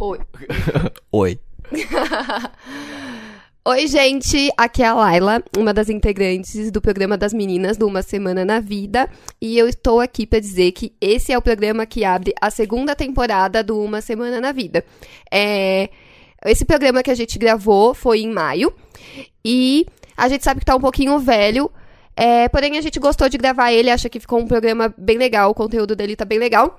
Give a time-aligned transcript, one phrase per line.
[0.00, 0.20] Oi.
[1.10, 1.40] Oi.
[3.66, 4.48] Oi, gente.
[4.56, 8.60] Aqui é a Laila, uma das integrantes do programa das meninas do Uma Semana na
[8.60, 9.10] Vida.
[9.40, 12.94] E eu estou aqui para dizer que esse é o programa que abre a segunda
[12.94, 14.84] temporada do Uma Semana na Vida.
[15.32, 15.90] É...
[16.46, 18.72] Esse programa que a gente gravou foi em maio.
[19.44, 19.84] E
[20.16, 21.68] a gente sabe que tá um pouquinho velho.
[22.16, 22.48] É...
[22.48, 25.50] Porém, a gente gostou de gravar ele, acha que ficou um programa bem legal.
[25.50, 26.78] O conteúdo dele tá bem legal.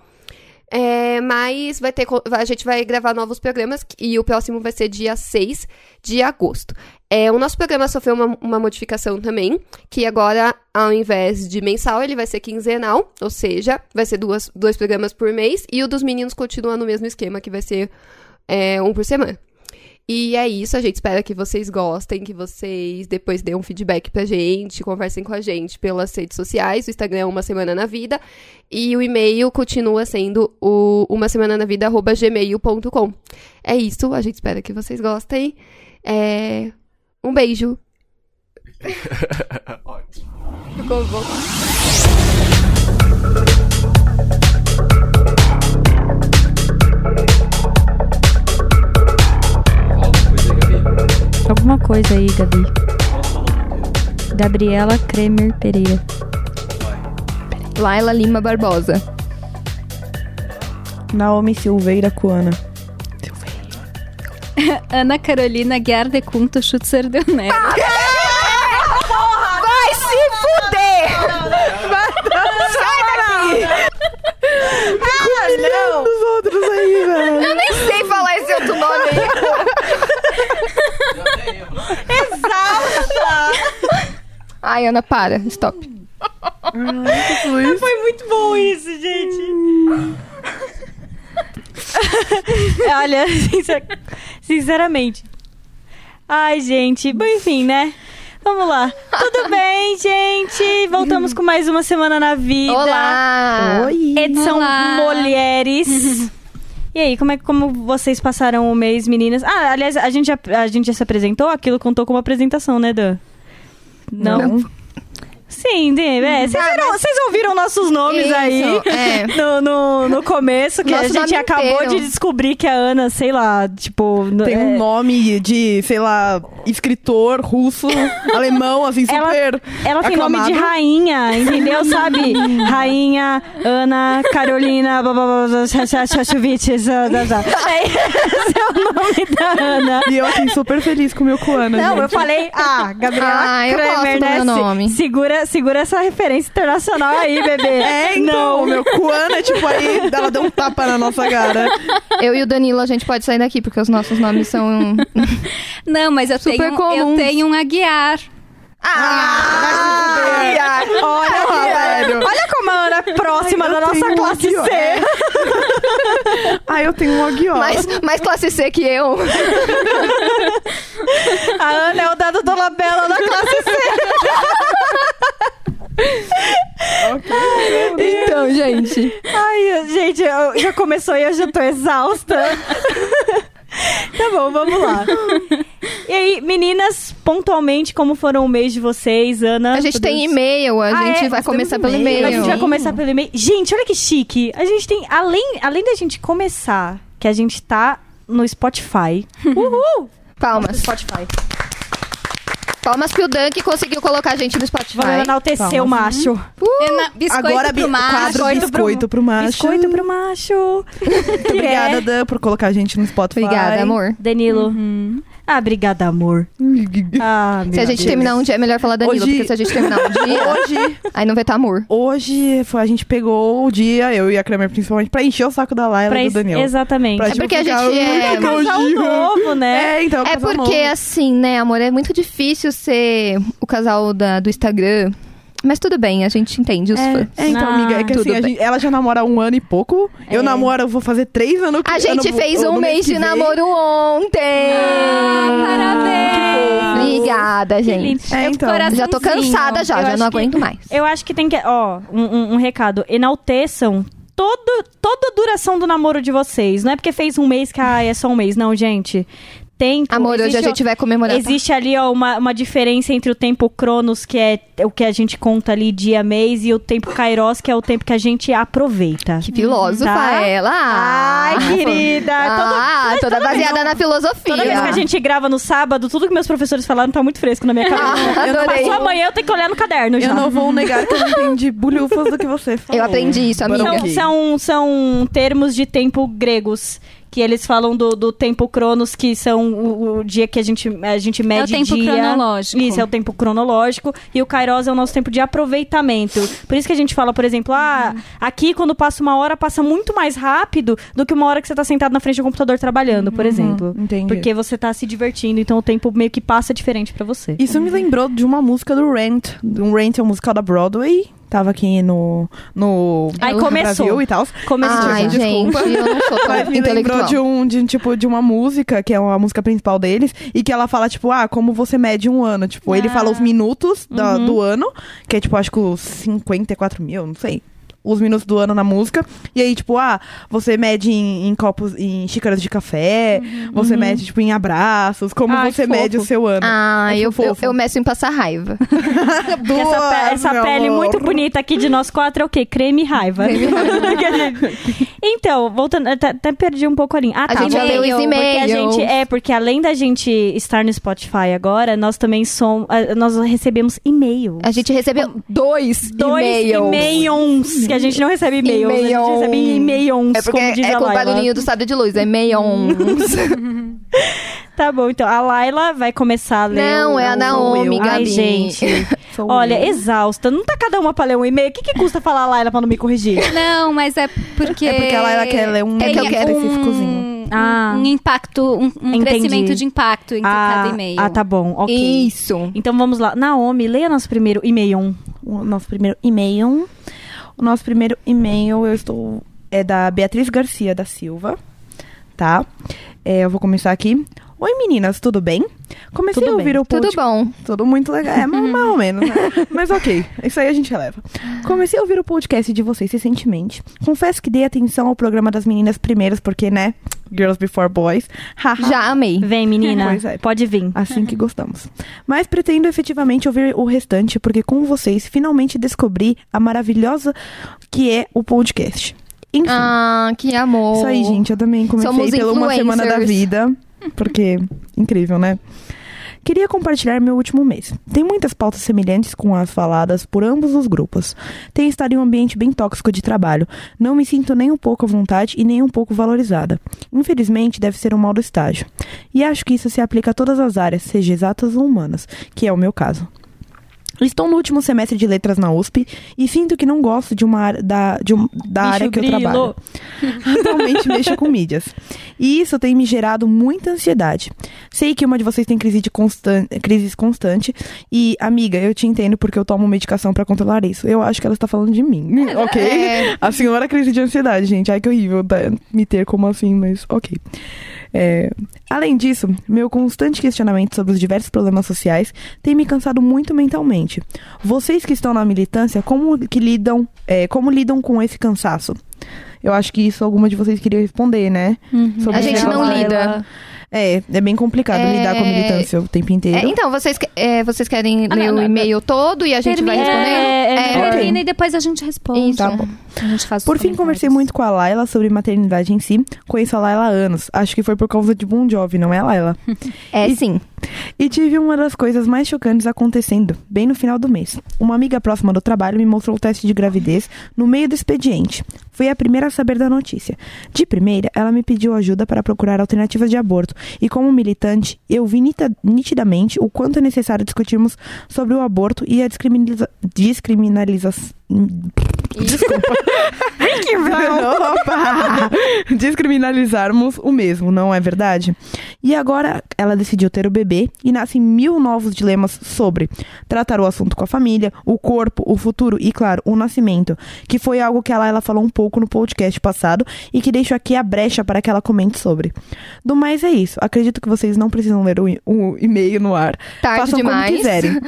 [0.71, 4.87] É, mas vai ter, a gente vai gravar novos programas e o próximo vai ser
[4.87, 5.67] dia 6
[6.03, 6.75] de agosto.
[7.09, 12.03] É, o nosso programa sofreu uma, uma modificação também, que agora, ao invés de mensal,
[12.03, 15.87] ele vai ser quinzenal, ou seja, vai ser duas, dois programas por mês, e o
[15.87, 17.89] dos meninos continua no mesmo esquema, que vai ser
[18.47, 19.39] é, um por semana.
[20.11, 24.09] E é isso, a gente espera que vocês gostem, que vocês depois dêem um feedback
[24.09, 27.85] pra gente, conversem com a gente pelas redes sociais, o Instagram é Uma Semana na
[27.85, 28.19] Vida,
[28.71, 33.13] e o e-mail continua sendo o uma semana na vida gmail.com.
[33.63, 35.55] É isso, a gente espera que vocês gostem.
[36.03, 36.71] É...
[37.23, 37.77] Um beijo.
[39.85, 40.27] Ótimo.
[40.75, 41.21] Ficou bom.
[51.49, 52.57] Alguma coisa aí, Gabi.
[52.57, 54.35] Alguma coisa aí, Gabi.
[54.35, 55.99] Gabriela Kremer Pereira.
[57.77, 59.01] Laila Lima Barbosa.
[61.13, 62.51] Naomi Silveira Coana.
[64.93, 67.55] Ana Carolina Guerre Cunto Schutzer de Neto.
[69.61, 71.09] Vai se fuder!
[72.71, 73.65] Sai daqui!
[75.01, 76.03] Ah, não!
[76.03, 77.41] Os outros aí, velho.
[77.43, 79.19] Eu nem sei falar esse outro nome aí.
[84.61, 85.37] Ai, Ana, para.
[85.47, 85.77] Stop.
[87.79, 90.15] Foi muito bom isso, gente.
[92.95, 93.99] Olha, sincer-
[94.41, 95.23] sinceramente.
[96.27, 97.11] Ai, gente.
[97.13, 97.93] Bom, enfim, né?
[98.43, 98.91] Vamos lá.
[99.17, 100.87] Tudo bem, gente?
[100.89, 102.73] Voltamos com mais uma Semana na Vida.
[102.73, 103.81] Olá!
[103.85, 104.13] Oi.
[104.17, 104.97] Edição Olá.
[104.97, 106.29] Mulheres.
[106.93, 109.43] E aí, como é como vocês passaram o mês, meninas?
[109.43, 111.47] Ah, aliás, a gente já, a gente já se apresentou?
[111.47, 113.17] Aquilo contou como apresentação, né, Dan?
[114.11, 114.63] Não?
[115.49, 119.27] Sim, de- é, vocês, viram- vocês ouviram nossos nomes Isso, aí é.
[119.35, 121.95] no, no, no começo, que a Nosso gente nome acabou inteiro.
[121.95, 124.25] de descobrir que a Ana, sei lá, tipo...
[124.45, 127.87] Tem é, um nome de, sei lá, escritor russo,
[128.33, 129.61] alemão, assim, Ela- super.
[129.83, 131.83] Ela tem nome de rainha, entendeu?
[131.83, 132.33] Sabe?
[132.69, 137.43] Rainha, Ana, Carolina, blá, blá, blá, blá, Cha- Cha- Chachuvitch, blá, blá, blá.
[137.71, 140.01] É, Esse é o nome da Ana.
[140.09, 141.77] E eu, assim, super feliz com o meu Coana.
[141.77, 142.01] Não, gente.
[142.03, 144.35] eu falei, ah, Gabriela Ah, Kramer, né?
[144.35, 144.89] meu nome.
[144.89, 147.69] Segura, segura essa referência internacional aí, bebê.
[147.89, 148.63] É, então, Não.
[148.63, 151.67] o meu Coana, tipo, aí ela deu um tapa na nossa cara.
[152.21, 154.95] Eu e o Danilo, a gente pode sair daqui, porque os nossos nomes são.
[155.85, 158.19] Não, mas eu Super tenho, eu tenho um Aguiar.
[158.81, 160.15] Ah,
[161.01, 162.19] Olha, velho.
[162.25, 164.63] olha como a Ana é próxima Ai, da nossa um classe ó.
[164.63, 164.69] C.
[166.65, 167.57] Ah, eu tenho um aguió.
[167.57, 169.17] mais, mais classe C que eu.
[171.59, 173.71] A Ana é o dado do labela da classe C.
[177.97, 179.13] Então, gente.
[179.25, 182.35] Ai, gente, eu- já começou e eu já tô exausta.
[184.17, 185.05] tá bom, vamos lá.
[186.07, 189.75] E aí, meninas, pontualmente, como foram o mês de vocês, Ana?
[189.75, 192.19] A gente tem e-mail, a Ah, gente é, vai nós começar pelo e-mail.
[192.19, 192.27] e-mail.
[192.27, 193.29] A gente vai começar pelo e-mail.
[193.33, 194.51] Gente, olha que chique.
[194.55, 199.27] A gente tem, além, além da gente começar, que a gente tá no Spotify.
[199.45, 200.09] Uhul!
[200.39, 200.77] Palmas.
[200.77, 201.27] Spotify.
[202.81, 204.97] Palmas pro Dan que conseguiu colocar a gente no Spotify.
[204.97, 206.39] Vamos enaltecer o macho.
[206.81, 208.09] Ena- Biscoito Agora, pro macho.
[208.09, 209.47] quadro biscoito biscoito pro macho.
[209.47, 210.85] Biscoito pro macho.
[211.27, 213.43] Muito obrigada, Dan, por colocar a gente no Spotify.
[213.45, 214.15] Obrigada, amor.
[214.17, 214.73] Danilo.
[215.51, 216.47] Ah, obrigada, amor.
[217.19, 218.07] Ah, Se a gente Deus.
[218.07, 220.47] terminar um dia, é melhor falar Danilo, Hoje- porque se a gente terminar um dia,
[220.49, 221.83] Hoje, aí não vai estar amor.
[221.89, 225.51] hoje foi, a gente pegou o dia, eu e a Kramer principalmente, pra encher o
[225.51, 226.59] saco da Laila Pra e do Daniel.
[226.59, 227.17] Exatamente.
[227.17, 229.97] Pra, É porque a gente é- É um casal novo, né?
[229.99, 230.91] É, então, É casal porque, novo.
[230.91, 235.11] assim, né, amor, é muito difícil ser o casal da, do Instagram.
[235.61, 237.27] Mas tudo bem, a gente entende os fãs.
[237.37, 238.51] É, então, Ah, amiga, é que assim, tudo a bem.
[238.53, 240.09] gente- ela já namora há um ano e pouco.
[240.31, 240.43] Eu É.
[240.43, 241.81] namoro, eu vou fazer três anos.
[241.85, 243.27] A gente ano- fez um mês que de vem.
[243.27, 244.39] namoro ontem!
[245.65, 247.01] parabéns!
[247.19, 248.33] Obrigada, gente.
[248.33, 248.69] É, então.
[248.93, 250.77] Já tô cansada já, Eu já não que- aguento mais.
[250.89, 251.57] Eu acho que tem que.
[251.65, 253.03] Ó, um, um- um recado.
[253.07, 254.05] Enalteçam
[254.35, 256.83] todo, toda a duração do namoro de vocês.
[256.83, 258.55] Não é porque fez um mês que ah, é só um mês.
[258.55, 259.27] Não, gente.
[259.79, 260.13] Tempo.
[260.13, 261.33] Amor, hoje a existe- gente vai comemorar.
[261.33, 261.39] tá?
[261.39, 265.11] Existe ali ó, uma, uma diferença entre o tempo Cronos, que é o que a
[265.13, 268.17] gente conta ali dia, mês, e o tempo Kairos, que é o tempo que a
[268.17, 269.39] gente aproveita.
[269.41, 270.41] Que filósofa Tá?
[270.41, 270.69] ela!
[270.73, 271.91] Ai, Ah, querida!
[271.91, 272.33] vida.
[272.59, 274.41] Toda, Ah, toda baseada na filosofia.
[274.43, 277.39] toda vez que a gente grava no sábado, tudo que meus professores falaram tá muito
[277.39, 278.09] fresco na minha cabeça.
[278.37, 278.79] Ah, adorei.
[278.79, 280.27] Passou amanhã, eu tenho que olhar no caderno já.
[280.27, 282.99] Eu não vou negar que eu não entendi bulhufas do que você falou.
[283.01, 283.97] Eu aprendi isso, amiga.
[283.99, 286.99] São, são, são termos de tempo gregos.
[287.39, 290.89] Que eles falam do, do tempo cronos, que são o, o dia que a gente,
[291.01, 292.11] a gente mede tempo dia.
[292.11, 292.81] cronológico.
[292.81, 294.13] Isso, é o tempo cronológico.
[294.35, 296.41] E o Kairos é o nosso tempo de aproveitamento.
[296.67, 299.81] Por isso que a gente fala, por exemplo, ah, aqui quando passa uma hora, passa
[299.81, 302.77] muito mais rápido do que uma hora que você tá sentado na frente do computador
[302.77, 303.95] trabalhando, por exemplo.
[303.97, 304.27] entendi.
[304.27, 307.55] Porque você tá se divertindo, então o tempo meio que passa diferente pra você.
[307.57, 309.51] Isso me lembrou de uma música do Rent.
[309.63, 311.38] Um Rent é um musical da Broadway.
[311.49, 314.05] Tava aqui no, no Aí no começou.
[314.05, 314.47] Brasil e tal.
[314.67, 314.97] Começou.
[315.09, 315.79] Ai, Desculpa.
[315.83, 319.01] gente, eu não sou tão Mas me lembrou de um, de, tipo, de uma música,
[319.01, 322.29] que é a música principal deles, e que ela fala, tipo, ah, como você mede
[322.29, 322.67] um ano.
[322.67, 324.45] Tipo, ele fala os minutos Uhum.
[324.45, 324.91] do ano,
[325.27, 327.61] que é, tipo, acho que os 54 mil, não sei.
[328.03, 329.25] Os minutos do ano na música.
[329.53, 330.19] E aí, tipo, ah,
[330.49, 333.41] você mede em, em copos, em xícaras de café,
[333.73, 336.61] você mede, tipo, em abraços, como Ai, você mede o seu ano.
[336.63, 338.77] Ah, eu, eu, eu meço em passar raiva.
[339.29, 340.97] Essa, pe- Duas, essa meu pele amor.
[340.97, 342.65] muito bonita aqui de nós quatro é o quê?
[342.65, 343.45] Creme e raiva.
[345.23, 347.33] então, voltando, até, até perdi um pouco a linha.
[347.35, 347.63] Ah, A tá.
[347.63, 348.97] gente já leu os e-mails.
[348.97, 353.99] é, porque além da gente estar no Spotify agora, nós também somos, ah, nós recebemos
[354.05, 354.59] e-mails.
[354.63, 357.87] A gente recebeu dois, Dois e-mails.
[357.89, 360.87] E-mails, que a gente não recebe e-mails, a gente recebe e-mails, É porque como diz
[360.87, 361.25] é a com o Laila.
[361.25, 362.95] barulhinho do sábio de luz, é meions.
[364.75, 368.07] Tá bom, então a Laila vai começar a ler Não, o- é a Naomi, Ai,
[368.07, 368.25] Gabi.
[368.27, 368.85] gente,
[369.35, 370.49] Sou olha, exausta.
[370.49, 371.69] Não tá cada uma pra ler um e-mail?
[371.69, 373.41] O que, que custa falar a Laila pra não me corrigir?
[373.53, 374.85] Não, mas é porque.
[374.85, 377.09] É porque ela, ela quer ler um É que eu e-mail quero específicozinho.
[377.09, 377.95] Um, Ah.
[377.97, 381.19] um impacto, um, um crescimento de impacto entre ah, cada e-mail.
[381.19, 382.25] ah, tá bom, ok.
[382.27, 382.71] Isso.
[382.73, 383.35] Então vamos lá.
[383.35, 385.13] Naomi, leia nosso primeiro e-mail.
[385.45, 386.87] o nosso primeiro e-mail.
[387.59, 391.59] O nosso primeiro e-mail eu estou é da Beatriz Garcia da Silva,
[392.37, 392.65] tá?
[393.25, 394.25] É, eu vou começar aqui.
[394.61, 395.65] Oi meninas, tudo bem?
[396.13, 396.81] Comecei Tudo a ouvir bem.
[396.81, 397.15] o Tudo podcast.
[397.15, 397.47] bom.
[397.65, 398.35] Tudo muito legal.
[398.35, 399.33] É, mais, ou menos, né?
[399.69, 401.23] Mas ok, isso aí a gente releva.
[401.65, 403.81] Comecei a ouvir o podcast de vocês recentemente.
[404.03, 406.93] Confesso que dei atenção ao programa das meninas primeiras, porque, né?
[407.31, 408.27] Girls Before Boys.
[408.89, 409.39] Já amei.
[409.39, 410.13] Vem, menina.
[410.25, 410.37] É.
[410.37, 410.91] Pode vir.
[410.93, 411.87] Assim que gostamos.
[412.27, 417.33] Mas pretendo efetivamente ouvir o restante, porque com vocês finalmente descobri a maravilhosa
[417.89, 419.15] que é o podcast.
[419.53, 420.97] Enfim, Ah, que amor.
[420.97, 421.51] isso aí, gente.
[421.51, 423.71] Eu também comecei Somos pela uma semana da vida.
[424.15, 424.59] Porque,
[424.97, 425.59] incrível, né?
[426.43, 427.93] Queria compartilhar meu último mês.
[428.11, 431.35] Tem muitas pautas semelhantes com as faladas por ambos os grupos.
[431.73, 433.67] Tenho estado em um ambiente bem tóxico de trabalho.
[433.99, 436.79] Não me sinto nem um pouco à vontade e nem um pouco valorizada.
[437.11, 438.87] Infelizmente, deve ser um mal do estágio.
[439.33, 442.67] E acho que isso se aplica a todas as áreas, seja exatas ou humanas, que
[442.67, 443.27] é o meu caso.
[444.21, 446.05] Estou no último semestre de letras na USP
[446.37, 449.19] e sinto que não gosto de uma área da, de um- da Bicho área que
[449.19, 449.39] eu grilo.
[449.41, 449.75] trabalho.
[450.59, 451.85] Atualmente mexo com mídias.
[452.39, 454.51] E isso tem me gerado muita ansiedade.
[454.91, 457.73] Sei que uma de vocês tem crise de constan crises constante.
[458.11, 461.07] E, amiga, eu te entendo porque eu tomo medicação pra controlar isso.
[461.07, 462.45] Eu acho que ela está falando de mim.
[462.55, 462.81] ok?
[462.81, 463.37] É.
[463.41, 464.91] A senhora crise de ansiedade, gente.
[464.91, 465.57] Ai, que horrível tá,
[465.91, 467.37] me ter como assim, mas ok.
[468.13, 468.49] É,
[468.89, 474.21] além disso, meu constante questionamento sobre os diversos problemas sociais tem me cansado muito mentalmente.
[474.63, 478.93] Vocês que estão na militância, como que lidam, é, como lidam com esse cansaço?
[479.63, 481.77] Eu acho que isso alguma de vocês queria responder, né?
[482.23, 483.45] Sobre A gente não lida.
[483.91, 486.59] É, é bem complicado É, lidar com a militância o tempo inteiro.
[486.59, 489.61] É, então, vocês, é, vocês querem Ah, ler não, o não, e-mail todo e a
[489.61, 490.19] gente vai Termina.
[490.19, 490.35] responder?
[490.39, 491.11] É, é, ok.
[491.11, 492.49] Termina e depois a gente responde.
[492.51, 492.57] Isso.
[492.59, 492.87] Tá bom.
[493.21, 496.23] A gente faz Por fim, conversei muito com a Laila sobre maternidade em si.
[496.47, 497.49] Conheço a Laila há anos.
[497.51, 499.57] Acho que foi por causa de Bon Jovi, não é, Laila?
[500.11, 500.59] É E- sim.
[501.19, 504.57] E tive uma das coisas mais chocantes acontecendo, bem no final do mês.
[504.79, 508.63] Uma amiga próxima do trabalho me mostrou o teste de gravidez no meio do expediente.
[508.93, 510.37] Fui a primeira a saber da notícia.
[510.73, 513.73] De primeira, ela me pediu ajuda para procurar alternativas de aborto.
[514.01, 515.41] E como militante, eu vi
[515.83, 517.97] nitidamente o quanto é necessário discutirmos
[518.29, 521.29] sobre o aborto e a descriminaliza descriminalização.
[522.37, 522.93] Desculpa.
[524.49, 525.49] Opa!
[525.95, 528.55] Descriminalizarmos o mesmo, não é verdade?
[529.01, 533.09] E agora ela decidiu ter o bebê e nascem mil novos dilemas sobre
[533.47, 537.17] tratar o assunto com a família, o corpo, o futuro e, claro, o nascimento,
[537.47, 540.75] que foi algo que a Laila falou um pouco no podcast passado e que deixo
[540.75, 542.51] aqui a brecha para que ela comente sobre.
[543.03, 543.79] Do mais é isso.
[543.81, 546.57] Acredito que vocês não precisam ler o, o e-mail no ar.
[546.81, 547.45] Tarde Façam demais.
[547.45, 547.99] como quiserem.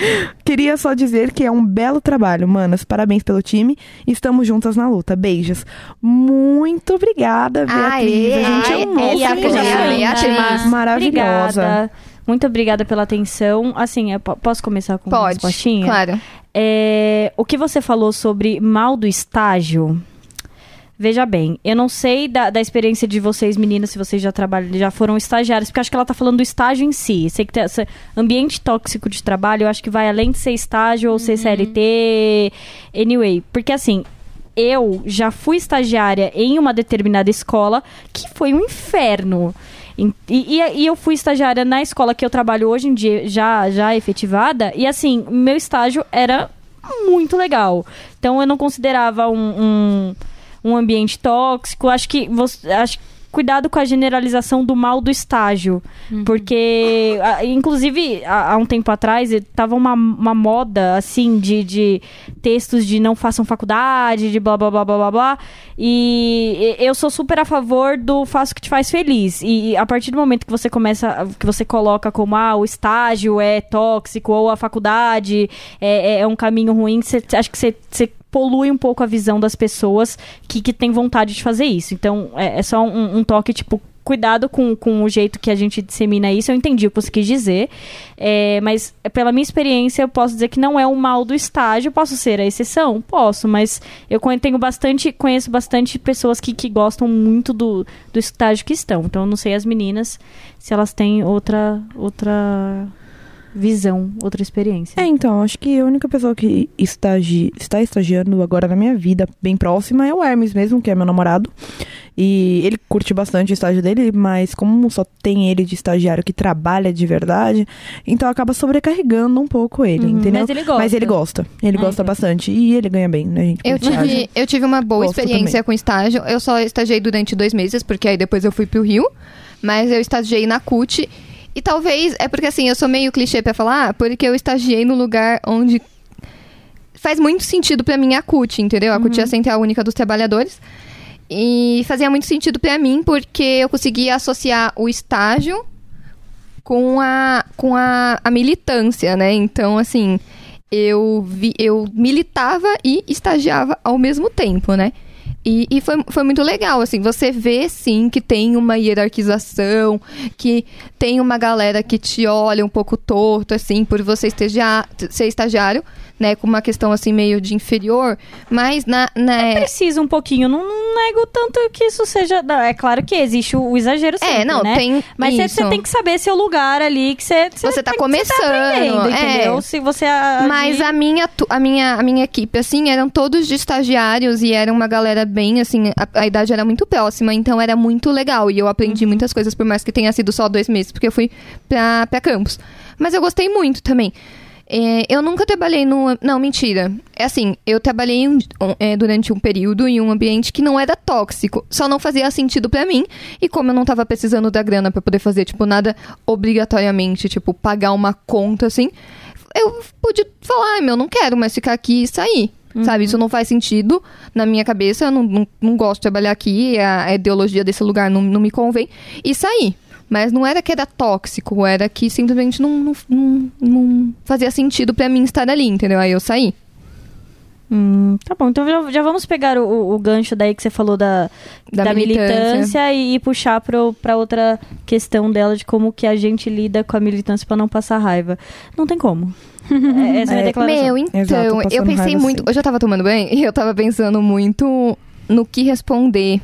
[0.44, 2.84] Queria só dizer que é um belo trabalho, manas.
[2.84, 3.69] Parabéns pelo time.
[4.06, 5.16] Estamos juntas na luta.
[5.16, 5.64] Beijos.
[6.00, 7.92] Muito obrigada, Beatriz.
[7.92, 10.24] Aê, a gente ai, amou essa conversa.
[10.24, 10.66] Beatriz.
[10.66, 11.62] Maravilhosa.
[11.62, 11.90] Obrigada.
[12.26, 13.72] Muito obrigada pela atenção.
[13.74, 14.08] Assim,
[14.40, 15.34] posso começar com uma Pode.
[15.34, 15.86] respostinha?
[15.86, 16.20] Claro.
[16.54, 20.00] É, o que você falou sobre mal do estágio
[21.02, 24.74] Veja bem, eu não sei da, da experiência de vocês, meninas, se vocês já trabalham,
[24.74, 27.30] já foram estagiários, porque acho que ela tá falando do estágio em si.
[27.30, 30.50] Sei que tem esse ambiente tóxico de trabalho, eu acho que vai além de ser
[30.50, 32.52] estágio ou ser CLT,
[32.94, 33.42] anyway.
[33.50, 34.04] Porque assim,
[34.54, 39.54] eu já fui estagiária em uma determinada escola que foi um inferno.
[39.96, 43.70] E, e, e eu fui estagiária na escola que eu trabalho hoje em dia, já,
[43.70, 46.50] já efetivada, e assim, meu estágio era
[47.06, 47.86] muito legal.
[48.18, 50.14] Então eu não considerava um, um,
[50.64, 51.88] um ambiente tóxico.
[51.88, 52.70] Acho que você.
[52.70, 52.98] Acho
[53.32, 55.80] Cuidado com a generalização do mal do estágio.
[56.24, 62.02] Porque, a- inclusive, há, um tempo atrás, eh, tava uma, uma moda, assim, de, de
[62.42, 65.38] textos de não façam faculdade, de blá blá blá blá blá blá.
[65.78, 69.42] E eu sou super a favor do faça o que te faz feliz.
[69.42, 73.40] E, a partir do momento que você começa, que você coloca como, ah, o estágio
[73.40, 75.48] é tóxico, ou a faculdade
[75.80, 79.40] é, é- é um caminho ruim, você, acho que você polui um pouco a visão
[79.40, 81.94] das pessoas que, que têm vontade de fazer isso.
[81.94, 85.54] Então, é, é só um, um toque, tipo, cuidado com, com o jeito que a
[85.54, 86.50] gente dissemina isso.
[86.50, 87.68] Eu entendi o que você quis dizer,
[88.16, 91.92] é, mas pela minha experiência, eu posso dizer que não é o mal do estágio.
[91.92, 93.00] Posso ser a exceção?
[93.00, 98.64] Posso, mas eu tenho bastante, conheço bastante pessoas que, que gostam muito do, do estágio
[98.64, 99.02] que estão.
[99.02, 100.18] Então, eu não sei as meninas
[100.58, 102.88] se elas têm outra, outra
[103.54, 105.00] visão, outra experiência.
[105.00, 109.28] É, então, acho que a única pessoa que estagi, está estagiando agora na minha vida,
[109.42, 111.50] bem próxima, é o Hermes mesmo, que é meu namorado.
[112.16, 116.32] E ele curte bastante o estágio dele, mas como só tem ele de estagiário que
[116.32, 117.66] trabalha de verdade,
[118.06, 120.18] então acaba sobrecarregando um pouco ele, Uhum.
[120.18, 120.40] entendeu?
[120.42, 120.78] Mas ele gosta.
[120.82, 121.46] Mas ele gosta.
[121.62, 122.04] Ele Ah, gosta então.
[122.04, 122.50] bastante.
[122.50, 123.60] E ele ganha bem, né, gente?
[123.64, 125.62] Eu tive, eu tive uma boa Gosto experiência também.
[125.64, 126.22] com estágio.
[126.24, 129.08] Eu só estagiei durante dois meses, porque aí depois eu fui pro Rio.
[129.62, 131.08] Mas eu estagiei na CUT.
[131.54, 134.94] E talvez, é porque assim, eu sou meio clichê pra falar, porque eu estagiei no
[134.94, 135.82] lugar onde
[136.94, 138.92] faz muito sentido pra mim a CUT, entendeu?
[138.92, 140.60] A CUT é a Central Única dos Trabalhadores.
[141.28, 145.64] E fazia muito sentido pra mim, porque eu conseguia associar o estágio
[146.62, 149.32] com a, com a, a militância, né?
[149.32, 150.20] Então, assim,
[150.70, 154.92] eu, vi, eu militava e estagiava ao mesmo tempo, né?
[155.44, 159.98] E, e foi, foi muito legal, assim, você vê, sim, que tem uma hierarquização,
[160.36, 160.66] que
[160.98, 165.82] tem uma galera que te olha um pouco torto, assim, por você esteja, ser estagiário,
[166.20, 168.18] né, com uma questão, assim, meio de inferior,
[168.50, 169.08] mas na...
[169.16, 172.42] na Precisa um pouquinho, não, não nego tanto que isso seja.
[172.42, 174.74] não, é claro que existe o, o exagero sempre, é, não, né?
[174.76, 177.48] tem Mas você- tem que saber seu lugar ali, que você.
[177.56, 179.10] Você tá tem- começando, aprendendo, é.
[179.32, 179.62] entendeu?
[179.62, 180.04] Se você.
[180.04, 184.52] agir- Mas a minha, a minha, a minha equipe, assim, eram todos de estagiários e
[184.52, 188.50] era uma galera bem, assim, a, a idade era muito próxima, então era muito legal.
[188.50, 191.12] E eu aprendi muitas coisas, por mais que tenha sido só dois meses, porque eu
[191.12, 191.30] fui
[191.66, 192.58] pra, pra campus.
[192.98, 194.12] Mas eu gostei muito também.
[194.72, 196.16] É, eu nunca trabalhei num.
[196.22, 196.92] Não, mentira.
[197.16, 198.38] É assim, eu trabalhei um-
[198.78, 201.66] é, durante um período em um ambiente que não era tóxico.
[201.68, 203.04] Só não fazia sentido pra mim.
[203.42, 207.52] E como eu não tava precisando da grana pra poder fazer, tipo, nada obrigatoriamente, tipo,
[207.52, 208.90] pagar uma conta, assim,
[209.56, 212.50] eu pude falar, ai meu, não quero mais ficar aqui e sair.
[212.84, 214.00] Sabe, isso não faz sentido
[214.32, 217.82] na minha cabeça, eu não, não, não gosto de trabalhar aqui, a, a ideologia desse
[217.82, 218.88] lugar não, não me convém,
[219.24, 219.74] e sair.
[220.10, 224.92] Mas não era que era tóxico, era que simplesmente não, não, não, não fazia sentido
[224.92, 226.00] pra mim estar ali, entendeu?
[226.00, 226.52] Aí eu saí.
[227.72, 230.96] Hum, tá bom, então já, já vamos pegar o, o- gancho daí que você falou
[230.96, 231.30] da,
[231.72, 232.92] Da da, militância, militância.
[232.92, 236.96] e, e puxar pro, pra outra questão dela de como que a gente lida com
[236.96, 238.36] a militância pra não passar raiva.
[238.76, 239.32] Não tem como.
[239.70, 240.82] É, essa é a É, declaração.
[240.84, 242.38] Meu, então, Exato, eu pensei muito.
[242.40, 242.44] sim.
[242.48, 244.98] Hoje eu tava tomando banho e eu tava pensando muito
[245.28, 246.40] no que responder.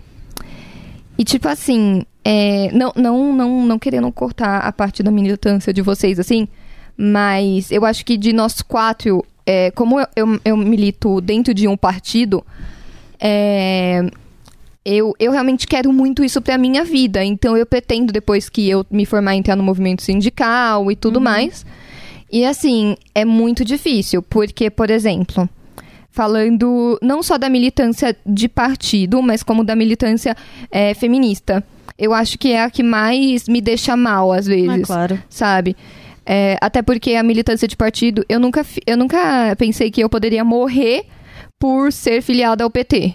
[1.18, 5.80] E tipo assim, é, não, não, não, não querendo cortar a parte da militância de
[5.80, 6.48] vocês, assim,
[6.96, 11.68] mas eu acho que de nós quatro, é, como eu, eu, eu milito dentro de
[11.68, 12.44] um partido,
[13.20, 14.10] é,
[14.84, 17.24] eu, eu realmente quero muito isso pra minha vida.
[17.24, 21.64] Então eu pretendo, depois que eu me formar, entrar no movimento sindical e tudo mais.
[22.28, 25.48] E assim, é muito difícil, porque, por exemplo,
[26.10, 30.36] falando não só da militância de partido, mas como da militância
[30.72, 31.62] é, feminista.
[31.98, 35.22] Eu acho que é a que mais me deixa mal, às vezes Ah, claro.
[35.28, 35.76] sabe?
[36.24, 40.44] É, até porque a militância de partido, eu nunca, eu nunca pensei que eu poderia
[40.44, 41.04] morrer
[41.58, 43.14] por ser filiada ao PT.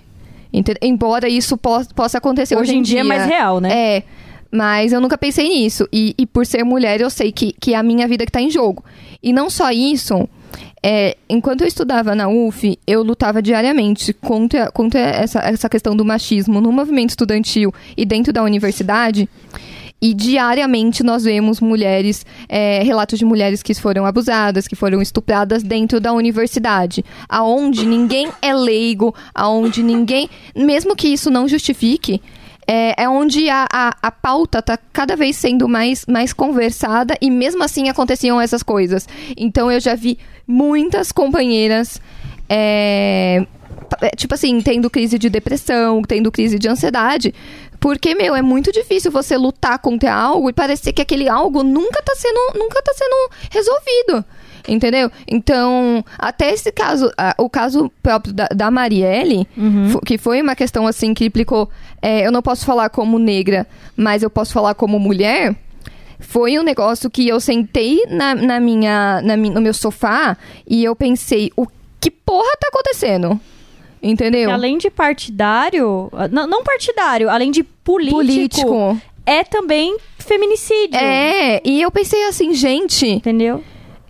[0.81, 3.69] Embora isso po- possa acontecer hoje, Hoje em dia é mais real, né?
[3.97, 4.03] É,
[4.51, 5.87] mas eu nunca pensei nisso.
[5.93, 8.41] E, e por ser mulher, eu sei que, que é a minha vida que tá
[8.41, 8.83] em jogo.
[9.23, 10.27] E não só isso,
[10.83, 16.03] é, enquanto eu estudava na UF, eu lutava diariamente contra, contra essa, essa questão do
[16.03, 19.29] machismo no movimento estudantil e dentro da universidade.
[20.03, 25.61] E diariamente nós vemos mulheres, é, relatos de mulheres que foram abusadas, que foram estupradas
[25.61, 32.19] dentro da universidade, aonde ninguém é leigo, aonde ninguém, mesmo que isso não justifique,
[32.67, 37.29] é, é onde a, a, a pauta tá cada vez sendo mais, mais conversada e
[37.29, 39.07] mesmo assim aconteciam essas coisas.
[39.37, 42.01] Então eu já vi muitas companheiras.
[42.49, 43.45] é,
[44.01, 47.33] é, tipo assim, tendo crise de depressão, tendo crise de ansiedade.
[47.79, 52.01] Porque, meu, é muito difícil você lutar contra algo e parecer que aquele algo nunca
[52.03, 54.25] tá sendo, nunca tá sendo resolvido.
[54.67, 55.09] Entendeu?
[55.27, 59.47] Então, até esse caso, o caso próprio da, da Marielle,
[59.91, 61.69] fo- que foi uma questão assim que implicou,
[62.01, 63.65] é, eu não posso falar como negra,
[63.95, 65.55] mas eu posso falar como mulher.
[66.19, 70.37] Foi um negócio que eu sentei na, na minha, na no meu sofá
[70.67, 71.65] e eu pensei, o
[71.99, 73.39] que porra tá acontecendo?
[74.03, 74.47] Entendeu?
[74.49, 79.01] Que além de partidário, não, não partidário, além de político, Político.
[79.25, 80.95] é também feminicídio.
[80.97, 83.63] É, e eu pensei assim, gente, Entendeu?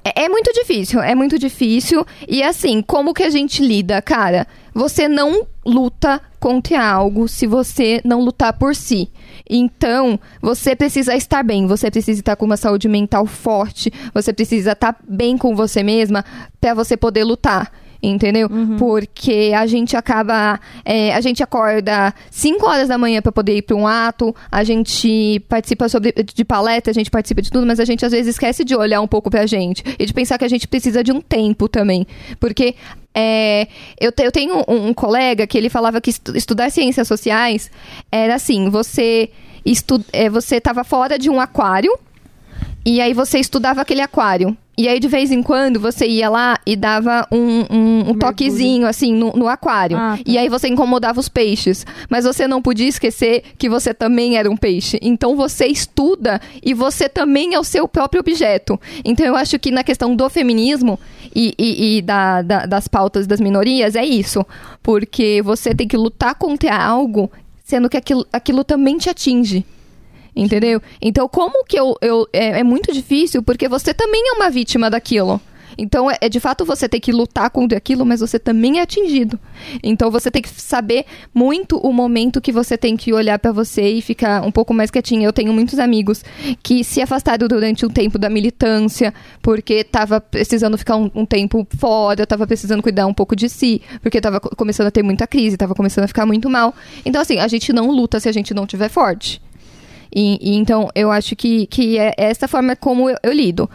[0.03, 2.05] É, é muito difícil, é muito difícil.
[2.27, 4.47] E assim, como que a gente lida, cara?
[4.73, 9.09] Você não luta contra algo se você não lutar por si.
[9.49, 14.71] Então, você precisa estar bem, você precisa estar com uma saúde mental forte, você precisa
[14.71, 16.23] estar bem com você mesma
[16.59, 17.71] para você poder lutar.
[18.03, 18.49] Entendeu?
[18.79, 20.59] Porque a gente acaba.
[20.83, 24.63] é, a gente acorda 5 horas da manhã para poder ir para um ato, a
[24.63, 28.33] gente participa sobre, de palestra, a gente participa de tudo, mas a gente às vezes
[28.35, 31.11] esquece de olhar um pouco pra gente e de pensar que a gente precisa de
[31.11, 32.07] um tempo também.
[32.39, 32.73] Porque
[33.13, 33.67] é,
[33.99, 37.69] eu, te- eu tenho um, um colega que ele falava que estu- estudar ciências sociais
[38.11, 39.29] era assim: você,
[39.63, 41.91] estu, é, você tava fora de um aquário
[42.85, 44.55] e aí você estudava aquele aquário.
[44.77, 48.87] E aí, de vez em quando, você ia lá e dava um, um- um toquezinho,
[48.87, 49.95] assim, no, no aquário.
[49.97, 50.23] Ah, tá.
[50.25, 51.85] E aí você incomodava os peixes.
[52.09, 54.97] Mas você não podia esquecer que você também era um peixe.
[55.01, 58.79] Então você estuda e você também é o seu próprio objeto.
[59.05, 60.97] Então eu acho que na questão do feminismo
[61.35, 64.43] e, e- e da- da- das pautas das minorias, é isso.
[64.81, 67.29] Porque você tem que lutar contra algo,
[67.63, 69.63] sendo que aquilo, aquilo também te atinge.
[70.35, 70.81] Entendeu?
[71.01, 71.95] Então, como que eu.
[72.01, 75.41] eu é, é muito difícil porque você também é uma vítima daquilo.
[75.77, 78.81] Então, é, é de fato você tem que lutar contra aquilo, mas você também é
[78.81, 79.39] atingido.
[79.81, 83.89] Então, você tem que saber muito o momento que você tem que olhar pra você
[83.89, 85.23] e ficar um pouco mais quietinho.
[85.23, 86.23] Eu tenho muitos amigos
[86.61, 91.65] que se afastaram durante um tempo da militância, porque tava precisando ficar um, um tempo
[91.77, 95.25] fora, tava precisando cuidar um pouco de si, porque tava co- começando a ter muita
[95.25, 96.75] crise, tava começando a ficar muito mal.
[97.05, 99.41] Então, assim, a gente não luta se a gente não tiver forte.
[100.13, 103.69] E, e então, eu acho que, que é essa forma como eu, eu lido.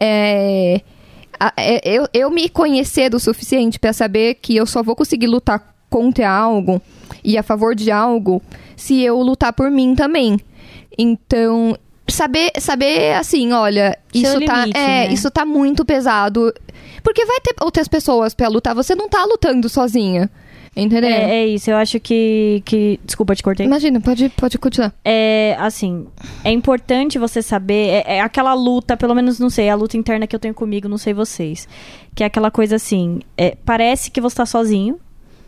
[0.00, 0.80] É,
[1.56, 5.74] é- eu, eu me conhecer o suficiente para saber que eu só vou conseguir lutar
[5.90, 6.80] contra algo
[7.22, 8.42] e a favor de algo
[8.76, 10.38] se eu lutar por mim também.
[10.96, 11.76] Então,
[12.08, 15.12] saber, saber assim, olha, Seu isso tá, limite, é, né?
[15.12, 16.52] isso tá muito pesado.
[17.02, 20.30] Porque vai ter outras pessoas para lutar, você não tá lutando sozinha.
[20.74, 21.10] Entendeu?
[21.10, 22.62] É, é isso, eu acho que.
[22.64, 22.98] que...
[23.04, 23.66] Desculpa, te cortei.
[23.66, 24.94] Imagina, pode, pode continuar.
[25.04, 26.06] É, assim,
[26.42, 28.02] é importante você saber.
[28.06, 30.88] É, é aquela luta, pelo menos não sei, a luta interna que eu tenho comigo,
[30.88, 31.68] não sei vocês.
[32.14, 34.98] Que é aquela coisa assim: é, parece que você tá sozinho.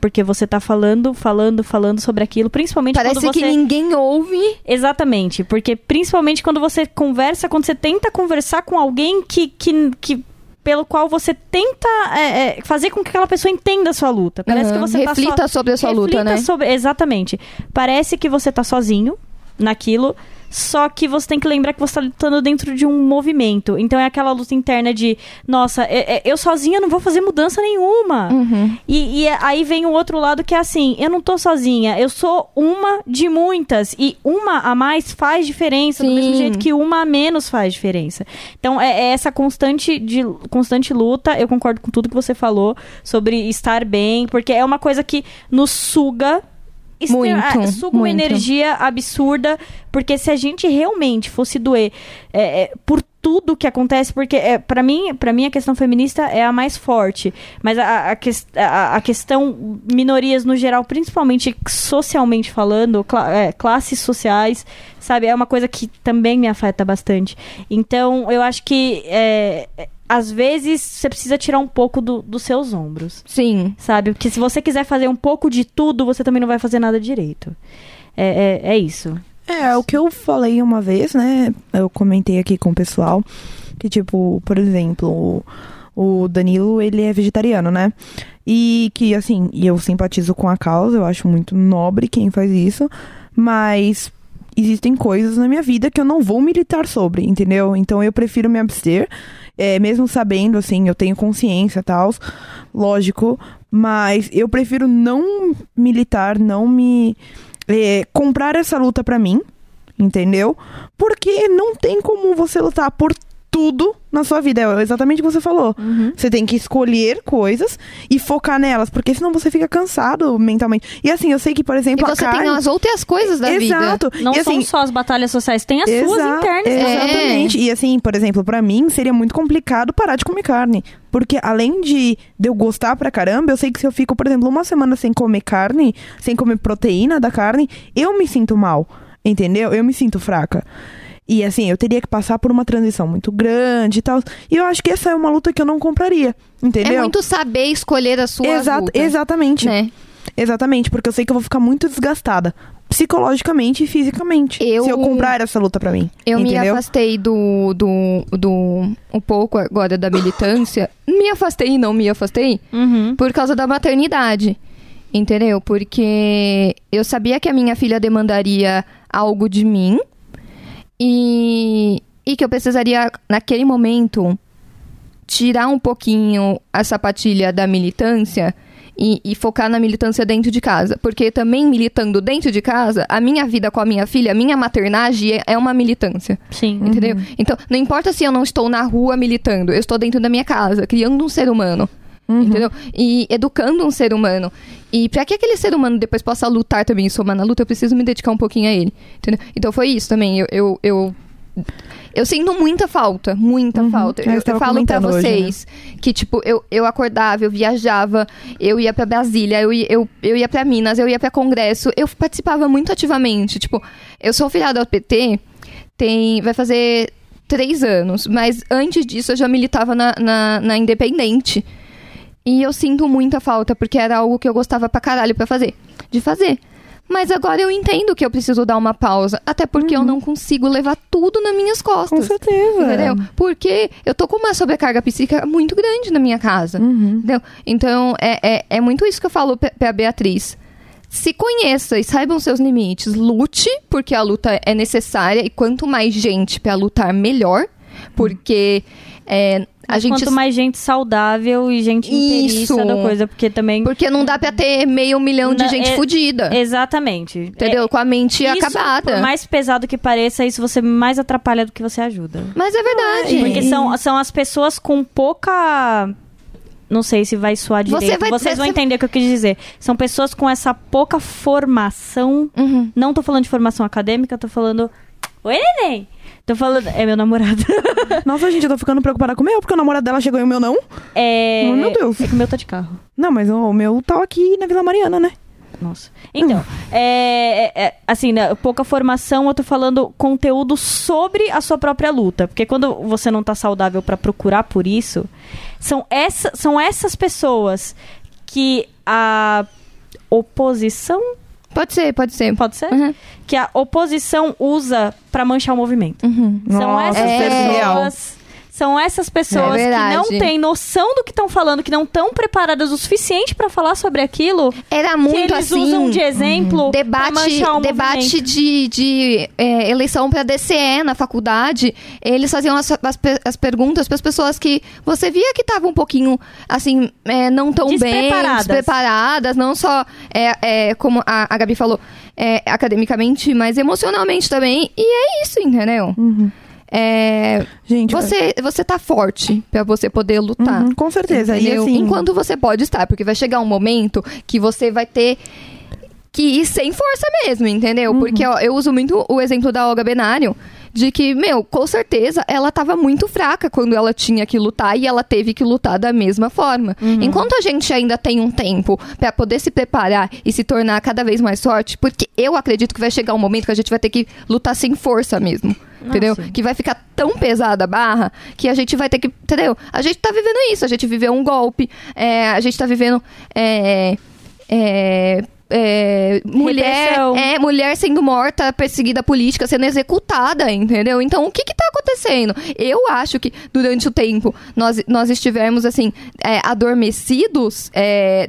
[0.00, 3.40] Porque você tá falando, falando, falando sobre aquilo, principalmente Parece quando você...
[3.40, 4.38] que ninguém ouve.
[4.62, 10.22] Exatamente, porque principalmente quando você conversa, quando você tenta conversar com alguém que, que, que
[10.64, 14.42] pelo qual você tenta é, é, fazer com que aquela pessoa entenda a sua luta.
[14.42, 15.58] Parece Aham, que você Reflita tá só...
[15.60, 16.36] sobre a sua luta, Reflita né?
[16.38, 17.38] sobre- Exatamente.
[17.72, 19.16] Parece que você tá sozinho
[19.58, 20.16] naquilo,
[20.54, 23.76] só que você tem que lembrar que você tá lutando dentro de um movimento.
[23.76, 27.60] Então é aquela luta interna de, nossa, é- é- eu sozinha não vou fazer mudança
[27.60, 28.32] nenhuma.
[28.32, 28.78] Uhum.
[28.86, 32.08] E, e aí vem o outro lado que é assim, eu não tô sozinha, eu
[32.08, 33.96] sou uma de muitas.
[33.98, 36.14] E uma a mais faz diferença, do Sim.
[36.14, 38.24] mesmo jeito que uma a menos faz diferença.
[38.60, 42.76] Então é, é essa constante, de, constante luta, eu concordo com tudo que você falou
[43.02, 46.42] sobre estar bem, porque é uma coisa que nos suga.
[47.04, 49.58] Extre- Muito, ah, suga uma energia absurda,
[49.92, 51.92] porque se a gente realmente fosse doer
[52.32, 56.24] é, é, por tudo que acontece, porque é, para mim, para mim a questão feminista
[56.26, 57.32] é a mais forte,
[57.62, 63.50] mas a, a, ques- a- a questão minorias no geral, principalmente socialmente falando, cla- é,
[63.50, 64.66] classes sociais,
[65.00, 67.34] sabe, é uma coisa que também me afeta bastante.
[67.70, 69.68] Então, eu acho que é,
[70.06, 73.74] às vezes você precisa tirar um pouco do- dos seus ombros, Sim.
[73.78, 74.12] sabe?
[74.12, 77.00] Porque se você quiser fazer um pouco de tudo, você também não vai fazer nada
[77.00, 77.56] direito.
[78.14, 79.18] É, é, é isso.
[79.64, 81.54] É, o que eu falei uma vez, né?
[81.72, 83.22] Eu comentei aqui com o pessoal
[83.78, 85.42] que, tipo, por exemplo,
[85.96, 87.92] o, Danilo, ele é vegetariano, né?
[88.46, 92.90] E que, assim, eu simpatizo com a causa, eu acho muito nobre quem faz isso,
[93.34, 94.12] mas
[94.56, 97.74] existem coisas na minha vida que eu não vou militar sobre, entendeu?
[97.74, 99.08] Então eu prefiro me abster,
[99.56, 102.12] é, mesmo sabendo, assim, eu tenho consciência e tal,
[102.72, 103.38] lógico,
[103.70, 107.16] mas eu prefiro não militar, não me.
[107.66, 109.40] é, comprar essa luta pra mim,
[109.98, 110.56] entendeu?
[110.96, 113.14] Porque não tem como você lutar por
[113.50, 114.62] tudo na sua vida.
[114.62, 115.76] É exatamente o que você falou.
[116.16, 117.78] Você tem que escolher coisas
[118.10, 121.00] e focar nelas, porque senão você fica cansado mentalmente.
[121.04, 122.58] E assim, eu sei que, por E exemplo, você a tem carne...
[122.58, 123.64] as outras coisas da vida.
[123.76, 124.10] Exato.
[124.20, 126.66] Não e, são assim, só as batalhas sociais, tem as suas Exa- internas.
[126.66, 127.58] Exatamente.
[127.58, 130.82] E assim, por exemplo, pra mim seria muito complicado parar de comer carne.
[131.12, 134.26] Porque além de, de eu gostar pra caramba, eu sei que se eu fico, por
[134.26, 138.84] exemplo, uma semana sem comer carne, sem comer proteína da carne, eu me sinto mal.
[139.24, 139.72] Entendeu?
[139.72, 140.64] Eu me sinto fraca.
[141.26, 144.20] E assim, eu teria que passar por uma transição muito grande e tal.
[144.50, 146.36] E eu acho que essa é uma luta que eu não compraria.
[146.62, 146.92] Entendeu?
[146.98, 149.66] É muito saber escolher a sua Exato, luta, exatamente.
[149.66, 149.90] né?
[150.36, 152.54] Exatamente, porque eu sei que eu vou ficar muito desgastada.
[152.88, 154.62] Psicologicamente e fisicamente.
[154.62, 156.10] Eu- Se eu comprar essa luta pra mim.
[156.26, 156.74] Eu me entendeu?
[156.74, 158.92] afastei do, do, do.
[159.12, 160.90] um pouco agora da militância.
[161.08, 163.16] me afastei e não me afastei Uhum.
[163.16, 164.56] por causa da maternidade.
[165.12, 165.60] Entendeu?
[165.60, 168.84] Porque eu sabia que a minha filha demandaria
[169.14, 169.98] algo de mim
[170.98, 174.38] e, e que eu precisaria, naquele momento,
[175.26, 178.54] tirar um pouquinho a sapatilha da militância
[178.96, 180.96] e, e focar na militância dentro de casa.
[181.02, 184.56] Porque também militando dentro de casa, a minha vida com a minha filha, a minha
[184.56, 186.38] maternagem é- é uma militância.
[186.50, 186.80] Sim.
[186.84, 187.16] Entendeu?
[187.38, 190.44] Então, não importa se eu não estou na rua militando, eu estou dentro da minha
[190.44, 191.88] casa, criando um ser humano.
[192.28, 192.70] Entendeu?
[192.96, 194.50] E educando um ser humano.
[194.92, 197.66] E para que aquele ser humano depois possa lutar também e somar na luta, eu
[197.66, 198.92] preciso me dedicar um pouquinho a ele.
[199.18, 199.40] Entendeu?
[199.54, 200.38] Então foi isso também.
[200.38, 201.14] Eu, eu, eu,
[202.14, 204.22] eu sinto muita falta, muita falta.
[204.22, 205.36] É, Eu, eu tava falo pra comentando hoje, né?
[205.36, 205.66] vocês
[206.00, 208.26] que, tipo, eu, eu acordava, eu viajava,
[208.58, 212.08] eu ia pra Brasília, eu, eu, eu ia pra Minas, eu ia pra Congresso, eu
[212.08, 213.58] participava muito ativamente.
[213.58, 213.82] Tipo,
[214.20, 215.38] eu sou filiada ao PT,
[215.96, 217.12] tem, vai fazer
[217.46, 221.64] três anos, mas antes disso eu já militava na, na, na Independente.
[222.46, 225.74] E eu sinto muita falta, porque era algo que eu gostava pra caralho pra fazer.
[226.10, 226.58] De fazer.
[227.08, 229.40] Mas agora eu entendo que eu preciso dar uma pausa.
[229.46, 232.26] Até porque eu não consigo levar tudo nas minhas Com costas.
[232.26, 232.82] certeza.
[232.82, 233.16] Entendeu?
[233.36, 236.80] Porque eu tô com uma sobrecarga psíquica muito grande na minha casa.
[236.80, 237.16] Uhum.
[237.18, 237.40] Entendeu?
[237.66, 240.56] Então, é, é, é muito isso que eu falo pra, pra Beatriz.
[241.08, 243.14] Se conheça e saibam seus limites.
[243.14, 245.44] Lute, porque a luta é necessária.
[245.44, 247.66] E quanto mais gente pra lutar, melhor.
[248.16, 248.82] Porque
[249.26, 250.12] é, a gente.
[250.12, 252.76] Quanto mais gente saudável e gente Isso.
[252.76, 253.84] da coisa, porque também...
[253.84, 256.50] Porque não dá pra ter meio milhão de Não, gente é- fudida.
[256.56, 257.38] Exatamente.
[257.38, 257.88] Entendeu?
[257.88, 259.12] Com a mente Isso, acabada.
[259.12, 262.44] por mais pesado que pareça, isso você mais atrapalha do que você ajuda.
[262.54, 263.38] Mas é verdade.
[263.38, 266.08] Porque são, são as pessoas com pouca.
[266.88, 268.20] Não sei se vai soar Você direito.
[268.20, 269.56] vai- Vocês vão você- entender o que eu quis dizer.
[269.80, 272.50] São pessoas com essa pouca formação.
[272.56, 272.90] Uhum.
[272.94, 274.90] Não tô falando de formação acadêmica, tô falando.
[275.44, 276.08] Oi, neném!
[276.46, 276.88] Tô falando.
[276.88, 277.62] É meu namorado.
[278.24, 280.42] Nossa, gente, eu tô ficando preocupada com o meu, porque o namorado dela chegou e
[280.42, 280.78] o meu não.
[281.14, 281.68] É.
[281.70, 282.18] Oh, meu Deus.
[282.18, 282.98] É que o meu tá de carro.
[283.14, 285.32] Não, mas o meu tá aqui na Vila Mariana, né?
[285.82, 286.10] Nossa.
[286.32, 291.76] Então, é, é, é, assim, né, pouca formação, eu tô falando conteúdo sobre a sua
[291.76, 292.48] própria luta.
[292.48, 295.26] Porque quando você não tá saudável pra procurar por isso,
[295.78, 297.94] são, essa, são essas pessoas
[298.46, 299.66] que a
[300.30, 301.20] oposição,
[301.74, 302.54] Pode ser, pode ser.
[302.56, 302.92] pode ser?
[302.92, 303.14] Uhum.
[303.46, 306.24] Que a oposição usa pra manchar o movimento.
[306.24, 306.62] Uhum.
[306.70, 307.94] São Nossa, essas é real.
[307.96, 308.43] pessoas.
[308.76, 312.32] São essas pessoas É que não têm noção do que estão falando, que não estão
[312.32, 315.80] preparadas o suficiente pra falar sobre aquilo, Era que muito eles assim.
[315.80, 318.42] usam de exemplo pra debate, o debate movimento.
[318.42, 324.16] de, de é, eleição para DCE na faculdade, eles faziam as, as, as perguntas para
[324.16, 326.36] as pessoas que você via que estavam um pouquinho,
[326.68, 328.66] assim, é, não tão bem, Despreparadas.
[328.66, 332.00] despreparadas, não só, é, é, como a, a Gabi falou,
[332.36, 334.90] é, academicamente, mas emocionalmente também.
[334.96, 336.12] E é isso, entendeu?
[336.96, 340.84] É, Gente, você, você tá forte para você poder lutar.
[340.84, 341.58] Uhum, com certeza.
[341.58, 345.36] E assim, Enquanto você pode estar, porque vai chegar um momento que você vai ter
[346.30, 348.12] que ir sem força mesmo, entendeu?
[348.12, 348.20] Uhum.
[348.20, 350.54] Porque ó, eu uso muito o exemplo da Olga Benário,
[350.94, 355.08] de que, meu, com certeza ela tava muito fraca quando ela tinha que lutar e
[355.08, 356.96] ela teve que lutar da mesma forma.
[357.02, 357.20] Uhum.
[357.20, 361.24] Enquanto a gente ainda tem um tempo pra poder se preparar e se tornar cada
[361.24, 363.98] vez mais forte, porque eu acredito que vai chegar um momento que a gente vai
[363.98, 365.74] ter que lutar sem força mesmo.
[366.00, 366.34] Entendeu?
[366.34, 366.52] sim.
[366.52, 369.26] Que vai ficar tão pesada a barra que a gente vai ter que.
[369.26, 369.76] Entendeu?
[369.90, 370.84] A gente tá vivendo isso.
[370.84, 371.88] A gente viveu um golpe.
[372.14, 373.22] é, a gente tá vivendo.
[373.54, 374.16] é,
[374.68, 375.44] é,
[375.76, 377.36] é, mulher, Repressão.
[377.36, 381.20] é, mulher sendo morta, perseguida política, sendo executada, entendeu?
[381.20, 382.54] Então, o que que tá acontecendo.
[382.78, 386.12] Eu acho que durante o tempo nós, nós estivemos, assim,
[386.44, 388.48] é, adormecidos é,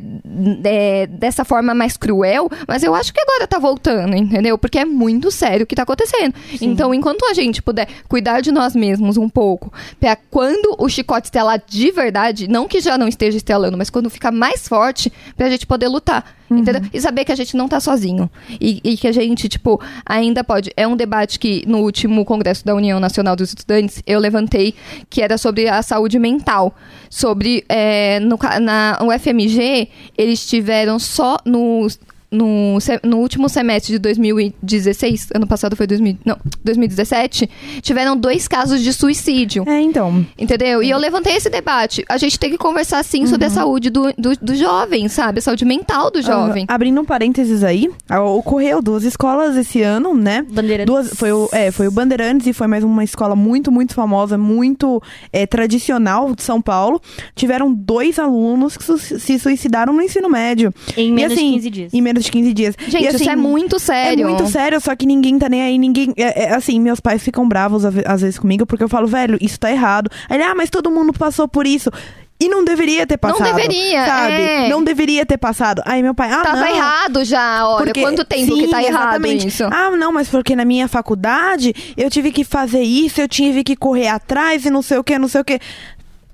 [0.64, 4.56] é, dessa forma mais cruel, mas eu acho que agora tá voltando, entendeu?
[4.56, 6.36] Porque é muito sério o que tá acontecendo.
[6.62, 11.26] Então, enquanto a gente puder cuidar de nós mesmos um pouco, pra quando o chicote
[11.26, 15.50] estelar de verdade, não que já não esteja estelando, mas quando ficar mais forte, pra
[15.50, 16.36] gente poder lutar.
[16.50, 16.82] Entendeu?
[16.94, 18.30] E saber que a gente não tá sozinho.
[18.62, 20.72] E, e que a gente, tipo, ainda pode.
[20.78, 24.76] É um debate que no último Congresso da União Nacional dos Estudantes eu levantei,
[25.10, 26.76] que era sobre a saúde mental.
[27.10, 27.66] Sobre.
[27.68, 31.88] é, no, na UFMG, eles tiveram só no.
[32.32, 37.50] No, no último semestre de 2016, ano passado foi 2000, não, 2017,
[37.82, 39.64] tiveram dois casos de suicídio.
[39.68, 40.26] É, então.
[40.38, 40.82] Entendeu?
[40.84, 42.04] E eu levantei esse debate.
[42.10, 43.28] A gente tem que conversar, sim, Uhum.
[43.28, 45.40] sobre a saúde do, do, do jovem, sabe?
[45.40, 46.66] A saúde mental do jovem.
[46.68, 50.46] Ah, abrindo um parênteses aí, ah, ocorreu duas escolas esse ano, né?
[50.50, 50.86] Bandeirantes.
[50.86, 54.38] Duas, foi, o, é, foi o Bandeirantes e foi mais uma escola muito, muito famosa,
[54.38, 57.02] muito é, tradicional de São Paulo.
[57.36, 60.74] Tiveram dois alunos que su- se suicidaram no ensino médio.
[60.98, 61.94] Em E, menos assim, de 15 dias.
[61.94, 62.76] Em menos de 15 dias.
[62.88, 64.26] Gente, E, assim, isso é muito sério.
[64.26, 66.14] É muito sério, só que ninguém tá nem aí, ninguém.
[66.18, 69.08] é- é, assim, meus pais ficam bravos às ve- às vezes comigo, porque eu falo,
[69.08, 70.10] velho, isso tá errado.
[70.30, 71.90] Aí ele, ah, mas todo mundo passou por isso.
[72.38, 73.56] E não deveria ter Não passado.
[73.56, 74.34] deveria, Sabe?
[74.34, 74.68] é.
[74.70, 75.82] Não deveria ter passado.
[75.86, 76.68] Aí meu pai, ah, Tava não.
[76.68, 77.86] errado já, olha.
[77.86, 79.48] Porque- Quanto tempo sim, que tá errado exatamente.
[79.48, 79.64] isso?
[79.72, 83.74] Ah, não, mas porque na minha faculdade eu tive que fazer isso, eu tive que
[83.74, 85.60] correr atrás e não sei o que, não sei o que.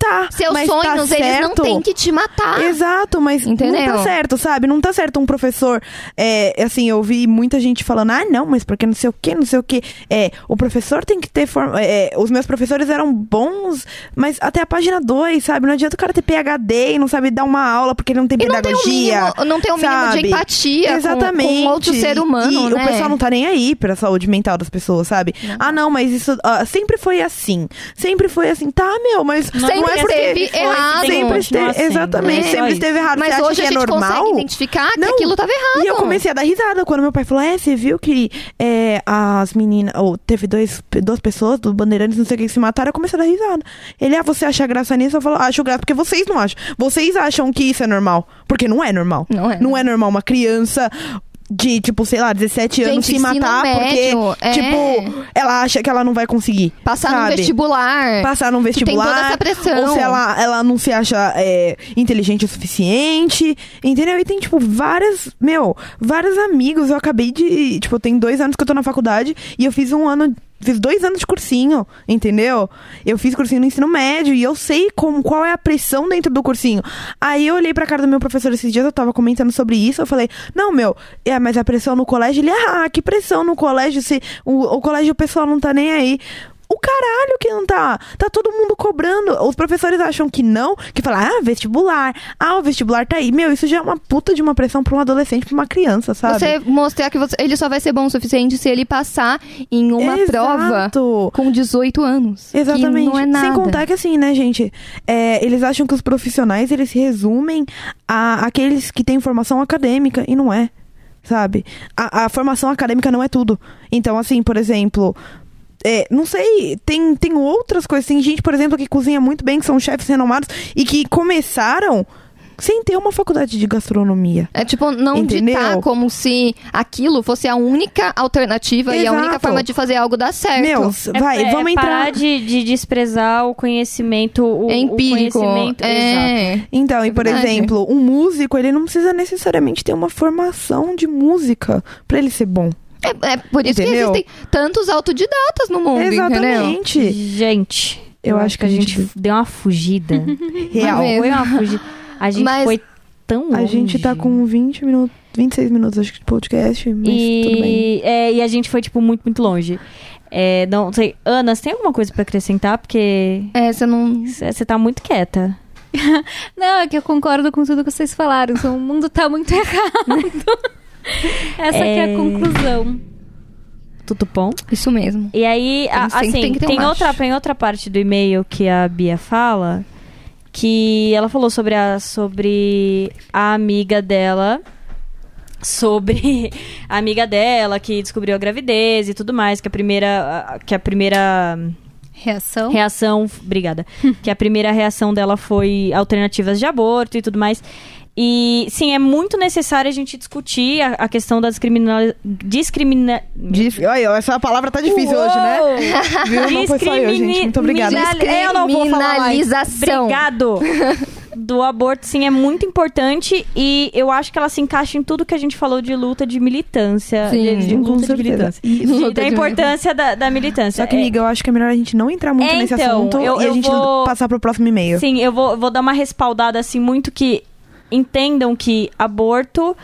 [0.01, 2.59] Tá, Seus mas tá sonhos, eles não têm que te matar.
[2.61, 3.79] Exato, mas Entendeu?
[3.85, 4.65] não tá certo, sabe?
[4.65, 5.81] Não tá certo um professor.
[6.17, 9.35] É, assim, eu vi muita gente falando, ah, não, mas porque não sei o que,
[9.35, 9.81] não sei o que.
[10.09, 11.45] É, o professor tem que ter.
[11.45, 13.85] Forma, é, os meus professores eram bons,
[14.15, 15.65] mas até a página 2, sabe?
[15.67, 18.27] Não adianta o cara ter PHD e não sabe dar uma aula porque ele não
[18.27, 19.21] tem E não tem um pedagogia.
[19.21, 21.63] mínimo, não tem um mínimo de empatia com- Exatamente.
[21.63, 22.83] com, outro ser humano, e né?
[22.83, 25.33] o pessoal não tá nem aí pra saúde mental das pessoas, sabe?
[25.59, 27.67] Ah, não, mas isso ah, sempre foi assim.
[27.95, 28.71] Sempre foi assim.
[28.71, 31.05] Tá, meu, mas não, Sempre é porque esteve errado.
[31.05, 32.51] Sempre esteve, sendo, exatamente, né?
[32.51, 33.19] Sempre esteve errado.
[33.19, 34.13] Mas Você acha hoje que a é gente normal?
[34.13, 35.09] consegue identificar que Não.
[35.09, 35.83] aquilo tava errado.
[35.83, 39.01] E eu comecei a dar risada quando meu pai falou: É, você viu que é,
[39.05, 39.93] as meninas.
[39.95, 42.89] Ou teve dois, duas pessoas do Bandeirantes, não sei o que, que se mataram.
[42.89, 43.63] Eu comecei a dar risada.
[43.99, 45.17] Ele, ah, você acha graça nisso?
[45.17, 46.57] Eu falo, acho graça porque vocês não acham.
[46.77, 48.27] Vocês acham que isso é normal.
[48.47, 49.25] Porque não é normal.
[49.29, 49.59] Não é.
[49.59, 50.89] Não é normal uma criança.
[51.53, 54.51] De, tipo, sei lá, 17 anos Gente, se ensino matar porque, é.
[54.51, 56.71] tipo, ela acha que ela não vai conseguir.
[56.81, 57.35] Passar no sabe?
[57.35, 58.21] vestibular.
[58.23, 59.05] passar num tem vestibular.
[59.05, 59.81] toda essa pressão.
[59.81, 63.57] Ou se ela, ela não se acha é, inteligente o suficiente.
[63.83, 64.17] Entendeu?
[64.17, 65.29] E tem, tipo, várias.
[65.39, 66.89] Meu, vários amigos.
[66.89, 67.79] Eu acabei de.
[67.81, 70.33] Tipo, tem dois anos que eu tô na faculdade e eu fiz um ano.
[70.61, 72.69] Fiz dois anos de cursinho, entendeu?
[73.05, 76.31] Eu fiz cursinho no ensino médio e eu sei como, qual é a pressão dentro
[76.31, 76.81] do cursinho.
[77.19, 80.01] Aí eu olhei pra cara do meu professor esses dias, eu tava comentando sobre isso.
[80.01, 80.95] Eu falei, não, meu,
[81.25, 84.81] é, mas a pressão no colégio, ele, ah, que pressão no colégio, se o, o
[84.81, 86.19] colégio o pessoal não tá nem aí.
[86.73, 87.99] O caralho que não tá.
[88.17, 89.33] Tá todo mundo cobrando.
[89.43, 92.15] Os professores acham que não, que falam, ah, vestibular.
[92.39, 93.31] Ah, o vestibular tá aí.
[93.31, 96.13] Meu, isso já é uma puta de uma pressão pra um adolescente, pra uma criança,
[96.13, 96.39] sabe?
[96.39, 99.91] Você mostrar que você- ele só vai ser bom o suficiente se ele passar em
[99.91, 101.31] uma prova Exato.
[101.33, 102.53] com 18 anos.
[102.55, 103.05] Exatamente.
[103.09, 103.45] Não é nada.
[103.47, 104.71] Sem contar que assim, né, gente?
[105.05, 107.65] é, eles acham que os profissionais eles se resumem
[108.07, 110.69] a aqueles que têm formação acadêmica e não é.
[111.23, 111.63] Sabe?
[111.95, 113.59] A, a formação acadêmica não é tudo.
[113.91, 115.15] Então, assim, por exemplo.
[115.83, 118.05] É, não sei, tem, tem outras coisas.
[118.05, 122.05] Tem gente, por exemplo, que cozinha muito bem, que são chefes renomados e que começaram
[122.57, 124.47] sem ter uma faculdade de gastronomia.
[124.53, 125.55] É tipo, não Entendeu?
[125.55, 129.47] ditar como se aquilo fosse a única alternativa e a única Exato.
[129.47, 130.61] forma de fazer algo dar certo.
[130.61, 130.83] Meu,
[131.15, 131.81] É- vai, é vamos entrar.
[131.87, 135.39] parar de, de desprezar o conhecimento, o, é o empírico.
[135.39, 135.81] conhecimento.
[135.83, 135.87] Exato.
[135.89, 136.61] é.
[136.71, 137.47] Então, e É por verdade.
[137.47, 142.45] exemplo, um músico, ele não precisa necessariamente ter uma formação de música pra ele ser
[142.45, 142.69] bom.
[143.03, 144.11] É, é por isso Entendeu?
[144.11, 146.25] que existem tantos autodidatas no mundo, entendeu?
[146.27, 147.11] Exatamente.
[147.11, 150.23] Gente, Eu acho que a gente- deu uma fugida.
[150.71, 150.97] Real.
[150.97, 151.81] Foi uma fugida.
[152.19, 152.79] A gente Mas- foi
[153.25, 153.55] tão longe.
[153.63, 157.97] A gente tá com 20 minutos, 26 minutos, acho que, de podcast, mas tudo bem.
[157.97, 159.79] E, é, e a gente foi, tipo, muito, muito longe.
[160.29, 161.15] É, não sei.
[161.25, 162.77] Ana, você tem alguma coisa pra acrescentar?
[162.77, 164.25] Porque É, você não.
[164.25, 165.57] você tá muito quieta.
[166.55, 168.55] Não, é que eu concordo com tudo que vocês falaram.
[168.63, 170.41] O mundo tá muito errado.
[171.57, 172.13] Essa que é É.
[172.13, 172.99] a conclusão.
[174.05, 174.49] Tudo bom?
[174.71, 175.29] Isso mesmo.
[175.33, 178.87] E aí, a- assim, tem tem, um outra, tem outra parte do e-mail que a
[178.87, 179.85] Bia fala,
[180.51, 184.59] que ela falou sobre a, sobre a amiga dela,
[185.61, 186.51] sobre
[186.89, 190.79] a amiga dela que descobriu a gravidez e tudo mais, que a primeira, que a
[190.79, 191.57] primeira
[192.11, 192.71] Reação?
[192.71, 193.85] reação, obrigada,
[194.21, 197.63] que a primeira reação dela foi alternativas de aborto e tudo mais.
[198.15, 202.13] E sim, é muito necessário a gente discutir a, a questão da discrimina...
[202.23, 203.21] discrimina...
[203.35, 203.83] Dif...
[203.85, 205.59] Olha, essa palavra tá difícil hoje, né?
[206.27, 206.51] Viu?
[206.51, 207.41] Não foi só eu, gente.
[207.43, 207.95] Muito obrigada.
[207.95, 209.47] Discrimini- Eu não vou falar mais.
[209.51, 210.59] Obrigado.
[211.33, 215.25] Do aborto, sim, é muito importante e eu acho que ela se encaixa em tudo
[215.25, 217.29] que a gente falou de luta de militância.
[217.29, 218.23] Sim, de, de luta de certeza.
[218.29, 218.59] militância.
[218.63, 220.83] E- De- Luta da de importância da, da militância.
[220.83, 222.57] Só que, É- amiga, eu acho que é melhor a gente não entrar muito É,
[222.57, 224.99] nesse então, assunto eu- e eu a gente vou- passar pro próximo e-mail.
[224.99, 227.43] Sim, eu vou, vou dar uma respaldada assim muito que
[227.91, 229.75] entendam que aborto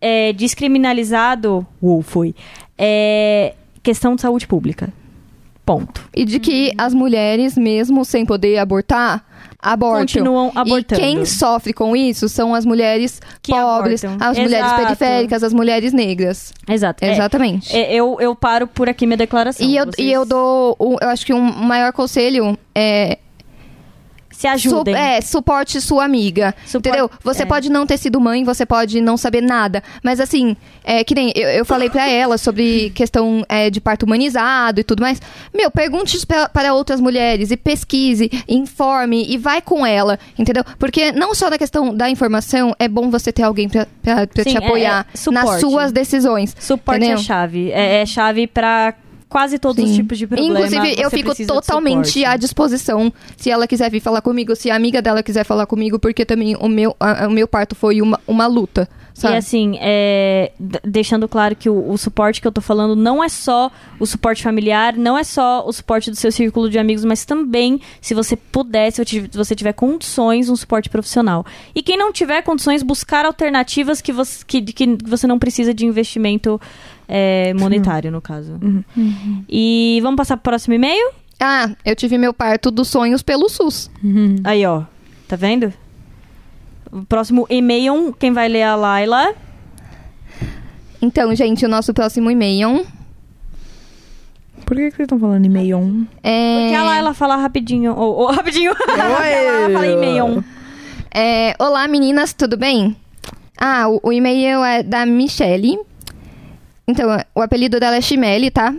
[0.00, 2.34] é descriminalizado, ou foi,
[2.78, 4.92] é questão de saúde pública.
[5.66, 6.02] Ponto.
[6.14, 9.24] E de que as mulheres, mesmo sem poder abortar,
[9.58, 10.00] abortam.
[10.00, 11.00] Continuam abortando.
[11.00, 14.28] E quem sofre com isso são as mulheres Que pobres, abortam.
[14.28, 14.82] as mulheres Exato.
[14.82, 16.52] periféricas, as mulheres negras.
[16.68, 17.02] Exato.
[17.02, 17.74] É- Exatamente.
[17.74, 19.66] é, eu, eu paro por aqui minha declaração.
[19.66, 23.16] e, eu, Vocês e eu dou, eu acho que um maior conselho é
[24.36, 24.94] Se ajudem.
[24.94, 26.54] Su- é, suporte sua amiga.
[26.66, 27.10] Supor- Entendeu?
[27.22, 27.46] Você é.
[27.46, 29.82] pode não ter sido mãe, você pode não saber nada.
[30.02, 34.04] Mas assim, é que nem eu, eu falei pra ela sobre questão é, de parto
[34.04, 35.20] humanizado e tudo mais.
[35.54, 40.64] Meu, pergunte pra- para outras mulheres e pesquise, informe e vai com ela, entendeu?
[40.78, 43.78] Porque não só na questão da informação, é bom você ter alguém Sim,
[44.44, 46.54] te é- apoiar é nas suas decisões.
[46.58, 47.18] Suporte entendeu?
[47.18, 47.70] é chave.
[47.70, 48.94] É, é chave pra
[49.34, 49.96] quase todos os Sim.
[49.96, 50.60] tipos de problema.
[50.60, 55.02] Inclusive, eu fico totalmente à disposição se ela quiser vir falar comigo, se a amiga
[55.02, 58.46] dela quiser falar comigo, porque também o meu, a- o meu parto foi uma, uma
[58.46, 59.34] luta, sabe?
[59.34, 60.52] E assim, é,
[60.84, 64.40] deixando claro que o, o suporte que eu tô falando não é só o suporte
[64.40, 68.36] familiar, não é só o suporte do seu círculo de amigos, mas também, se você
[68.36, 71.44] puder, se você tiver condições, um suporte profissional.
[71.74, 75.84] E quem não tiver condições, buscar alternativas que você, que, que você não precisa de
[75.84, 76.60] investimento
[77.16, 78.58] é, monetário, no caso.
[79.48, 81.12] E vamos passar pro próximo e-mail?
[81.38, 83.88] Ah, eu tive meu parto dos sonhos pelo SUS.
[84.42, 84.82] Aí, ó.
[85.28, 85.72] Tá vendo?
[86.90, 89.34] O próximo e-mail, quem vai ler é a Laila.
[91.00, 92.84] Então, gente, o nosso próximo e-mail
[94.64, 96.06] Por que, que vocês estão falando e-mail?
[96.22, 96.60] é...
[96.62, 97.94] Porque a Laila fala rapidinho.
[97.94, 98.74] Ou, ou rapidinho.
[98.74, 100.44] Porque a Laila fala e-mail.
[101.14, 102.96] é, Olá, meninas, tudo bem?
[103.58, 105.78] Ah, o, o e-mail é da Michelle.
[106.86, 108.74] Então, o apelido dela é Chimele, tá?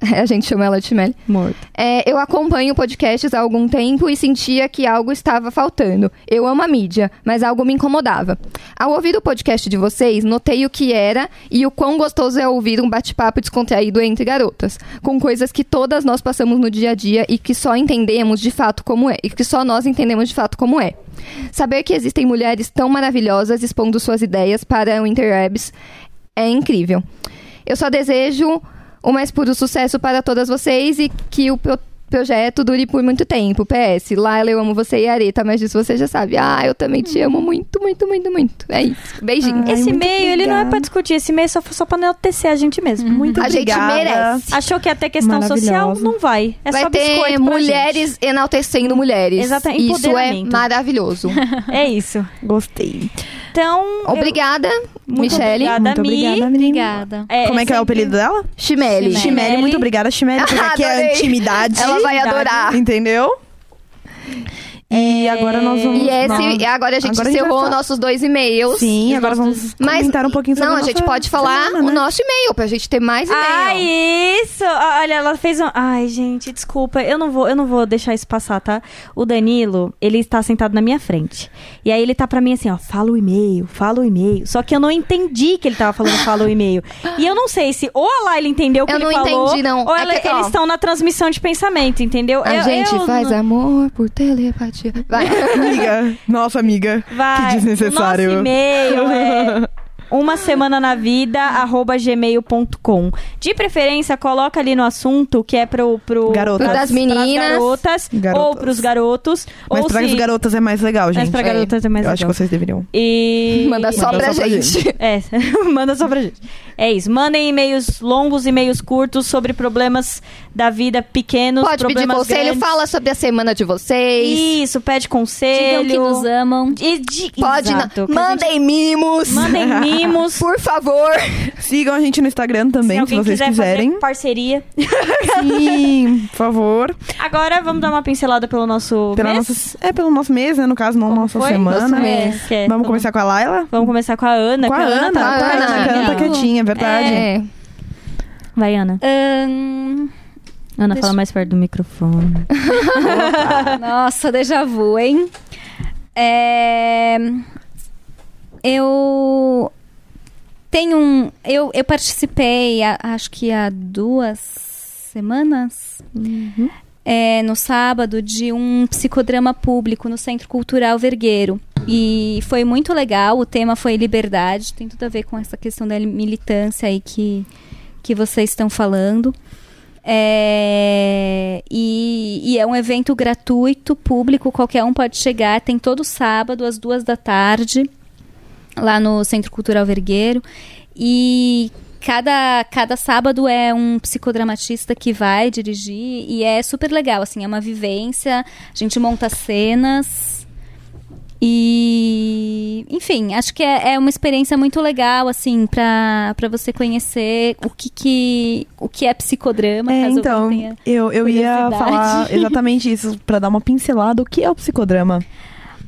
[0.16, 1.14] A gente chama ela de Chimele.
[1.26, 1.56] Morto.
[1.76, 6.10] É, eu acompanho podcasts há algum tempo e sentia que algo estava faltando.
[6.26, 8.38] Eu amo a mídia, mas algo me incomodava.
[8.78, 12.48] Ao ouvir o podcast de vocês, notei o que era e o quão gostoso é
[12.48, 16.94] ouvir um bate-papo descontraído entre garotas, com coisas que todas nós passamos no dia a
[16.94, 20.34] dia e que só entendemos de fato como é, e que só nós entendemos de
[20.34, 20.94] fato como é.
[21.50, 25.72] Saber que existem mulheres tão maravilhosas expondo suas ideias para o interwebs
[26.38, 27.02] é incrível.
[27.66, 28.60] Eu só desejo
[29.02, 31.78] o mais puro sucesso para todas vocês e que o pro-
[32.10, 33.66] projeto dure por muito tempo.
[33.66, 36.38] PS, Laila, eu amo você e Areta, mas disso você já sabe.
[36.38, 38.64] Ah, eu também te amo muito, muito, muito, muito.
[38.70, 39.22] É isso.
[39.22, 39.62] Beijinho.
[39.66, 40.70] Ai, Esse e-mail, ele não é obrigada.
[40.70, 41.12] pra discutir.
[41.14, 43.10] Esse e-mail é só, só pra enaltecer a gente mesmo.
[43.10, 43.94] Muito a gente obrigada.
[43.94, 44.54] merece.
[44.54, 45.94] Achou que ia ter questão social?
[45.96, 46.56] Não vai.
[46.64, 49.44] É Vai só ter biscoito pra mulheres enaltecendo mulheres.
[49.44, 51.28] Exatamente, Isso é maravilhoso.
[51.28, 51.48] gente.
[51.70, 52.26] É isso.
[52.42, 53.10] Gostei.
[53.58, 53.84] Então.
[54.06, 54.68] eu- Obrigada,
[55.06, 55.64] Muito Michele.
[55.68, 56.08] obrigada, Muito Mi.
[56.28, 56.68] obrigada, menina.
[57.02, 57.26] Obrigada.
[57.48, 58.44] Como é que é o sempre- apelido dela?
[58.56, 59.16] Chimele.
[59.16, 59.56] Chimele.
[59.56, 61.82] Muito obrigada, Chimele, porque aqui é intimidade.
[61.82, 62.74] Ela vai adorar.
[62.74, 63.30] Entendeu?
[64.90, 66.02] E agora nós vamos...
[66.02, 68.78] E esse, nós- agora a gente agora encerrou nossos dois e-mails.
[68.78, 71.86] Sim, agora vamos Mas comentar um pouquinho sobre Não, a gente pode falar semana, o
[71.88, 71.92] né?
[71.92, 73.44] nosso e-mail, pra gente ter mais e-mail.
[73.46, 73.74] Ah,
[74.42, 74.64] isso!
[74.64, 75.68] Olha, ela fez um.
[75.74, 77.02] Ai, gente, desculpa.
[77.02, 78.80] Eu não vou, eu não vou deixar isso passar, tá?
[79.14, 81.50] O Danilo, ele está sentado na minha frente.
[81.84, 84.46] E aí ele tá pra mim assim, ó, fala o e-mail, fala o e-mail.
[84.46, 86.82] Só que eu não entendi que ele tava falando fala o e-mail.
[87.18, 89.46] E eu não sei se ou a Laila entendeu o que Eu ele não falou,
[89.48, 89.84] entendi, não.
[89.84, 92.42] ou É ela- que, eles estão na transmissão de pensamento, entendeu?
[92.42, 94.77] A Eu- gente eu faz não- amor por telepatia.
[95.08, 95.26] Vai.
[95.54, 97.48] Amiga, nossa amiga, Vai.
[97.50, 98.28] que desnecessário.
[98.28, 99.68] Nosso e-mail é
[100.10, 103.10] uma semana na vida arroba gmail.com.
[103.40, 106.68] De preferência, coloca ali no assunto que é pro, pro Garotas.
[106.68, 107.32] Das meninas.
[107.34, 108.46] garotas, Garotas.
[108.46, 109.46] ou pros garotos.
[109.70, 110.06] Mas ou pra se...
[110.06, 111.22] as garotas é mais legal, gente.
[111.22, 112.30] Mas pra garotas é mais Eu acho legal.
[112.32, 112.86] que vocês deveriam.
[112.92, 113.66] E...
[113.68, 114.94] Manda só Manda pra só pra gente.
[114.98, 115.20] É,
[115.70, 116.40] manda só pra gente.
[116.76, 117.10] É isso.
[117.10, 120.22] Mandem e-mails longos, e-mails curtos sobre problemas
[120.54, 122.60] da vida pequenos, Pode pedir problemas conselho, grandes.
[122.60, 124.38] fala sobre a semana de vocês.
[124.38, 125.84] Isso, pede conselho.
[125.86, 126.74] Digam que nos amam.
[126.80, 127.68] E de- Pode.
[127.72, 129.28] Exato, na- Mandem mimos.
[129.28, 129.97] gente- Mandem mimos.
[130.38, 131.10] Por favor.
[131.58, 133.88] Sigam a gente no Instagram também, se, alguém vocês quiser quiserem.
[133.90, 134.64] fazer parceria.
[135.40, 136.96] Sim, por favor.
[137.18, 139.48] Agora vamos dar uma pincelada pelo nosso Pela mês.
[139.48, 140.66] nossa, é pelo nosso mês, né?
[140.66, 141.48] No caso, não Como nossa foi?
[141.48, 141.80] semana.
[141.88, 143.66] Nosso mês, que é- Vamos começar com a Laila?
[143.70, 144.68] Vamos começar com a Ana.
[144.68, 145.92] Com a que Ana, tá, tá, a a Ana.
[145.92, 147.08] Ana tá quietinha, é verdade.
[147.08, 147.42] É.
[148.56, 148.98] Vai, Ana.
[149.02, 150.08] Ahn,
[150.76, 152.46] Ana, Deixa- fala mais perto do microfone.
[153.80, 155.28] nossa, déjà vu, hein?
[156.14, 157.18] É,
[158.64, 159.70] eu
[160.70, 161.30] tenho um.
[161.44, 166.00] Eu, eu participei, a- acho que há duas semanas,
[167.04, 171.60] é, no sábado, de um psicodrama público no Centro Cultural Vergueiro.
[171.86, 175.88] E foi muito legal, o tema foi liberdade, tem tudo a ver com essa questão
[175.88, 177.46] da militância aí que,
[178.02, 179.34] que vocês estão falando.
[180.04, 185.60] É, e, e é um evento gratuito, público, qualquer um pode chegar.
[185.60, 187.88] Tem todo sábado, às duas da tarde,
[188.80, 190.42] lá no Centro Cultural Vergueiro.
[190.94, 191.70] E
[192.00, 196.24] cada, cada sábado é um psicodramatista que vai dirigir.
[196.28, 198.40] E é super legal, assim, é uma vivência.
[198.40, 200.38] A gente monta cenas.
[201.40, 207.56] E, enfim, acho que é, é uma experiência muito legal, assim, pra, pra você conhecer
[207.64, 209.92] o que, que, o que é psicodrama.
[209.92, 210.50] É, então,
[210.84, 214.20] eu, eu ia falar exatamente isso, pra dar uma pincelada.
[214.20, 215.20] O que é o psicodrama?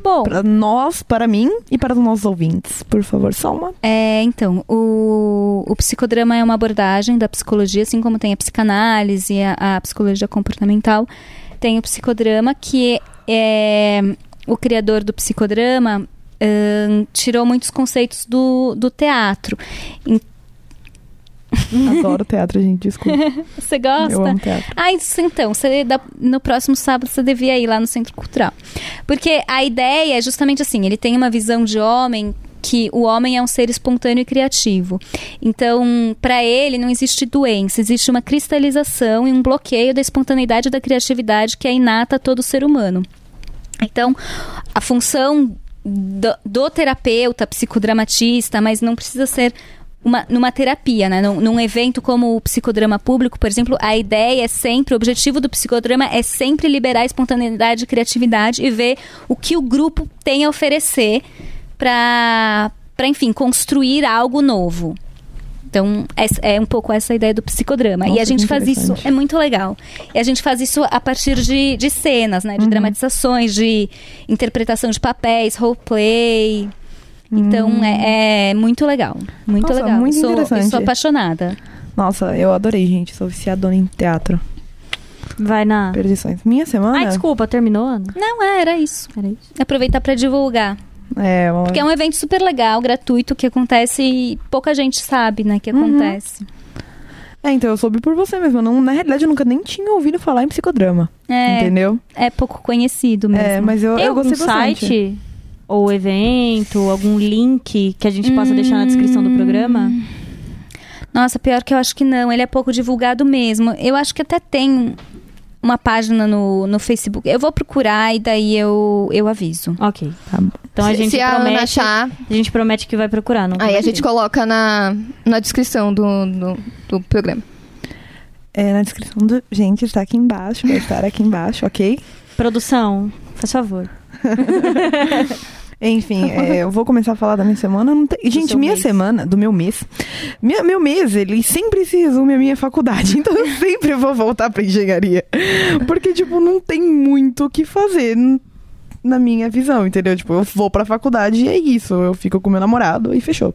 [0.02, 2.82] Bom, Pra nós, para mim e para os nossos ouvintes.
[2.82, 3.74] Por favor, só uma.
[3.82, 9.42] É, então, o, o psicodrama é uma abordagem da psicologia, assim como tem a psicanálise
[9.42, 11.06] a, a psicologia comportamental.
[11.58, 14.00] Tem o psicodrama, que é,
[14.46, 16.08] o criador do psicodrama
[17.12, 19.58] tirou muitos conceitos do, do teatro.
[21.98, 23.18] Adoro teatro, gente, desculpa.
[23.58, 24.12] Você gosta?
[24.12, 24.72] Eu amo teatro.
[24.76, 25.54] Ah, isso então.
[25.54, 25.86] Você,
[26.18, 28.52] no próximo sábado você devia ir lá no Centro Cultural.
[29.06, 33.36] Porque a ideia é justamente assim: ele tem uma visão de homem que o homem
[33.36, 35.00] é um ser espontâneo e criativo.
[35.40, 40.70] Então, para ele não existe doença, existe uma cristalização e um bloqueio da espontaneidade e
[40.70, 43.02] da criatividade que é inata a todo ser humano.
[43.82, 44.14] Então,
[44.74, 49.54] a função do, do terapeuta, psicodramatista, mas não precisa ser
[50.02, 51.20] uma, numa terapia, né?
[51.20, 55.40] Num, num evento como o psicodrama público, por exemplo, a ideia é sempre, o objetivo
[55.40, 58.96] do psicodrama é sempre liberar a espontaneidade e criatividade e ver
[59.28, 61.22] o que o grupo tem a oferecer
[61.76, 62.70] para,
[63.04, 64.94] enfim, construir algo novo.
[65.66, 68.04] Então, essa- é um pouco essa a ideia do psicodrama.
[68.06, 69.76] e Nossa, a gente faz isso, é muito legal.
[70.12, 72.56] E a gente faz isso a partir de, de cenas, né?
[72.58, 72.70] De Uhum.
[72.70, 73.88] dramatizações, de
[74.28, 76.68] interpretação de papéis, roleplay.
[77.32, 79.16] Então, é, é muito legal.
[79.46, 79.68] Muito Hum.
[79.70, 79.98] Nossa, legal.
[80.00, 80.70] muito eu sou, eu interessante.
[80.70, 81.56] sou apaixonada.
[81.96, 83.14] Nossa, eu adorei, gente.
[83.14, 84.40] Sou viciadona em teatro.
[85.38, 85.92] Vai na.
[85.92, 86.40] Perdições.
[86.44, 86.98] Minha semana?
[86.98, 88.04] Ai, desculpa, terminou, Ana?
[88.16, 89.08] Não, é, era isso.
[89.16, 89.52] Era isso.
[89.58, 90.76] Aproveitar para divulgar.
[91.16, 91.64] É, uma...
[91.64, 95.72] Porque é um evento super legal, gratuito, que acontece e pouca gente sabe, né, que
[95.72, 95.80] Uhum.
[95.96, 96.46] acontece.
[97.42, 98.58] é, então eu soube por você mesmo.
[98.58, 101.08] Eu Não, na realidade, eu nunca nem tinha ouvido falar em psicodrama.
[101.28, 101.98] É, Entendeu?
[102.14, 103.44] é pouco conhecido mesmo.
[103.44, 104.80] É, mas eu, eu algum gostei bastante.
[104.86, 105.18] site
[105.70, 109.92] ou evento, algum link que a gente possa deixar na descrição do programa?
[111.14, 112.32] Nossa, pior que eu acho que não.
[112.32, 113.70] Ele é pouco divulgado mesmo.
[113.78, 114.96] Eu acho que até tem
[115.62, 117.28] uma página no, no Facebook.
[117.28, 119.76] Eu vou procurar e daí eu, eu aviso.
[119.78, 120.12] Ok.
[120.28, 120.50] Tá bom.
[120.72, 121.62] Então a se, gente se a promete.
[121.62, 125.94] Achar, A gente promete que vai procurar, não Aí a gente coloca na, na descrição
[125.94, 126.58] do, do,
[126.88, 127.42] do programa.
[128.52, 129.40] É, na descrição do.
[129.52, 130.66] Gente, está aqui embaixo.
[130.66, 131.96] Vai estar aqui embaixo, ok?
[132.36, 133.88] Produção, faz favor.
[135.82, 137.94] Enfim, é, eu vou começar a falar da minha semana.
[137.94, 138.82] Não tem- Gente, minha mês.
[138.82, 139.82] semana, do meu mês.
[140.42, 143.16] Minha, meu mês, ele sempre se resume à minha faculdade.
[143.18, 145.24] Então eu sempre vou voltar pra engenharia.
[145.86, 148.14] Porque, tipo, não tem muito o que fazer
[149.02, 150.14] na minha visão, entendeu?
[150.14, 151.94] Tipo, eu vou pra faculdade e é isso.
[151.94, 153.54] Eu fico com meu namorado e fechou.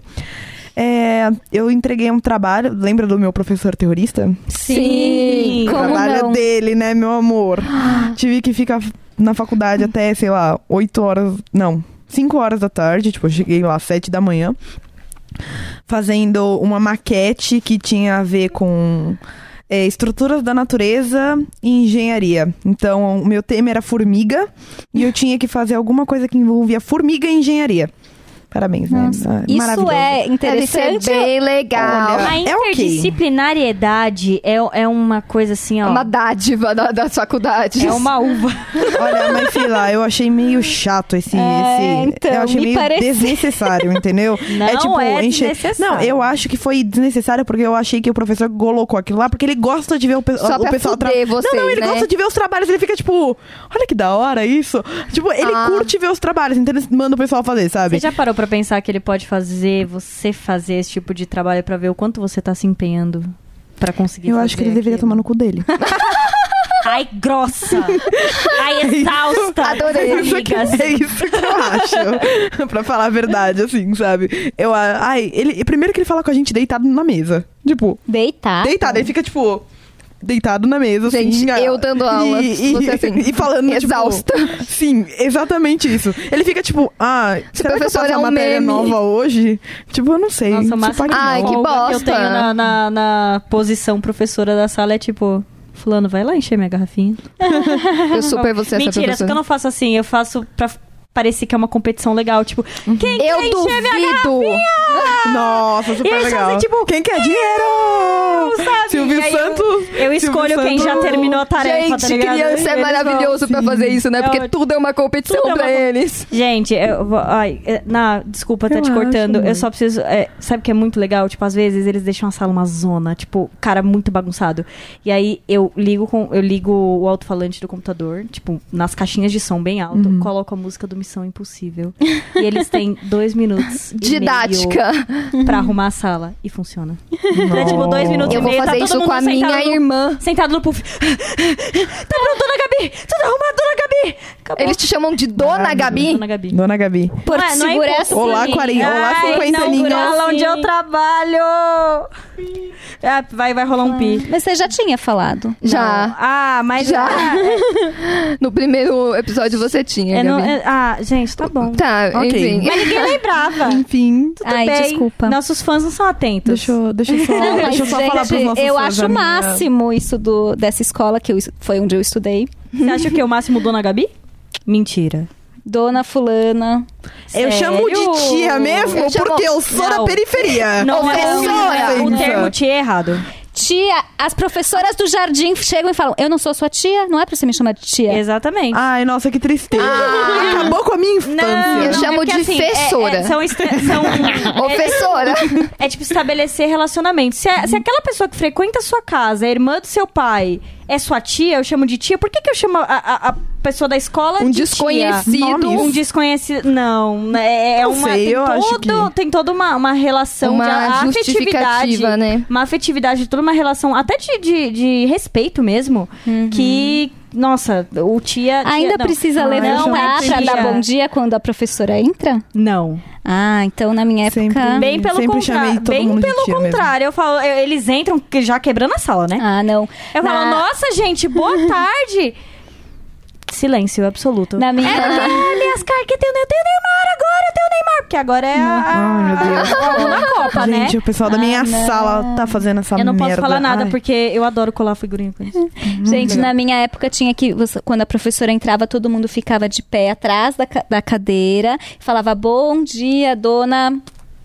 [0.76, 2.74] É, eu entreguei um trabalho.
[2.74, 4.36] Lembra do meu professor terrorista?
[4.48, 6.32] Sim, O como trabalho não?
[6.32, 7.60] dele, né, meu amor?
[8.18, 8.82] Tive que ficar
[9.18, 11.34] na faculdade até, sei lá, 8 horas.
[11.54, 11.84] Não,
[12.16, 13.11] 5 horas da tarde.
[13.11, 14.55] Tipo, eu cheguei lá às 7 da manhã.
[15.86, 19.16] Fazendo uma maquete que tinha a ver com
[19.70, 22.53] é, estruturas da natureza e engenharia.
[22.66, 24.47] Então, o meu tema era formiga.
[24.93, 27.89] E eu tinha que fazer alguma coisa que envolvia formiga e engenharia.
[28.56, 29.39] Parabéns, Nossa, né?
[29.41, 29.91] Ah, Isso maravilhoso.
[29.91, 31.03] é Deve interessante.
[31.03, 32.14] ser bem legal.
[32.16, 32.72] Olha, A é ok.
[32.72, 35.89] interdisciplinariedade é, é uma coisa assim, É ó.
[35.89, 37.84] uma dádiva da, das faculdades.
[37.84, 38.47] É uma uva.
[38.99, 41.36] Olha, mas sei lá, eu achei meio chato esse.
[41.36, 41.39] É,
[42.03, 44.39] esse então, eu achei me meio parece- desnecessário, entendeu?
[44.86, 45.76] Não é desnecessário.
[45.95, 49.30] Não, eu acho que foi desnecessário porque eu achei que o professor colocou aquilo lá
[49.30, 50.38] porque ele gosta de ver o, pe...
[50.38, 51.88] Só o pra pessoal vocês, Não, não, ele né?
[51.88, 53.36] gosta de ver os trabalhos, ele fica tipo,
[53.74, 54.82] olha que da hora isso.
[55.12, 55.68] Tipo, ele Ah.
[55.70, 57.95] curte ver os trabalhos, então ele manda o pessoal fazer, sabe?
[57.95, 61.64] Você já parou pra pensar que ele pode fazer você fazer esse tipo de trabalho
[61.64, 63.24] pra ver o quanto você tá se empenhando
[63.80, 65.02] pra conseguir Eu fazer acho que ele deveria aquilo?
[65.10, 65.64] tomar no cu dele.
[66.88, 67.84] Ai, grossa!
[68.62, 69.64] Ai, exausta!
[69.72, 70.12] Adorei.
[70.12, 70.80] É isso, que, Amigas.
[70.80, 72.68] é isso que eu acho.
[72.68, 74.54] pra falar a verdade, assim, sabe?
[74.56, 77.43] Eu, a- ai, ele, primeiro que ele fala com a gente deitado na mesa.
[77.68, 78.66] Tipo, Deitar.
[78.66, 79.00] deitado.
[79.00, 79.64] Ele fica, tipo,
[80.26, 81.64] deitado na mesa, Gente, assim.
[81.64, 84.34] eu dando aula, E, e, você assim, e falando, exausta.
[84.36, 84.64] tipo...
[84.66, 86.14] Sim, exatamente isso.
[86.32, 88.66] Ele fica tipo, ah, será que eu professor faço é um matéria meme.
[88.66, 89.60] nova hoje?
[89.92, 90.50] Tipo, eu não sei.
[90.52, 92.06] Nossa, Tipo, de Ai, que folga que eu bosta.
[92.06, 95.44] tenho na, na, na posição professora da sala é tipo...
[95.74, 97.16] Fulano, vai lá encher minha garrafinha.
[98.16, 99.34] Eu super vou ser essa Mentira, só que eu professora.
[99.36, 99.98] não faço assim.
[99.98, 100.70] Eu faço pra
[101.16, 102.43] parecer que é uma competição legal.
[102.45, 102.63] Tipo,
[102.99, 104.43] quem Eu quer duvido!
[105.34, 106.39] Nossa, E super eles legal.
[106.41, 108.55] fazem, tipo, Quem quer dinheiro?
[108.57, 108.89] sabe?
[108.89, 109.86] Silvio E eu- Santos.
[109.95, 112.36] Eu escolho quem já terminou a tarefa, Gente, tá ligado?
[112.36, 113.66] criança é maravilhoso pra sim.
[113.66, 114.20] fazer isso, né?
[114.20, 114.49] É Porque ótimo.
[114.49, 116.28] tudo é uma competição é uma pra eles.
[116.32, 117.18] Gente, eu vou.
[117.20, 119.38] Ai, é, na, desculpa estar Eu te acho, cortando.
[119.38, 119.47] amor.
[119.47, 120.01] eu só preciso.
[120.01, 121.28] é, sabe o que é muito legal?
[121.28, 124.66] Tipo, às vezes eles deixam a sala uma zona, tipo, cara, muito bagunçado.
[125.03, 126.30] E aí eu ligo com.
[126.32, 130.20] Eu ligo o alto-falante do computador, tipo, nas caixinhas de som bem alto, Uhum.
[130.20, 131.93] coloco a música do Missão Impossível.
[132.01, 133.93] e eles têm dois minutos.
[133.95, 134.91] Didática.
[135.45, 136.34] pra arrumar a sala.
[136.43, 136.97] E funciona.
[137.14, 139.47] É tipo, dois minutos Eu e vou meio, tá fazer todo isso com a minha
[139.47, 140.18] no- irmã.
[140.20, 140.82] Sentado no puff.
[140.82, 142.89] tá pronto, dona Gabi!
[142.89, 144.18] Tudo arrumado, dona Gabi!
[144.43, 144.64] Acabou.
[144.66, 146.14] Eles te chamam de Dona Gabi?
[146.14, 146.51] Dona Gabi.
[146.51, 147.12] Dona Gabi.
[147.26, 148.47] Por Não é- não é imposto essa Olá.
[148.47, 148.88] 40.
[148.88, 149.93] Olá, Ai, 50 não, linhas.
[149.93, 152.08] fala onde eu trabalho.
[153.01, 154.26] É, vai, vai rolar um pi.
[154.30, 155.56] Mas você já tinha falado.
[155.64, 156.08] Já.
[156.08, 156.16] Não.
[156.20, 157.06] Ah, mas Já.
[157.08, 157.36] Ah,
[158.39, 161.72] No primeiro episódio você tinha, é, não- é- ah, gente, tá bom.
[161.74, 162.28] Tá, Ok.
[162.30, 162.62] enfim.
[162.68, 163.74] Mas ninguém lembrava.
[163.74, 164.82] Enfim, Tudo Ai, bem.
[164.84, 165.30] desculpa.
[165.30, 166.46] Nossos fãs não são atentos.
[166.66, 168.86] deixa eu, deixa eu só, Não, mas, deixa eu só falar pros nossos eu fãs
[169.00, 172.48] acho o máximo isso do, dessa escola, que eu, foi onde eu estudei.
[172.74, 174.08] Você acha que é o máximo Dona Gabi?
[174.66, 175.28] Mentira.
[175.68, 176.86] Dona Fulana.
[177.34, 178.14] Eu chamo de Sério?
[178.30, 180.06] tia mesmo Eu chamo- porque eu sou da Não.
[180.06, 180.86] periferia.
[180.86, 182.04] Não é Professora.
[182.04, 183.20] o termo tia é errado.
[183.66, 187.26] Tia, as professoras do jardim chegam e falam: Eu não sou sua tia, não é
[187.26, 188.13] pra você me chamar de tia.
[188.16, 188.76] Exatamente.
[188.78, 189.84] Ai, nossa, que tristeza.
[189.84, 190.51] Ah.
[190.59, 191.43] Acabou com a minha infância.
[191.84, 193.18] Eu chamo porque, de assim, é- fessora.
[193.18, 195.34] é- são, são Professora.
[195.80, 197.36] É tipo estabelecer relacionamento.
[197.36, 200.98] Se, se aquela pessoa que frequenta a sua casa é irmã do seu pai, é
[201.00, 203.88] sua tia, eu chamo de tia, por que, que eu chamo a, a- a pessoa
[203.88, 205.32] da escola Um de desconhecido.
[205.60, 205.68] tia?
[205.70, 206.70] Um desconhecido.
[206.72, 208.10] Não, é, é Não uma.
[208.10, 211.98] sei, tem, eu acho todo, que- tem toda uma, uma relação Uma de afetividade.
[212.18, 212.46] né?
[212.50, 216.08] Uma afetividade, toda uma relação, até de, de, de respeito mesmo.
[216.52, 217.12] Que.
[217.36, 218.64] Nossa, o tia.
[218.64, 219.06] tia Ainda não.
[219.06, 220.42] precisa eu levantar tia.
[220.42, 222.40] dar bom dia quando a professora entra?
[222.54, 223.00] Não.
[223.24, 224.42] Ah, então na minha época.
[224.42, 224.80] Sempre.
[224.80, 225.82] Bem pelo Sempre chamei contrário.
[225.82, 226.72] todo Bem mundo de pelo tia mesmo.
[226.72, 227.06] contrário.
[227.06, 229.38] Eu falo, eu- eles entram que- já quebrando a sala, né?
[229.42, 229.88] Ah, não.
[230.14, 232.34] Eu Na- falo, nossa, gente, boa tarde.
[233.52, 234.58] Silêncio absoluto.
[234.58, 237.25] Na minha- É, aliás, cara, que tem, eu tenho agora, eu tenho Neymar.
[238.06, 239.74] Porque agora é a, Ai, meu Deus.
[239.74, 240.78] a, a, na Copa, né?
[240.82, 241.86] Gente, o pessoal da minha Ah, não.
[241.88, 243.41] sala tá fazendo essa Eu não posso merda.
[243.41, 243.89] falar nada, Ai.
[243.89, 245.70] porque eu adoro colar figurinha com isso.
[246.03, 247.51] Gente, na minha época tinha que.
[247.53, 252.03] você- quando a professora entrava, todo mundo ficava de pé atrás da, da cadeira e
[252.03, 253.99] falava: Bom dia, dona.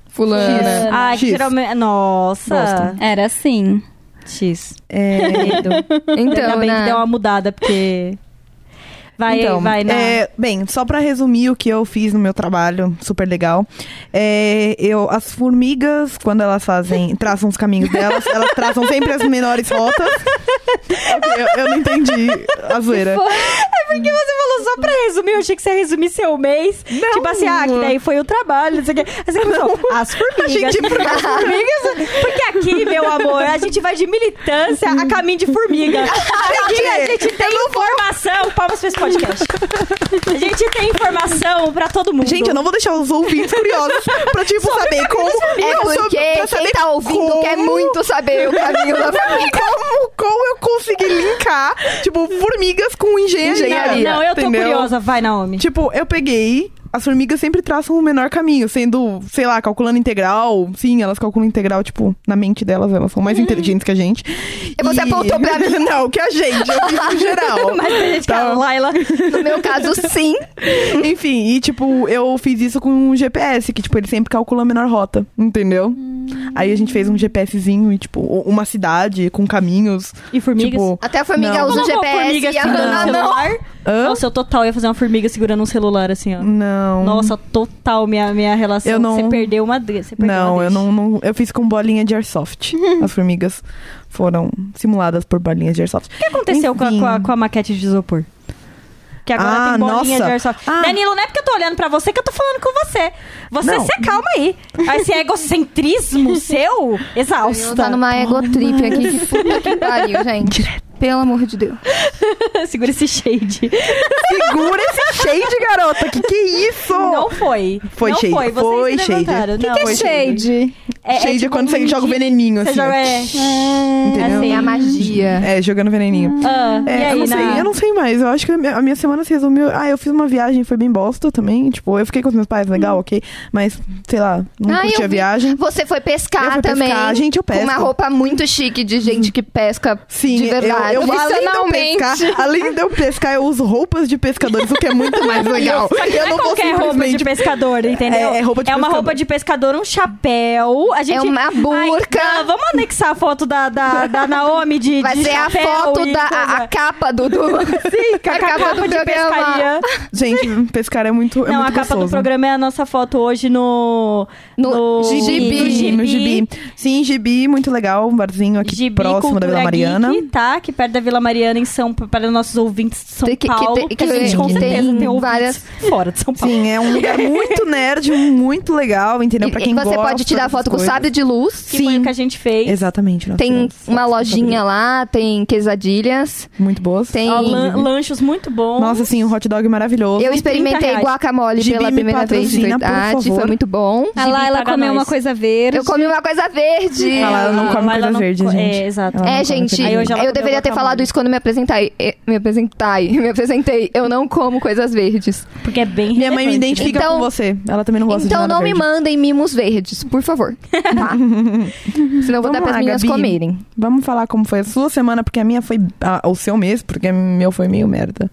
[0.08, 0.88] Fulana.
[0.90, 1.30] Ai, que X.
[1.30, 1.74] geralmente...
[1.74, 2.54] Nossa.
[2.54, 3.02] Gosto.
[3.02, 3.82] Era assim.
[4.26, 4.74] X.
[4.88, 5.18] É.
[5.58, 5.72] Então,
[6.16, 6.84] Ainda bem que né?
[6.86, 8.18] deu uma mudada, porque...
[9.20, 10.20] Vai, então, vai, né?
[10.20, 13.66] é, bem, só pra resumir o que eu fiz no meu trabalho, super legal.
[14.14, 19.22] É, eu, as formigas, quando elas fazem, traçam os caminhos delas, elas traçam sempre as
[19.22, 20.10] menores rotas.
[20.88, 22.28] Eu, eu não entendi
[22.62, 23.10] a zoeira.
[23.10, 26.82] É porque você falou só pra resumir, eu achei que você ia resumir seu mês.
[26.90, 27.12] Não.
[27.12, 29.04] Tipo assim, ah, que daí foi o trabalho, não sei o quê.
[29.40, 30.52] Começou, as formigas.
[30.52, 32.08] gente, as formigas.
[32.22, 36.04] Porque aqui, meu amor, a gente vai de militância a caminho de formiga.
[36.70, 38.50] Aqui a gente tem informação.
[38.54, 39.44] Palmas pra esse podcast.
[40.26, 42.28] A gente tem informação pra todo mundo.
[42.28, 45.28] Gente, eu não vou deixar os ouvintes curiosos pra, tipo, saber como...
[45.28, 49.58] É porque saber quem tá ouvindo como- quer muito saber o caminho da formiga.
[49.58, 53.52] Como, como eu consegui linkar, tipo, formigas com engenharia?
[53.66, 54.12] Engenharia.
[54.12, 54.62] Não, eu tô entendeu?
[54.62, 55.00] curiosa.
[55.00, 55.58] Vai, Naomi.
[55.58, 56.72] Tipo, eu peguei.
[56.92, 60.68] As formigas sempre traçam o menor caminho, sendo, sei lá, calculando integral.
[60.76, 64.24] Sim, elas calculam integral, tipo, na mente delas, elas são mais inteligentes que a gente.
[64.26, 65.78] E você apontou pra mim.
[65.84, 67.74] Não, que a gente, eu fiz no geral.
[67.76, 68.34] Mas a gente Tá.
[68.36, 68.92] quer Laila.
[69.32, 70.34] No meu caso, sim.
[71.04, 74.64] Enfim, e tipo, eu fiz isso com um GPS, que tipo, ele sempre calcula a
[74.64, 75.94] menor rota, entendeu?
[76.54, 80.12] Aí a gente fez um GPSzinho e, tipo, uma cidade com caminhos.
[80.32, 80.70] E formigas?
[80.72, 81.68] Tipo, Até a formiga Não.
[81.68, 83.58] usa o GPS formiga e a Hannah um não.
[83.86, 84.04] Hã?
[84.08, 86.42] Nossa, eu total ia fazer uma formiga segurando um celular assim, ó.
[86.42, 87.04] Não.
[87.04, 88.92] Nossa, total minha, minha relação.
[88.92, 90.84] Eu não- Você perdeu uma de- você perdeu Não, uma eu deixa.
[90.84, 92.74] não, não- Eu fiz com bolinha de airsoft.
[93.02, 93.62] As formigas
[94.08, 96.08] foram simuladas por bolinhas de airsoft.
[96.14, 98.24] O que aconteceu com a, com, a, com a maquete de isopor?
[99.24, 100.24] Que agora Ah, tem bolinha nossa.
[100.24, 100.60] de airsoft.
[100.66, 100.82] Ah.
[100.82, 103.12] Danilo, não é porque eu tô olhando pra você que eu tô falando com você.
[103.50, 103.84] Você Não.
[103.86, 104.56] se calma aí.
[104.96, 107.76] Esse egocentrismo seu, exausta.
[107.76, 109.18] Tá numa egotrip aqui.
[109.20, 110.82] Que puta que pariu, gente.
[111.00, 111.74] Pelo amor de Deus.
[112.68, 113.70] Segura esse shade.
[113.70, 116.08] Segura esse shade, garota.
[116.10, 116.92] Que que é isso?
[116.92, 117.80] Não foi.
[117.92, 118.32] Foi não shade.
[118.32, 119.10] Foi, vocês Foi shade.
[119.24, 119.58] levantaram.
[119.58, 120.74] Que que é shade?
[121.02, 122.78] É, é shade é tipo quando você um joga o veneninho, Você assim.
[122.78, 123.22] joga, é.
[124.08, 124.38] Entendeu?
[124.38, 124.52] assim.
[124.52, 125.28] É a magia.
[125.44, 126.40] É, jogando veneninho.
[126.44, 128.20] Ah, É, aí, eu, não sei, na- eu não sei mais.
[128.20, 129.70] Eu acho que a minha, semana se resumiu.
[129.72, 131.70] Ah, eu fiz uma viagem, foi bem bosta também.
[131.70, 133.22] Tipo, eu fiquei com os meus pais, legal, ok.
[133.50, 133.78] Mas,
[134.08, 135.16] sei lá, não Ah, curti a vi.
[135.16, 135.54] viagem.
[135.56, 136.88] Você foi pescar Eu fui também.
[136.88, 137.14] pescar.
[137.14, 137.80] Gente, eu Com uma pesco.
[137.80, 140.89] roupa muito chique de gente que pesca Sim, de verdade.
[140.89, 144.70] eu, eu além de eu pescar, além de eu pescar, eu uso roupas de pescadores,
[144.70, 145.88] o que é muito mais legal.
[145.88, 148.18] Só que eu não é vou qualquer roupa de simplesmente- pescador, entendeu?
[148.32, 148.94] É, é roupa de É uma pescador.
[148.96, 150.92] roupa de pescador, um chapéu.
[150.94, 151.16] A gente...
[151.18, 152.20] É uma burca.
[152.22, 155.50] Ai, não, vamos anexar a foto da, da, da Naomi de, Vai de ser a
[155.50, 157.38] foto da a, a capa do, do
[157.90, 159.04] Sim, a, a capa capa do de programa.
[159.04, 159.80] pescaria.
[160.12, 162.10] Gente, pescar é muito, é não, muito a capa do gostoso.
[162.10, 164.26] programa é a nossa foto hoje no...
[164.56, 165.90] No gibi.
[165.92, 166.48] no No gibi.
[166.76, 168.08] Sim, gibi, muito legal.
[168.08, 170.10] Um barzinho aqui Gibi próximo da Vila Mariana.
[170.10, 170.54] Geek, tá?
[170.54, 173.48] Aqui perto da Vila Mariana, em São para os nossos ouvintes de São Que- que-
[173.48, 173.74] que Paulo.
[173.74, 176.54] tem- Que, que a gente com certeza tem ouvintes várias- fora de São Paulo.
[176.54, 179.50] Sim, é um lugar muito nerd, muito legal, entendeu?
[179.50, 180.86] Pra E- quem e você gosta pode tirar foto com coisas.
[180.90, 181.66] sabre de luz.
[181.70, 182.70] Que foi o que a gente fez.
[182.70, 183.30] Exatamente.
[183.32, 187.10] Tem uma lojinha lá, tem quesadilhas, Muito boas.
[187.10, 187.30] tem...
[187.30, 188.80] Ó, lan- lanchos muito bons.
[188.80, 190.24] Nossa, sim, um hot dog maravilhoso.
[190.24, 193.28] Eu 30 experimentei guacamole Gibi pela me primeira vez, de verdade.
[193.30, 194.06] Foi muito bom.
[194.16, 194.96] A Laila paga comeu nós.
[194.98, 195.76] uma coisa verde.
[195.76, 197.20] Eu comi uma coisa verde.
[197.20, 198.76] Ah, lá, ela não come ela coisa não verde, co- gente.
[198.76, 199.18] É, exato.
[199.18, 200.74] Ela É, gente, ela eu comeu deveria ter guacamole.
[200.74, 201.92] falado isso quando me apresentai.
[202.26, 203.90] Me apresentai, me apresentei.
[203.94, 205.46] Eu não como coisas verdes.
[205.62, 207.56] Porque é bem Minha mãe me identifica Então- com você.
[207.68, 208.78] Ela também não gosta de Então não me verde.
[208.78, 210.56] mandem mimos verdes, por favor.
[210.94, 211.10] Tá?
[212.22, 213.12] Senão eu vou Vamos dar pras lá, meninas Gabi.
[213.12, 213.58] comerem.
[213.76, 215.78] Vamos falar como foi a sua semana, porque a minha foi...
[216.00, 218.30] ah, o seu mês, porque o meu foi meio merda.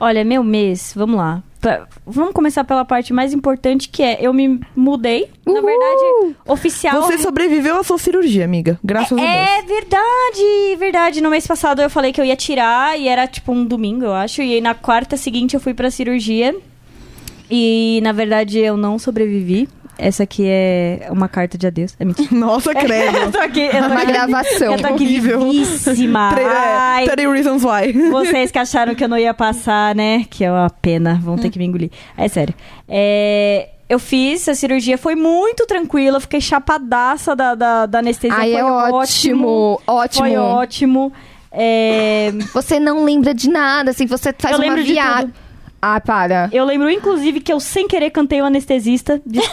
[0.00, 1.42] Olha, meu mês, vamos lá.
[1.62, 5.30] Pra- vamos começar pela parte mais importante, que é eu me mudei.
[5.46, 5.62] Na Uhul!
[5.62, 7.00] verdade, oficial.
[7.02, 8.78] Você sobreviveu à sua cirurgia, amiga.
[8.84, 9.30] Graças a Deus.
[9.32, 11.20] É verdade, verdade.
[11.22, 14.12] No mês passado eu falei que eu ia tirar e era tipo um domingo, eu
[14.12, 14.42] acho.
[14.42, 16.54] E aí na quarta seguinte eu fui pra cirurgia.
[17.50, 19.68] E na verdade eu não sobrevivi.
[19.98, 21.94] Essa aqui é uma carta de adeus.
[21.98, 22.28] É mentira.
[22.34, 23.16] Nossa, credo.
[23.18, 24.72] eu tô aqui, eu tô Uma aqui, gravação.
[24.72, 26.32] eu tô aqui vivíssima.
[26.42, 27.92] É, Ai, 30 Reasons Why.
[28.10, 30.24] vocês que acharam que eu não ia passar, né?
[30.28, 31.90] Que é uma pena, vão ter que me engolir.
[32.16, 32.54] É sério.
[32.88, 38.36] É, eu fiz a cirurgia, foi muito tranquila, eu fiquei chapadaça da, da, da anestesia.
[38.36, 39.80] Ai, foi é ótimo.
[39.86, 40.26] Ótimo.
[40.26, 41.12] Foi ótimo.
[41.50, 45.32] É, Você não lembra de nada, assim, você faz Eu uma viagem.
[45.84, 46.48] Ah, para.
[46.52, 49.20] eu lembro, inclusive, que eu sem querer cantei o anestesista.
[49.26, 49.40] De-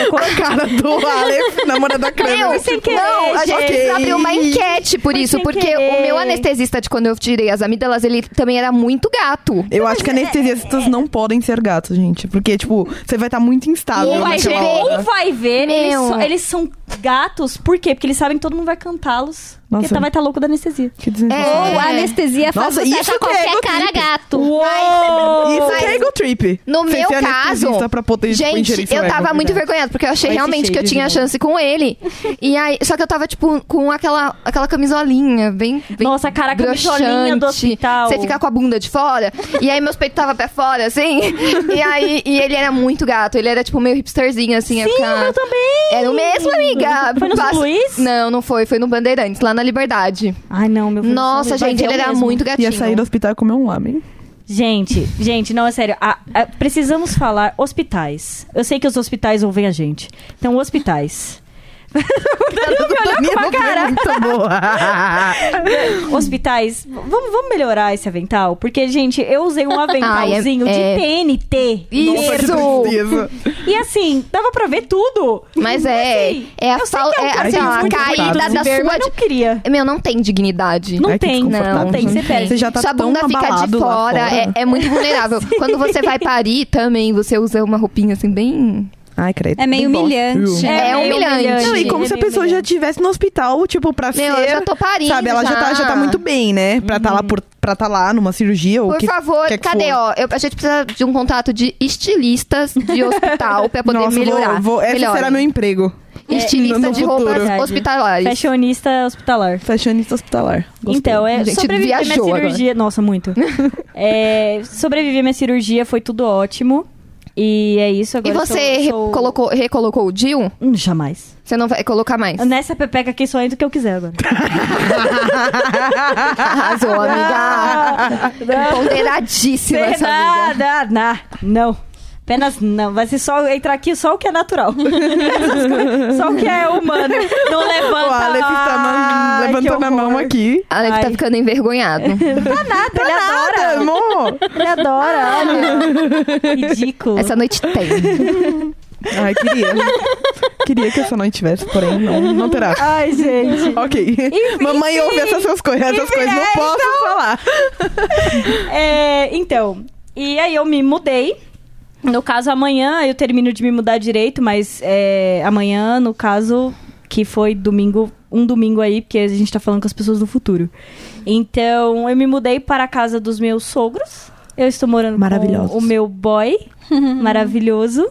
[0.00, 2.36] Eu- A cara do Aleph, namorada da Creme.
[2.38, 5.98] Meu, sem querer, não, a gente precisa abrir uma enquete por Foi isso, porque querer.
[5.98, 9.64] o meu anestesista de quando eu tirei as amígdalas, ele também era muito gato.
[9.70, 12.26] Eu acho que anestesistas não podem ser gatos, gente.
[12.28, 16.08] Porque, tipo, você vai estar muito instável Ou vai ver, ou vai ver, eles, Meu.
[16.08, 17.94] só- eles são gatos, por quê?
[17.94, 19.58] Porque eles sabem que todo mundo vai cantá-los.
[19.70, 19.82] Nossa.
[19.82, 20.90] Porque tá, vai estar louco da anestesia.
[20.98, 21.10] Que.
[21.10, 21.72] É.
[21.72, 23.92] Ou a anestesia faz Nossa, isso é qualquer ego cara trip.
[24.00, 24.38] gato.
[24.40, 25.52] Uou!
[25.58, 26.60] Isso Mas- é ego trip.
[26.66, 30.36] No meu caso, pra poder, gente, eu ego, tava muito vergonhada, porque eu achei esse
[30.36, 31.98] realmente que eu tinha chance com ele.
[32.42, 36.52] E aí, só que eu tava, tipo, com aquela, aquela camisolinha bem, bem Nossa, cara,
[36.52, 38.08] a camisolinha do hospital.
[38.08, 39.32] Você fica com a bunda de fora.
[39.60, 41.20] e aí meus peitos tava pé fora, assim.
[41.74, 43.36] E aí, e ele era muito gato.
[43.36, 44.82] Ele era, tipo, meio hipsterzinho, assim.
[44.82, 45.88] Sim, o meu também.
[45.92, 46.79] Era o mesmo, amiga.
[47.18, 47.98] Foi no São Luís?
[47.98, 48.66] Não, não foi.
[48.66, 50.34] Foi no Bandeirantes, lá na Liberdade.
[50.48, 51.14] Ai, não, meu filho.
[51.14, 52.24] Nossa, vai gente, ele o era mesmo.
[52.24, 52.70] muito gatinho.
[52.70, 54.02] Ia sair do hospital e comer um lamen.
[54.46, 55.96] Gente, gente, não, é sério.
[56.00, 58.46] a- a- precisamos falar hospitais.
[58.54, 60.08] Eu sei que os hospitais ouvem a gente.
[60.38, 61.40] Então, hospitais.
[61.92, 64.50] Danilo foi muito boa.
[66.16, 68.56] Hospitais, vamos, vamos melhorar esse avental?
[68.56, 71.86] Porque, gente, eu usei um aventalzinho Ai, é- de TNT.
[71.90, 73.28] Isso!
[73.66, 75.42] E assim, dava pra ver tudo.
[75.56, 77.60] Mas é, Assim, é a, eu sei fal- que é um é, cara assim, ó,
[77.60, 78.84] a muito caída da ver, sua...
[78.84, 79.62] mas não queria.
[79.68, 81.00] Meu, não tem dignidade.
[81.00, 81.84] Não tem, desconfortável.
[81.84, 82.08] não tem.
[82.08, 82.48] Você perde.
[82.48, 84.34] Você já tá Sua bunda fica de fora, fora.
[84.34, 85.40] É, é muito vulnerável.
[85.58, 88.90] Quando você vai parir também, você usa uma roupinha assim, bem.
[89.16, 89.60] Ai, credo.
[89.60, 90.64] É meio humilhante.
[90.66, 91.66] É meio humilhante.
[91.66, 92.72] Não, e como É se a pessoa já humilhante.
[92.72, 94.42] estivesse no hospital, tipo, pra Meu, ser...
[94.42, 95.08] eu já tô parindo.
[95.12, 96.80] Sabe, ela já, tá, já tá muito bem, né?
[96.80, 99.68] Pra tá lá por, pra tá lá numa cirurgia ou Por que favor, quer que
[99.68, 99.94] cadê, for.
[99.94, 100.14] ó?
[100.16, 104.60] Eu- a gente precisa de um contato de estilistas de hospital pra poder Nossa, melhorar.
[104.60, 105.92] Vou, vou, esse será meu emprego.
[106.28, 107.18] Estilista no de futuro.
[107.18, 107.62] roupas Verdade.
[107.62, 108.28] hospitalares.
[108.28, 109.58] Fashionista hospitalar.
[109.58, 110.64] Fashionista hospitalar.
[110.82, 110.98] Gostei.
[111.12, 112.74] Então, é, gente sobreviver minha viajou cirurgia.
[112.74, 113.34] Nossa, muito.
[113.94, 116.86] é, sobreviver minha cirurgia foi tudo ótimo.
[117.36, 118.34] E é isso agora.
[118.34, 120.50] E você re- sou- colocou, recolocou o Dil?
[120.60, 121.36] Hum, Jamais.
[121.44, 122.36] Você não vai colocar mais?
[122.46, 124.12] Nessa pepeca aqui só entra o que eu quiser agora.
[126.36, 128.32] Arrasou, amiga.
[128.70, 130.54] Ponderadíssima essa amiga.
[130.64, 131.76] Nada, não.
[132.24, 134.72] Apenas não, vai ser só entrar aqui só o que é natural.
[136.16, 137.14] Só o que é humano.
[137.50, 138.08] Não levanta.
[138.08, 140.64] O Aleph tá que levantando a mão aqui.
[140.70, 141.10] Alex tá Ai.
[141.10, 142.04] ficando envergonhado.
[142.44, 143.80] Tá nada, ele Nada, adora.
[143.80, 144.38] amor.
[144.54, 146.54] Ele adora, olha.
[146.54, 147.18] Ridículo.
[147.18, 148.74] Essa noite tem.
[149.24, 149.74] Ai, queria.
[150.66, 152.74] queria que essa noite tivesse, porém não, não terá.
[152.78, 153.72] Ai, gente.
[153.76, 154.16] Ok.
[154.60, 156.34] Mamãe ouve essas suas coisas, essas Enfim, coisas.
[156.34, 157.40] Não é, posso falar.
[158.70, 161.36] É, então, e aí eu me mudei.
[162.02, 166.74] No caso, amanhã eu termino de me mudar direito, mas é, amanhã, no caso,
[167.08, 170.26] que foi domingo, um domingo aí, porque a gente tá falando com as pessoas do
[170.26, 170.70] futuro.
[171.26, 174.30] Então, eu me mudei para a casa dos meus sogros.
[174.56, 176.58] Eu estou morando com o meu boy,
[177.22, 178.08] maravilhoso.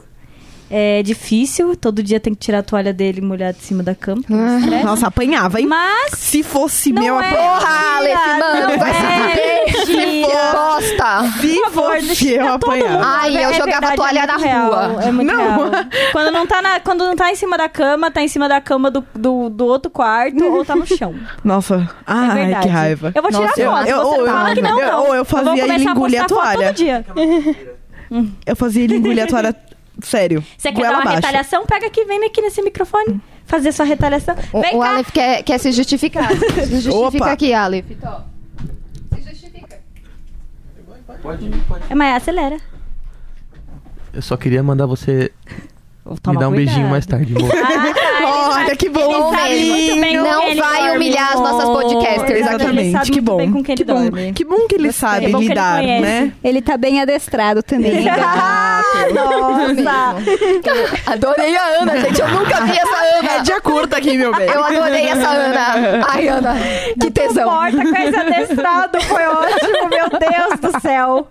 [0.71, 3.95] É difícil, todo dia tem que tirar a toalha dele e molhar de cima da
[3.95, 4.21] cama.
[4.29, 4.85] me estressa.
[4.85, 5.65] Nossa, apanhava, hein?
[5.65, 7.29] Mas Se fosse meu é.
[7.33, 10.51] Porra, Aleph, mano, vai se É, fuder.
[10.51, 11.31] Bosta.
[11.41, 13.01] Se favor, fosse eu apanhava.
[13.03, 15.03] Ai, eu jogava verdade, toalha é na muito real, rua.
[15.03, 15.69] É muito Não.
[15.69, 15.71] real.
[16.11, 18.61] Quando não, tá na, quando não tá em cima da cama, tá em cima da
[18.61, 21.15] cama do, do, do outro quarto ou tá no chão.
[21.43, 23.11] Nossa, É ai, que raiva.
[23.15, 23.87] Eu vou tirar Nossa, eu- foto.
[23.87, 25.03] eu- você não fala eu- que não, eu- não.
[25.07, 26.65] ou eu fazia vou ele começar a engolir a toalha.
[26.67, 27.05] todo dia.
[28.43, 29.55] Eu fazia ele engolir a toalha
[30.01, 30.43] sério.
[30.57, 31.15] Você quer dar uma abaixo.
[31.17, 31.65] retaliação?
[31.65, 33.21] Pega aqui, vem aqui nesse microfone.
[33.45, 34.35] Fazer sua retaliação.
[34.53, 34.89] O, Vem o cá.
[34.91, 36.29] Aleph quer, quer se justificar.
[36.67, 37.31] Se justifica Opa.
[37.31, 37.85] aqui, Aleph.
[37.87, 39.79] Se justifica.
[41.89, 42.57] É, Mas acelera.
[44.13, 45.31] Eu só queria mandar você
[46.21, 46.55] Toma me dar um cuidado.
[46.55, 47.51] beijinho mais tarde, amor.
[48.29, 48.99] Olha, que bom.
[49.11, 50.95] Ele sabe muito bem com Não ele vai dorme.
[50.95, 52.29] humilhar as nossas podcasters.
[52.29, 53.51] Ele Exatamente, que muito bom.
[53.51, 54.01] com quem que ele bom.
[54.09, 54.33] dorme.
[54.33, 56.01] Que bom que ele sabe bom que ele lidar, conhece.
[56.01, 56.31] né?
[56.43, 58.05] Ele tá bem adestrado também.
[59.13, 60.15] Nossa!
[61.05, 62.19] Adorei a Ana, gente.
[62.21, 63.29] Eu nunca vi essa Ana.
[63.31, 64.47] Rédea curta aqui, meu bem.
[64.49, 66.05] Eu adorei essa Ana.
[66.07, 66.55] Ai, Ana.
[66.99, 67.49] Que tesão.
[67.49, 71.27] Morta com esse adestrado, foi ótimo, meu Deus do céu.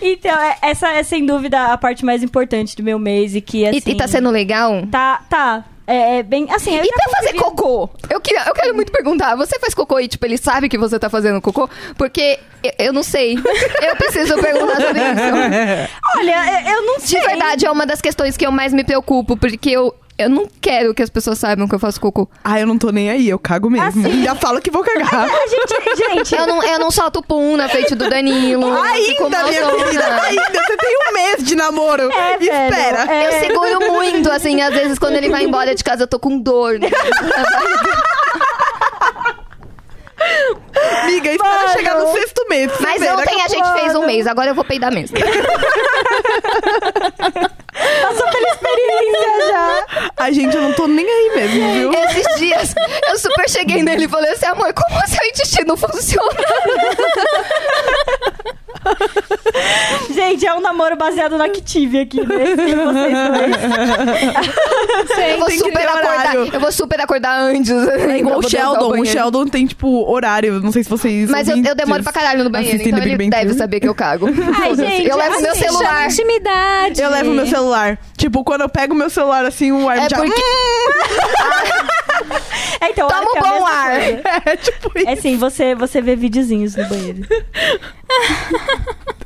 [0.00, 3.66] Então, é- essa é sem dúvida a parte mais importante do meu mês e que
[3.66, 3.80] assim.
[3.84, 4.82] E, e tá sendo legal?
[4.90, 5.37] Tá, tá.
[5.86, 6.46] É, é bem.
[6.50, 7.88] Assim, eu E pra fazer cocô?
[8.10, 9.34] Eu, queria, eu quero muito perguntar.
[9.36, 11.68] Você faz cocô e, tipo, ele sabe que você tá fazendo cocô?
[11.96, 13.36] Porque eu, eu não sei.
[13.82, 15.88] Eu preciso perguntar sobre isso.
[16.18, 17.18] Olha, eu- eu não sei.
[17.20, 20.48] De verdade, é uma das questões que eu mais me preocupo, porque eu, eu não
[20.60, 22.28] quero que as pessoas saibam que eu faço cocô.
[22.42, 23.88] Ah, eu não tô nem aí, eu cago mesmo.
[23.88, 24.24] Assim.
[24.24, 25.14] Já falo que vou cagar.
[25.30, 26.34] A gente, gente.
[26.34, 28.66] Eu não, eu não solto pum na frente do Danilo.
[28.66, 30.62] Ainda, minha querida, ainda.
[30.64, 32.10] Você tem um mês de namoro.
[32.10, 33.12] É, velho, Espera.
[33.12, 33.28] é.
[33.28, 36.38] Eu seguro muito, assim, às vezes quando ele vai embora de casa eu tô com
[36.38, 36.80] dor.
[36.80, 36.88] né?
[41.02, 41.72] Amiga, espera Mano.
[41.72, 42.70] chegar no sexto mês.
[42.80, 45.16] Mas ver, ontem a gente fez um mês, agora eu vou peidar mesmo.
[48.02, 49.84] Passou pela experiência já.
[50.16, 51.92] A gente, eu não tô nem aí mesmo, viu?
[51.92, 52.74] Esses dias,
[53.08, 56.40] eu super cheguei nele e falei assim, amor, como o seu intestino funciona?
[60.10, 62.36] Gente, é um namoro baseado na Active aqui, né?
[65.30, 66.34] Eu vou que super acordar.
[66.34, 67.70] Eu vou super acordar antes.
[67.70, 69.00] É igual o Sheldon.
[69.00, 69.04] O.
[69.04, 70.60] Sheldon tem, tipo, horário.
[70.68, 71.30] Não sei se vocês.
[71.30, 73.58] Mas eu, eu demoro pra caralho no banheiro, então Big ele Bang deve Theory.
[73.58, 74.26] saber que eu cago.
[74.60, 76.06] Ai, gente, eu levo meu assim, celular.
[76.10, 77.00] Intimidade.
[77.00, 77.98] Eu levo meu celular.
[78.18, 80.16] Tipo, quando eu pego meu celular assim, o ar É já.
[80.18, 80.42] porque
[82.80, 83.90] É, então, toma um é bom ar.
[84.00, 84.22] coisa.
[84.46, 85.08] É tipo isso.
[85.08, 87.22] É assim, você, você vê videozinhos no banheiro.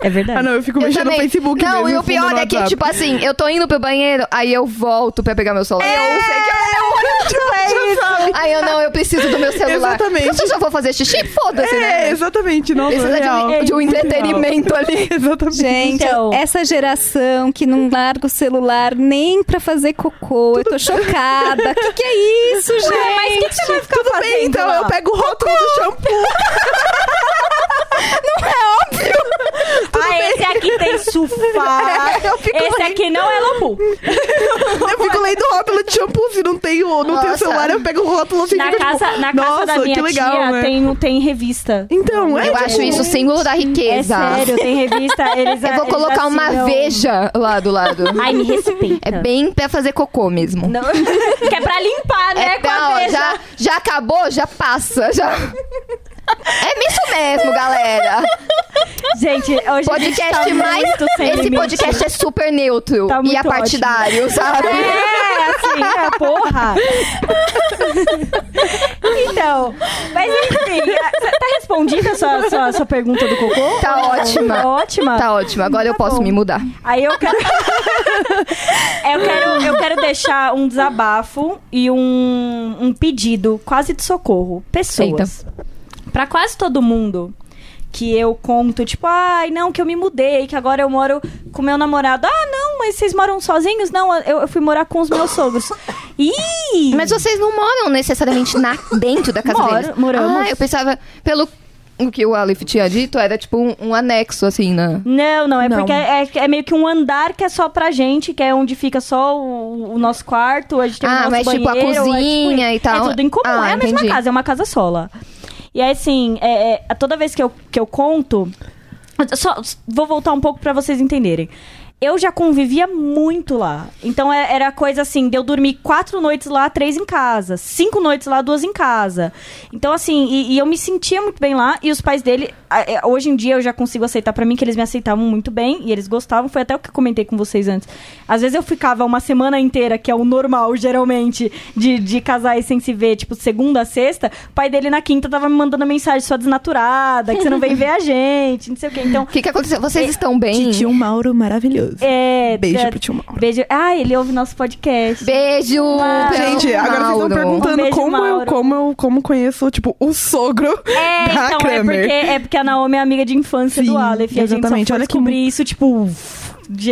[0.00, 0.38] É verdade.
[0.38, 1.18] Ah, não, eu fico Eu mexendo também.
[1.18, 3.78] no Facebook Não, mesmo, e o pior é que, tipo assim, eu tô indo pro
[3.78, 5.86] banheiro, aí eu volto pra pegar meu celular.
[5.86, 6.62] Eu sei que
[7.28, 8.02] Tipo, é isso.
[8.34, 9.94] Aí eu não, eu preciso do meu celular.
[9.94, 10.36] Exatamente.
[10.36, 12.10] Se eu já vou fazer xixi, foda-se, É, né?
[12.10, 12.74] exatamente.
[12.74, 13.48] Nossa, Precisa de real.
[13.48, 15.08] um, de um entretenimento ali.
[15.12, 15.56] Exatamente.
[15.58, 16.32] Gente, Então.
[16.34, 20.58] essa geração que não larga o celular nem pra fazer cocô.
[20.58, 21.70] Eu tô chocada.
[21.70, 22.91] O que, que é isso, gente?
[23.16, 24.76] Mas o que, que você vai ficar Tudo fazendo bem, então lá?
[24.78, 26.22] eu pego o rótulo do shampoo.
[29.94, 30.92] Ah, esse aqui tem.
[30.92, 32.90] Eu fico Esse lendo.
[32.92, 33.78] aqui não é lobo.
[33.80, 36.30] Eu fico lendo o rótulo de shampoo.
[36.32, 38.56] Se não tem o, não tem celular, eu pego o rótulo assim.
[38.56, 40.62] Na fico, casa, tipo, na casa da minha que legal, tia né?
[40.62, 41.86] tem, tem revista.
[41.90, 42.48] Então, é.
[42.48, 44.16] Eu tipo, acho isso o símbolo da É riqueza.
[44.16, 45.24] sério, tem revista.
[45.38, 48.04] Eles, Eu vou colocar uma assinam- veja lá do lado.
[48.20, 49.08] Ai, me respeita.
[49.08, 50.68] É bem pra fazer cocô mesmo.
[50.68, 50.82] Não.
[50.82, 52.54] que é pra limpar, né?
[52.56, 55.30] É, com a não, já, já acabou, já passa, já.
[56.26, 58.22] É isso mesmo, galera.
[59.16, 60.82] Gente, hoje a gente Podcast tá mais.
[61.18, 61.56] Esse limite.
[61.56, 64.68] podcast é super neutro Tá e apartidário, sabe?
[64.68, 66.74] É, assim, é, porra.
[69.30, 69.74] então,
[70.14, 70.80] mas enfim,
[71.20, 73.80] tá respondida a sua, sua, sua pergunta do cocô?
[73.80, 74.56] Tá ótima.
[74.56, 75.18] Tá ótima?
[75.18, 76.22] Tá ótimo, agora eu posso bom.
[76.22, 76.60] me mudar.
[76.82, 77.36] Aí eu quero...
[77.38, 79.62] eu quero.
[79.62, 84.64] Eu quero deixar um desabafo e um, um pedido quase de socorro.
[84.72, 85.44] Pessoas.
[86.12, 87.32] Pra quase todo mundo
[87.90, 91.20] que eu conto, tipo, ai, não, que eu me mudei, que agora eu moro
[91.52, 92.26] com meu namorado.
[92.26, 93.90] Ah, não, mas vocês moram sozinhos?
[93.90, 95.70] Não, eu, eu fui morar com os meus sogros.
[96.18, 96.94] Ih!
[96.94, 99.96] Mas vocês não moram necessariamente na, dentro da casa Moro- deles.
[99.96, 100.36] moramos.
[100.46, 101.46] Ah, eu pensava, pelo
[101.98, 105.00] o que o Aleph tinha dito, era tipo um, um anexo, assim, na...
[105.04, 105.76] Não, não, é Não.
[105.78, 108.74] porque é, é meio que um andar que é só pra gente, que é onde
[108.74, 111.72] fica só o, o nosso quarto, a gente tem o Ah, nosso mas tipo a
[111.74, 112.96] banheiro, é cozinha tipo- e tal.
[113.06, 114.12] É tudo em comum, Ah, é a mesma entendi.
[114.12, 115.10] casa, é uma casa só lá.
[115.74, 118.50] E aí, assim, é, é, toda vez que eu, que eu conto...
[119.34, 121.48] Só, vou voltar um pouco pra vocês entenderem.
[122.02, 123.86] Eu já convivia muito lá.
[124.02, 127.56] Então é- era coisa assim, de eu dormir quatro noites lá, três em casa.
[127.56, 129.32] Cinco noites lá, duas em casa.
[129.72, 131.78] Então, assim, e, e eu me sentia muito bem lá.
[131.80, 134.64] E os pais dele, é, hoje em dia eu já consigo aceitar pra mim que
[134.64, 135.82] eles me aceitavam muito bem.
[135.84, 136.48] E eles gostavam.
[136.48, 137.88] Foi até o que eu comentei com vocês antes.
[138.26, 142.66] Às vezes eu ficava uma semana inteira, que é o normal, geralmente, de, de casais
[142.66, 144.30] sem se ver, tipo, segunda a sexta.
[144.50, 147.76] O pai dele na quinta tava me mandando mensagem, sua desnaturada, que você não vem
[147.76, 149.02] ver a gente, não sei o quê.
[149.04, 149.80] Então, O que que aconteceu?
[149.80, 150.70] Vocês estão bem?
[150.72, 151.91] Tio Mauro maravilhoso.
[152.00, 152.56] É.
[152.58, 153.40] Beijo pro tio Mauro.
[153.40, 153.62] Beijo.
[153.68, 155.24] Ah, ele ouve nosso podcast.
[155.24, 155.74] Beijo!
[155.74, 157.34] Pelo Gente, agora vocês estão Mauro.
[157.34, 158.46] perguntando Um beijo, como eu, Mauro.
[158.46, 162.64] como eu como conheço, tipo, o sogro É, da então, é porque, é porque a
[162.64, 164.32] Naomi é amiga de infância Sim, do Aleph.
[164.32, 164.88] E a gente só exatamente.
[164.88, 166.08] foi Olha que descobrir isso, tipo,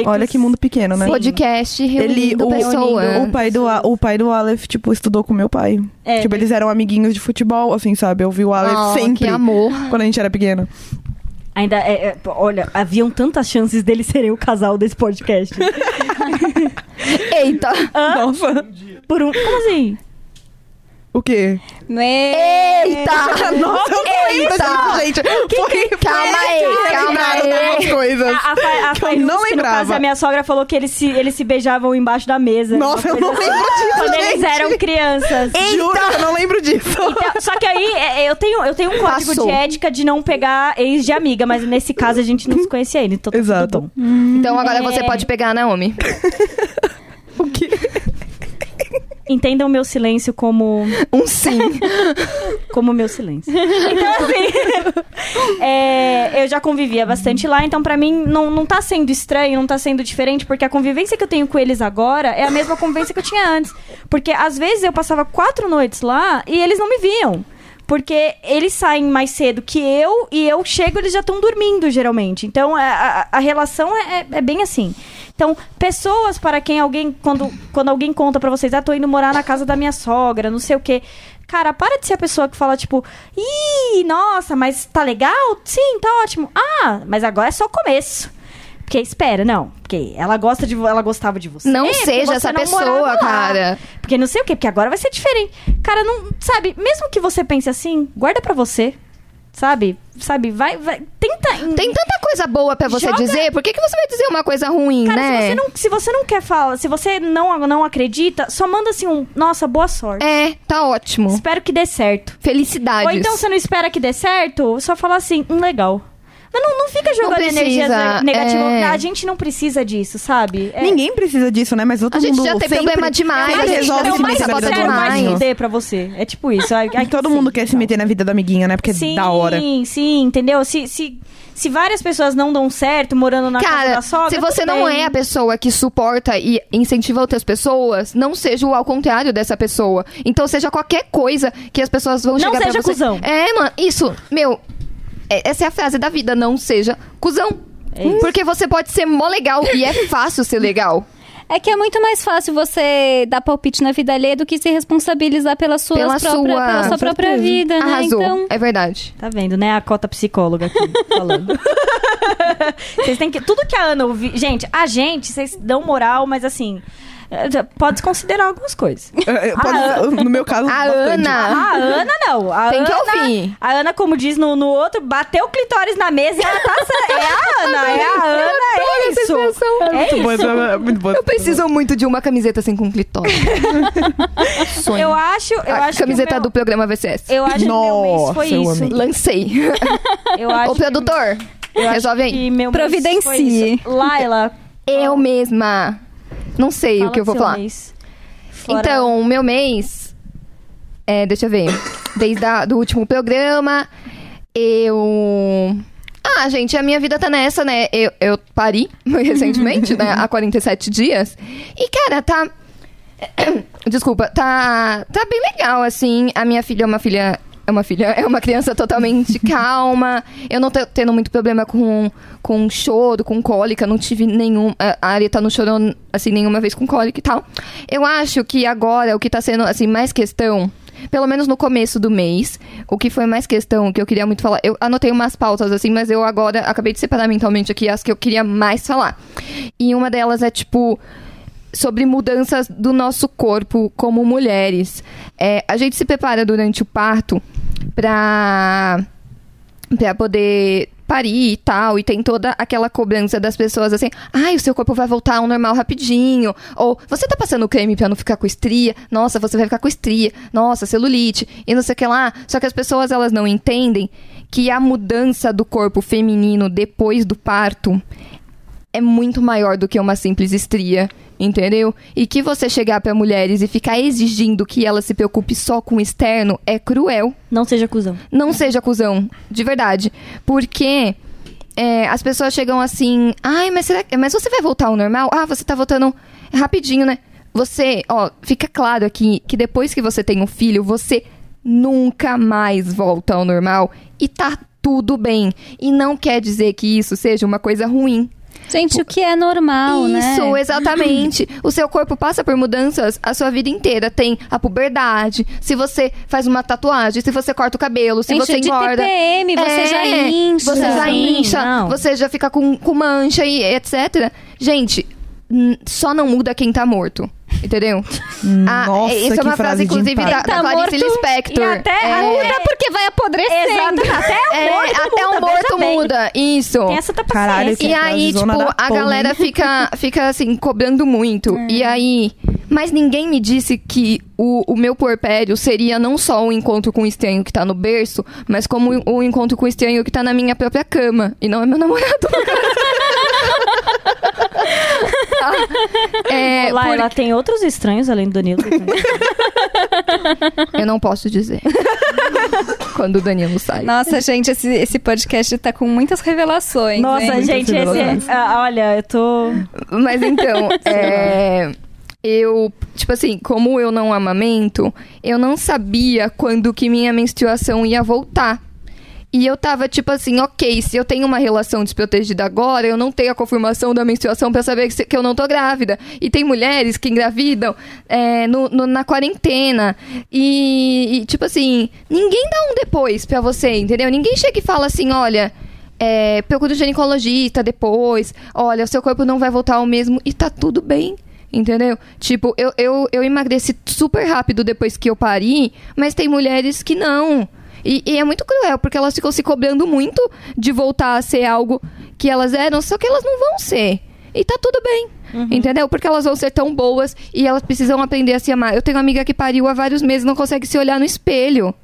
[0.05, 1.07] Olha que mundo pequeno, né?
[1.07, 3.22] Podcast Ele, o, pessoas.
[3.26, 5.78] o pai do o pai do Aleph, tipo, estudou com meu pai.
[6.05, 6.20] É.
[6.20, 8.24] Tipo, eles eram amiguinhos de futebol, assim, sabe?
[8.24, 9.72] Eu vi o Aleph Oh, sempre que amor.
[9.88, 10.68] quando a gente era pequeno.
[11.55, 15.55] Ainda, é, é, olha, haviam tantas chances deles serem o casal desse podcast.
[17.36, 17.72] Eita!
[17.92, 18.64] Nossa.
[19.09, 19.32] Por um.
[19.32, 19.98] Como assim?
[21.13, 21.59] O quê?
[21.89, 23.13] Eita!
[23.59, 24.55] Nossa, eu não lembro Eita!
[24.55, 25.21] disso, gente.
[25.57, 27.91] Foi, Calma aí, calma aí.
[27.91, 28.29] coisas.
[28.29, 29.77] A, a, Fa- a que eu não que lembrava.
[29.79, 32.77] caso, a minha sogra falou que eles se, eles se beijavam embaixo da mesa.
[32.79, 34.45] Nossa, eu não assim, lembro disso, Quando eles gente.
[34.47, 35.53] eram crianças.
[35.75, 36.89] Juro que eu não lembro disso.
[36.91, 39.47] Então, só que aí é, eu tenho, eu tenho um código Passou.
[39.47, 42.69] de ética de não pegar ex de amiga, mas nesse caso a gente não se
[42.69, 43.67] conhecia ainda, então tá Exato.
[43.81, 44.03] tudo bom.
[44.39, 44.83] Então agora É.
[44.83, 45.93] você pode pegar a Naomi.
[47.39, 47.70] O quê?
[49.31, 51.61] Entendam o meu silêncio como Um sim.
[52.74, 53.53] como meu silêncio.
[53.53, 59.11] Então, assim, é, eu já convivia bastante lá, então pra mim não, não tá sendo
[59.11, 62.43] estranho, não tá sendo diferente, porque a convivência que eu tenho com eles agora é
[62.43, 63.72] a mesma convivência que eu tinha antes.
[64.09, 67.45] Porque às vezes eu passava quatro noites lá e eles não me viam.
[67.91, 72.47] Porque eles saem mais cedo que eu e eu chego eles já estão dormindo, geralmente.
[72.47, 74.95] Então a, a- a relação é, é- é bem assim.
[75.34, 79.34] Então, pessoas para quem alguém, quando, quando alguém conta pra vocês, ah, tô indo morar
[79.34, 81.03] na casa da minha sogra, não sei o quê.
[81.49, 83.05] Cara, para de ser a pessoa que fala, tipo,
[83.36, 85.57] ih, nossa, mas tá legal?
[85.64, 86.49] Sim, tá ótimo.
[86.55, 88.30] Ah, mas agora é só o começo.
[88.91, 89.70] Porque espera, não.
[89.82, 91.68] Porque ela gosta de ela gostava de você.
[91.70, 93.78] Não seja essa não pessoa, cara.
[94.01, 95.53] Porque não sei o quê, porque agora vai ser diferente.
[95.80, 98.93] Cara, não, sabe, mesmo que você pense assim, guarda pra você.
[99.53, 99.97] Sabe?
[100.18, 103.80] Sabe, vai, vai tenta Tem tanta coisa boa pra você Joga- dizer, por que, que
[103.80, 105.41] você vai dizer uma coisa ruim, Cara, né?
[105.41, 108.91] se você, não, se você não quer falar, se você não, não acredita, só manda
[108.91, 110.24] assim um, nossa, boa sorte.
[110.24, 111.30] É, tá ótimo.
[111.30, 112.36] Espero que dê certo.
[112.41, 113.07] Felicidades.
[113.07, 116.01] Ou então você não espera que dê certo, só fala assim, hum, legal.
[116.53, 117.88] Mas não, não fica jogando precisa, energias
[118.22, 118.64] negativas.
[118.72, 118.84] é.
[118.84, 120.70] A gente não precisa disso, sabe?
[120.74, 121.84] É- Ninguém precisa disso, né?
[121.84, 124.22] Mas todo A gente mundo já tem sempre, problema demais, a gente resolve não se
[124.22, 126.11] mais meter na vida do se fuder pra você.
[126.16, 126.74] É tipo isso.
[126.74, 127.78] Ai, Todo sim, mundo quer se então.
[127.78, 128.76] meter na vida da amiguinha, né?
[128.76, 129.61] Porque Sim, é da hora.
[129.84, 130.64] sim, entendeu?
[130.64, 131.18] Se, se,
[131.55, 134.88] se várias pessoas não dão certo morando na casa Cara, da sogra, se você não
[134.88, 139.57] é a pessoa que suporta e incentiva outras pessoas, não seja o ao contrário dessa
[139.57, 140.05] pessoa.
[140.24, 142.90] Então seja qualquer coisa que as pessoas vão Não chegar seja pra você.
[142.90, 143.20] cuzão.
[143.22, 144.59] É, mano, isso, meu,
[145.45, 147.51] essa é a frase da vida, não seja cuzão.
[147.95, 148.18] É.
[148.18, 151.07] Porque você pode ser mó legal e é fácil ser legal.
[151.53, 154.70] É que é muito mais fácil você dar palpite na vida alheia do que se
[154.70, 156.66] responsabilizar pela sua, Pela própria, sua.
[156.66, 157.93] pela sua própria vida, né?
[157.93, 158.22] Arrasou.
[158.22, 159.12] Então, É verdade.
[159.18, 159.74] Tá vendo, né?
[159.74, 160.78] A cota psicóloga aqui
[161.09, 161.59] falando.
[162.97, 163.41] Vocês têm que.
[163.41, 164.37] Tudo que a Ana ouvir.
[164.37, 166.81] Gente, a gente, vocês dão moral, mas assim.
[167.31, 169.12] Eh, Pode considerar algumas coisas.
[169.26, 171.12] É, é, pode- no meu caso, A bastante.
[171.26, 171.31] Ana.
[171.31, 172.53] A Ana não.
[172.53, 173.57] A Tem que Ana- ouvir.
[173.61, 176.74] A Ana, como diz no, no outro, bateu o clitóris na mesa e ela tá.
[177.09, 179.33] É a Ana, é a Ana, é isso.
[179.33, 180.47] É Muito bom, isso.
[180.47, 181.12] é muito bom.
[181.12, 183.33] Eu preciso muito de uma camiseta assim com clitóris.
[184.83, 184.99] Sonho.
[185.03, 185.55] Eu acho.
[185.55, 187.24] Eu a acho que camiseta meu, do programa VCS.
[187.31, 188.85] Eu acho que o meu mês foi Nossa, isso.
[188.85, 189.07] amei.
[189.07, 189.72] Lancei.
[190.39, 191.37] Eu acho Ô, produtor,
[191.72, 192.51] que, eu resolve aí.
[192.51, 193.81] que Providencie.
[193.85, 194.53] Laila,
[194.87, 195.99] Eu mesma.
[196.59, 197.59] Não sei fala o que eu vou falar.
[197.59, 197.94] mês.
[198.51, 200.14] Fora- Então, o meu mês.
[201.07, 201.68] É, deixa eu ver.
[202.16, 203.88] Desde a, do último programa,
[204.55, 205.76] eu.
[206.22, 207.88] Ah, gente, a minha vida tá nessa, né?
[207.92, 210.12] Eu, eu pari recentemente, né?
[210.12, 211.36] Há 47 dias.
[211.76, 212.48] E, cara, tá.
[213.86, 216.30] Desculpa, tá, tá bem legal, assim.
[216.34, 217.38] A minha filha é uma filha
[217.71, 220.25] É uma filha, é uma criança totalmente calma.
[220.51, 222.11] Eu não tô tendo muito problema com,
[222.43, 223.87] com choro, com cólica.
[223.87, 224.75] Não tive nenhum.
[224.79, 225.79] A Areta não chorou,
[226.12, 227.47] assim, nenhuma vez com cólica e tal.
[227.89, 230.71] Eu acho que agora o que tá sendo, assim, mais questão.
[231.12, 232.59] Pelo menos no começo do mês,
[232.89, 234.59] o que foi mais questão que eu queria muito falar.
[234.64, 238.11] Eu anotei umas pautas assim, mas eu agora acabei de separar mentalmente aqui as que
[238.11, 239.18] eu queria mais falar.
[239.79, 240.99] E uma delas é tipo
[241.73, 245.03] sobre mudanças do nosso corpo como mulheres.
[245.39, 247.41] É, a gente se prepara durante o parto
[247.95, 249.05] pra,
[249.97, 254.61] pra poder parir e tal, e tem toda aquela cobrança das pessoas assim, ai, o
[254.61, 258.37] seu corpo vai voltar ao normal rapidinho, ou você tá passando creme pra não ficar
[258.37, 262.07] com estria, nossa, você vai ficar com estria, nossa, celulite, e não sei o que
[262.07, 262.33] lá.
[262.47, 264.09] Só que as pessoas, elas não entendem
[264.53, 268.01] que a mudança do corpo feminino depois do parto
[268.93, 271.09] é muito maior do que uma simples estria,
[271.41, 271.95] entendeu?
[272.14, 275.97] E que você chegar para mulheres e ficar exigindo que elas se preocupe só com
[275.97, 277.34] o externo é cruel.
[277.51, 278.16] Não seja cuzão.
[278.30, 280.12] Não seja cuzão, de verdade.
[280.45, 281.14] Porque
[281.74, 285.30] é, as pessoas chegam assim, ai, mas, será, mas você vai voltar ao normal?
[285.32, 286.14] Ah, você tá voltando
[286.53, 287.18] rapidinho, né?
[287.55, 291.24] Você, ó, fica claro aqui que depois que você tem um filho, você
[291.64, 295.53] nunca mais volta ao normal e tá tudo bem.
[295.80, 298.30] E não quer dizer que isso seja uma coisa ruim.
[298.71, 300.18] Gente, o que é normal, né?
[300.18, 301.49] Isso, exatamente.
[301.62, 304.11] o seu corpo passa por mudanças a sua vida inteira.
[304.11, 308.47] Tem a puberdade, se você faz uma tatuagem, se você corta o cabelo, se Gente,
[308.47, 309.03] você engorda.
[309.03, 310.64] TPM, você É, já incha.
[310.75, 311.89] Você já Sim, incha, não.
[311.89, 314.33] você já fica com, com mancha e etc.
[314.59, 315.07] Gente,
[315.87, 317.29] só não muda quem tá morto.
[317.62, 318.03] Entendeu?
[318.66, 321.62] Ah, Nossa, isso que é uma frase, inclusive, da, da Tá Clarice Lispector.
[321.64, 324.03] e até É, Muda porque vai apodrecendo.
[324.03, 325.94] Exato, até o é, morto até muda, o morto bem.
[325.96, 326.30] muda.
[326.34, 326.86] Isso.
[326.86, 327.76] Tem essa tá Caralho.
[327.80, 329.34] E aí, tipo, a galera hein?
[329.34, 331.57] fica, fica assim, cobrando muito.
[331.57, 331.66] É.
[331.70, 332.32] E aí.
[332.68, 337.03] Mas ninguém me disse que o, o meu porpério seria não só o encontro com
[337.03, 340.11] o estranho que tá no berço, mas como o, o encontro com o estranho que
[340.11, 341.34] tá na minha própria cama.
[341.40, 342.28] E não é meu namorado.
[346.31, 348.62] é, Lá, por- ela tem outros estranhos além do Danilo.
[350.72, 351.61] Eu não posso dizer.
[352.95, 353.83] Quando o Danilo sai.
[353.83, 357.01] Nossa, gente, esse, esse podcast tá com muitas revelações.
[357.01, 357.43] Nossa, hein?
[357.43, 358.33] gente, esse é...
[358.33, 359.53] ah, olha, eu tô...
[359.91, 361.72] Mas então, é,
[362.22, 368.03] eu, tipo assim, como eu não amamento, eu não sabia quando que minha menstruação ia
[368.03, 368.61] voltar.
[369.33, 373.12] E eu tava tipo assim, ok, se eu tenho uma relação desprotegida agora, eu não
[373.12, 375.97] tenho a confirmação da menstruação pra saber que eu não tô grávida.
[376.20, 377.74] E tem mulheres que engravidam
[378.09, 379.95] é, no, no- na quarentena.
[380.33, 384.11] E, e, tipo assim, ninguém dá um depois pra você, entendeu?
[384.11, 385.53] Ninguém chega e fala assim, olha,
[385.99, 390.33] é, procura o ginecologista depois, olha, o seu corpo não vai voltar ao mesmo e
[390.33, 391.14] tá tudo bem.
[391.53, 391.97] Entendeu?
[392.20, 396.95] Tipo, eu, eu, eu emagreci super rápido depois que eu pari, mas tem mulheres que
[396.95, 397.49] não.
[397.85, 400.20] E, e é muito cruel, porque elas ficam se cobrando muito
[400.57, 401.81] de voltar a ser algo
[402.18, 404.01] que elas eram, só que elas não vão ser.
[404.35, 405.09] E tá tudo bem.
[405.51, 405.89] Entendeu?
[405.89, 408.74] Porque elas vão ser tão boas e elas precisam aprender a se amar.
[408.74, 411.05] Eu tenho uma amiga que pariu há vários meses e não consegue se olhar no
[411.05, 411.74] espelho.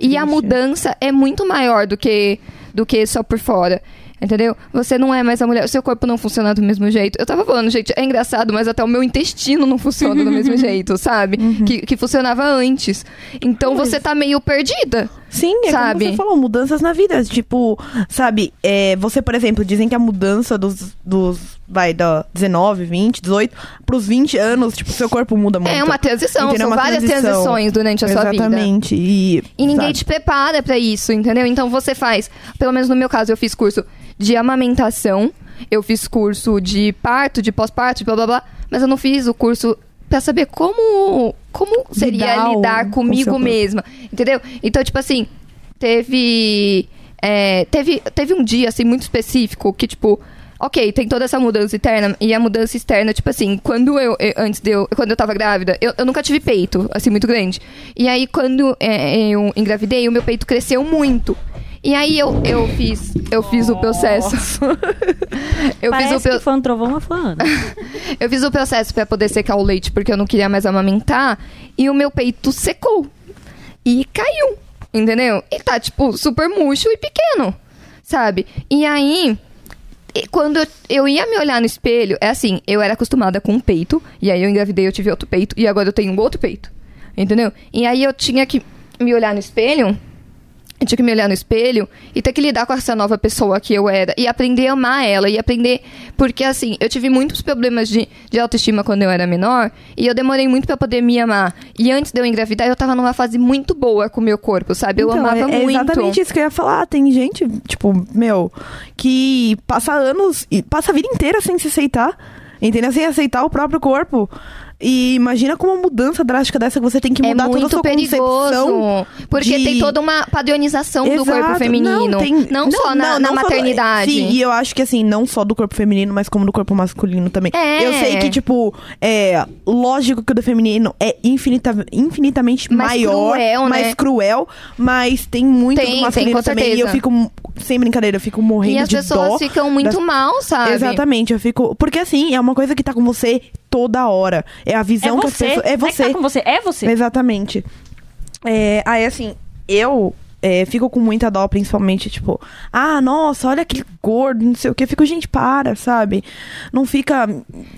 [0.00, 2.40] E a mudança é muito maior do que,
[2.74, 3.82] do que só por fora.
[4.20, 4.56] Entendeu?
[4.72, 7.16] Você não é mais a mulher, o seu corpo não funciona do mesmo jeito.
[7.20, 10.56] Eu tava falando, gente, é engraçado, mas até o meu intestino não funciona do mesmo
[10.58, 11.36] jeito, sabe?
[11.64, 13.04] Que, que funcionava antes.
[13.42, 15.10] Então você tá meio perdida.
[15.28, 15.98] Sim, é Sabe?
[16.04, 17.22] como você falou, mudanças na vida.
[17.24, 22.84] Tipo, sabe, é, você, por exemplo, dizem que a mudança dos, dos vai, da 19,
[22.84, 23.54] 20, 18,
[23.84, 25.74] pros 20 anos, tipo, seu corpo muda muito.
[25.74, 26.68] É uma transição, Entendeu?
[26.68, 27.32] são Uma várias transição.
[27.32, 28.44] transições durante a sua vida.
[28.44, 28.94] Exatamente.
[28.94, 29.92] E, E ninguém sabe?
[29.94, 31.44] te prepara pra isso, entendeu?
[31.44, 33.84] Então você faz, pelo menos no meu caso, eu fiz curso
[34.16, 35.32] de amamentação,
[35.70, 39.34] eu fiz curso de parto, de pós-parto, blá blá blá, mas eu não fiz o
[39.34, 39.76] curso
[40.08, 43.38] pra saber como como seria Lidar lidar, com comigo corpo.
[43.44, 44.40] mesma, entendeu?
[44.62, 45.26] Então, tipo assim,
[45.78, 46.88] teve
[47.22, 50.20] é, teve teve um dia assim muito específico que tipo
[50.58, 54.32] Ok, tem toda essa mudança interna e a mudança externa, tipo assim, quando eu, eu-
[54.38, 57.60] antes de eu, quando eu tava grávida, eu, eu nunca tive peito, assim, muito grande.
[57.94, 61.36] E aí, quando é, eu engravidei, o meu peito cresceu muito.
[61.86, 64.34] E aí eu, eu fiz, eu fiz o processo.
[65.80, 67.36] eu Parece fiz o pro- que foi um trovão uma fã.
[68.18, 71.38] eu fiz o processo pra poder secar o leite porque eu não queria mais amamentar
[71.78, 73.06] e o meu peito secou
[73.84, 74.58] e caiu,
[74.92, 75.44] entendeu?
[75.48, 77.54] E tá tipo super murcho e pequeno,
[78.02, 78.46] sabe?
[78.68, 79.38] E aí
[80.12, 83.52] e quando eu, eu ia me olhar no espelho, é assim, eu era acostumada com
[83.52, 86.18] um peito, e aí eu engravidei, eu tive outro peito, e agora eu tenho um
[86.18, 86.68] outro peito.
[87.16, 87.52] Entendeu?
[87.72, 88.60] E aí eu tinha que
[88.98, 89.96] me olhar no espelho
[90.78, 93.58] Eu tinha que me olhar no espelho e ter que lidar com essa nova pessoa
[93.58, 94.12] que eu era.
[94.16, 95.28] E aprender a amar ela.
[95.28, 95.80] E aprender.
[96.16, 99.70] Porque, assim, eu tive muitos problemas de, de autoestima quando eu era menor.
[99.96, 101.54] E eu demorei muito pra poder me amar.
[101.78, 104.74] E antes de eu engravidar, eu tava numa fase muito boa com o meu corpo,
[104.74, 105.02] sabe?
[105.02, 105.70] Eu Então, amava é, é muito.
[105.70, 106.86] exatamente isso que eu ia falar.
[106.86, 108.52] Tem gente, tipo, meu,
[108.96, 112.16] que passa anos e passa a vida inteira sem se aceitar.
[112.60, 112.90] Entendeu?
[112.92, 114.28] Sem aceitar o próprio corpo.
[114.78, 117.68] E imagina como uma mudança drástica dessa que você tem que É mudar toda a
[117.70, 118.18] sua concepção.
[118.18, 119.06] perigoso.
[119.30, 121.58] Porque de- tem toda uma padronização do corpo Exato.
[121.58, 122.08] feminino.
[122.08, 124.10] Não, tem- só na, não, na não só do- maternidade.
[124.12, 126.74] sim, e eu acho que assim, não só do corpo feminino, mas como do corpo
[126.74, 127.50] masculino também.
[127.54, 127.86] É.
[127.86, 133.32] Eu sei que, tipo, é lógico que o do feminino é infinita, infinitamente Mais maior,
[133.32, 133.68] cruel, né?
[133.68, 136.74] mais cruel, mas tem muito Tem, do tem, masculino com também.
[136.74, 139.38] E eu fico, sem brincadeira, eu fico morrendo E as de pessoas dó.
[139.38, 140.72] ficam muito das- mal, sabe?
[140.72, 141.74] Exatamente, eu fico.
[141.76, 143.40] Porque assim, é uma coisa que tá com você
[143.76, 144.42] toda hora.
[144.64, 145.44] É a É visão que as você.
[145.48, 145.66] pessoas.
[145.66, 146.04] É você.
[146.06, 146.42] tá com você.
[146.46, 146.86] É você.
[146.86, 147.62] Exatamente.
[148.42, 149.34] É, aí, assim,
[149.68, 152.40] eu é, fico com muita dó, principalmente, tipo,
[152.72, 154.86] ah, nossa, olha aquele gordo, não sei o que.
[154.86, 156.22] Fico, gente, para, sabe?
[156.72, 157.26] Não fica.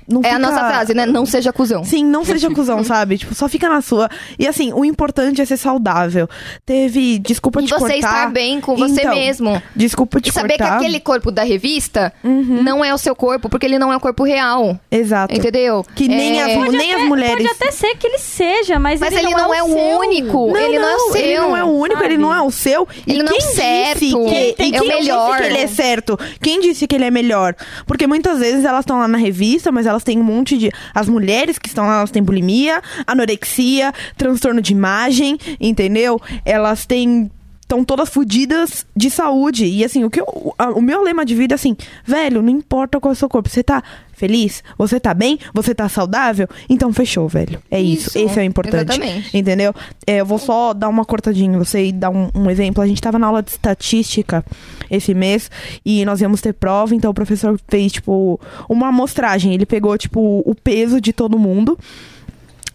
[0.07, 1.07] Não É a fica- nossa frase, né?
[1.07, 1.85] Não seja cuzão.
[1.85, 3.17] Sim, não seja cuzão, sabe?
[3.19, 4.09] Tipo, só fica na sua.
[4.39, 6.29] E assim, o importante é ser saudável.
[6.67, 7.19] Teve.
[7.19, 7.97] Desculpa E te você cortar.
[7.97, 9.63] estar bem com você Então, mesmo.
[9.75, 10.79] Desculpa te E saber cortar.
[10.79, 12.63] que aquele corpo da revista Uhum.
[12.63, 14.79] não é o seu corpo, porque ele não é o corpo real.
[14.91, 15.35] Exato.
[15.35, 15.85] Entendeu?
[15.95, 17.37] Que nem, É, as, Pode nem até- as mulheres.
[17.47, 19.99] Pode até ser que ele seja, mas, Mas ele, ele não é o seu.
[19.99, 20.57] único.
[20.57, 21.17] ele não é o seu.
[21.23, 22.23] Ele não é o único, ele sabe?
[22.23, 22.87] não é o seu.
[23.07, 24.01] E Ele não é quem o certo.
[24.01, 25.31] Disse que, e É o quem melhor.
[25.31, 26.19] disse que ele é certo?
[26.41, 27.55] Quem disse que ele é melhor?
[27.87, 30.71] Porque muitas vezes elas estão lá na revista, mas elas têm um monte de.
[30.95, 36.21] As mulheres que estão lá, elas têm bulimia, anorexia, transtorno de imagem, entendeu?
[36.45, 37.31] Elas têm.
[37.69, 39.67] Estão todas fodidas de saúde.
[39.67, 42.49] E assim, o, que eu- a- o meu lema de vida é assim, velho, não
[42.49, 43.47] importa qual é o seu corpo.
[43.47, 43.83] Você tá
[44.15, 44.65] feliz?
[44.79, 45.39] Você tá bem?
[45.53, 46.49] Você tá saudável?
[46.67, 47.63] Então fechou, velho.
[47.71, 48.09] É isso.
[48.09, 48.91] Isso, Esse é o importante.
[48.91, 49.37] exatamente.
[49.37, 49.75] Entendeu?
[50.07, 52.83] É, eu vou só dar uma cortadinha em você e dar um, um exemplo.
[52.83, 54.43] A gente tava na aula de estatística
[54.91, 55.51] esse mês
[55.85, 59.53] e nós íamos ter prova, então o professor fez, tipo, uma amostragem.
[59.53, 61.79] Ele pegou, tipo, o peso de todo mundo.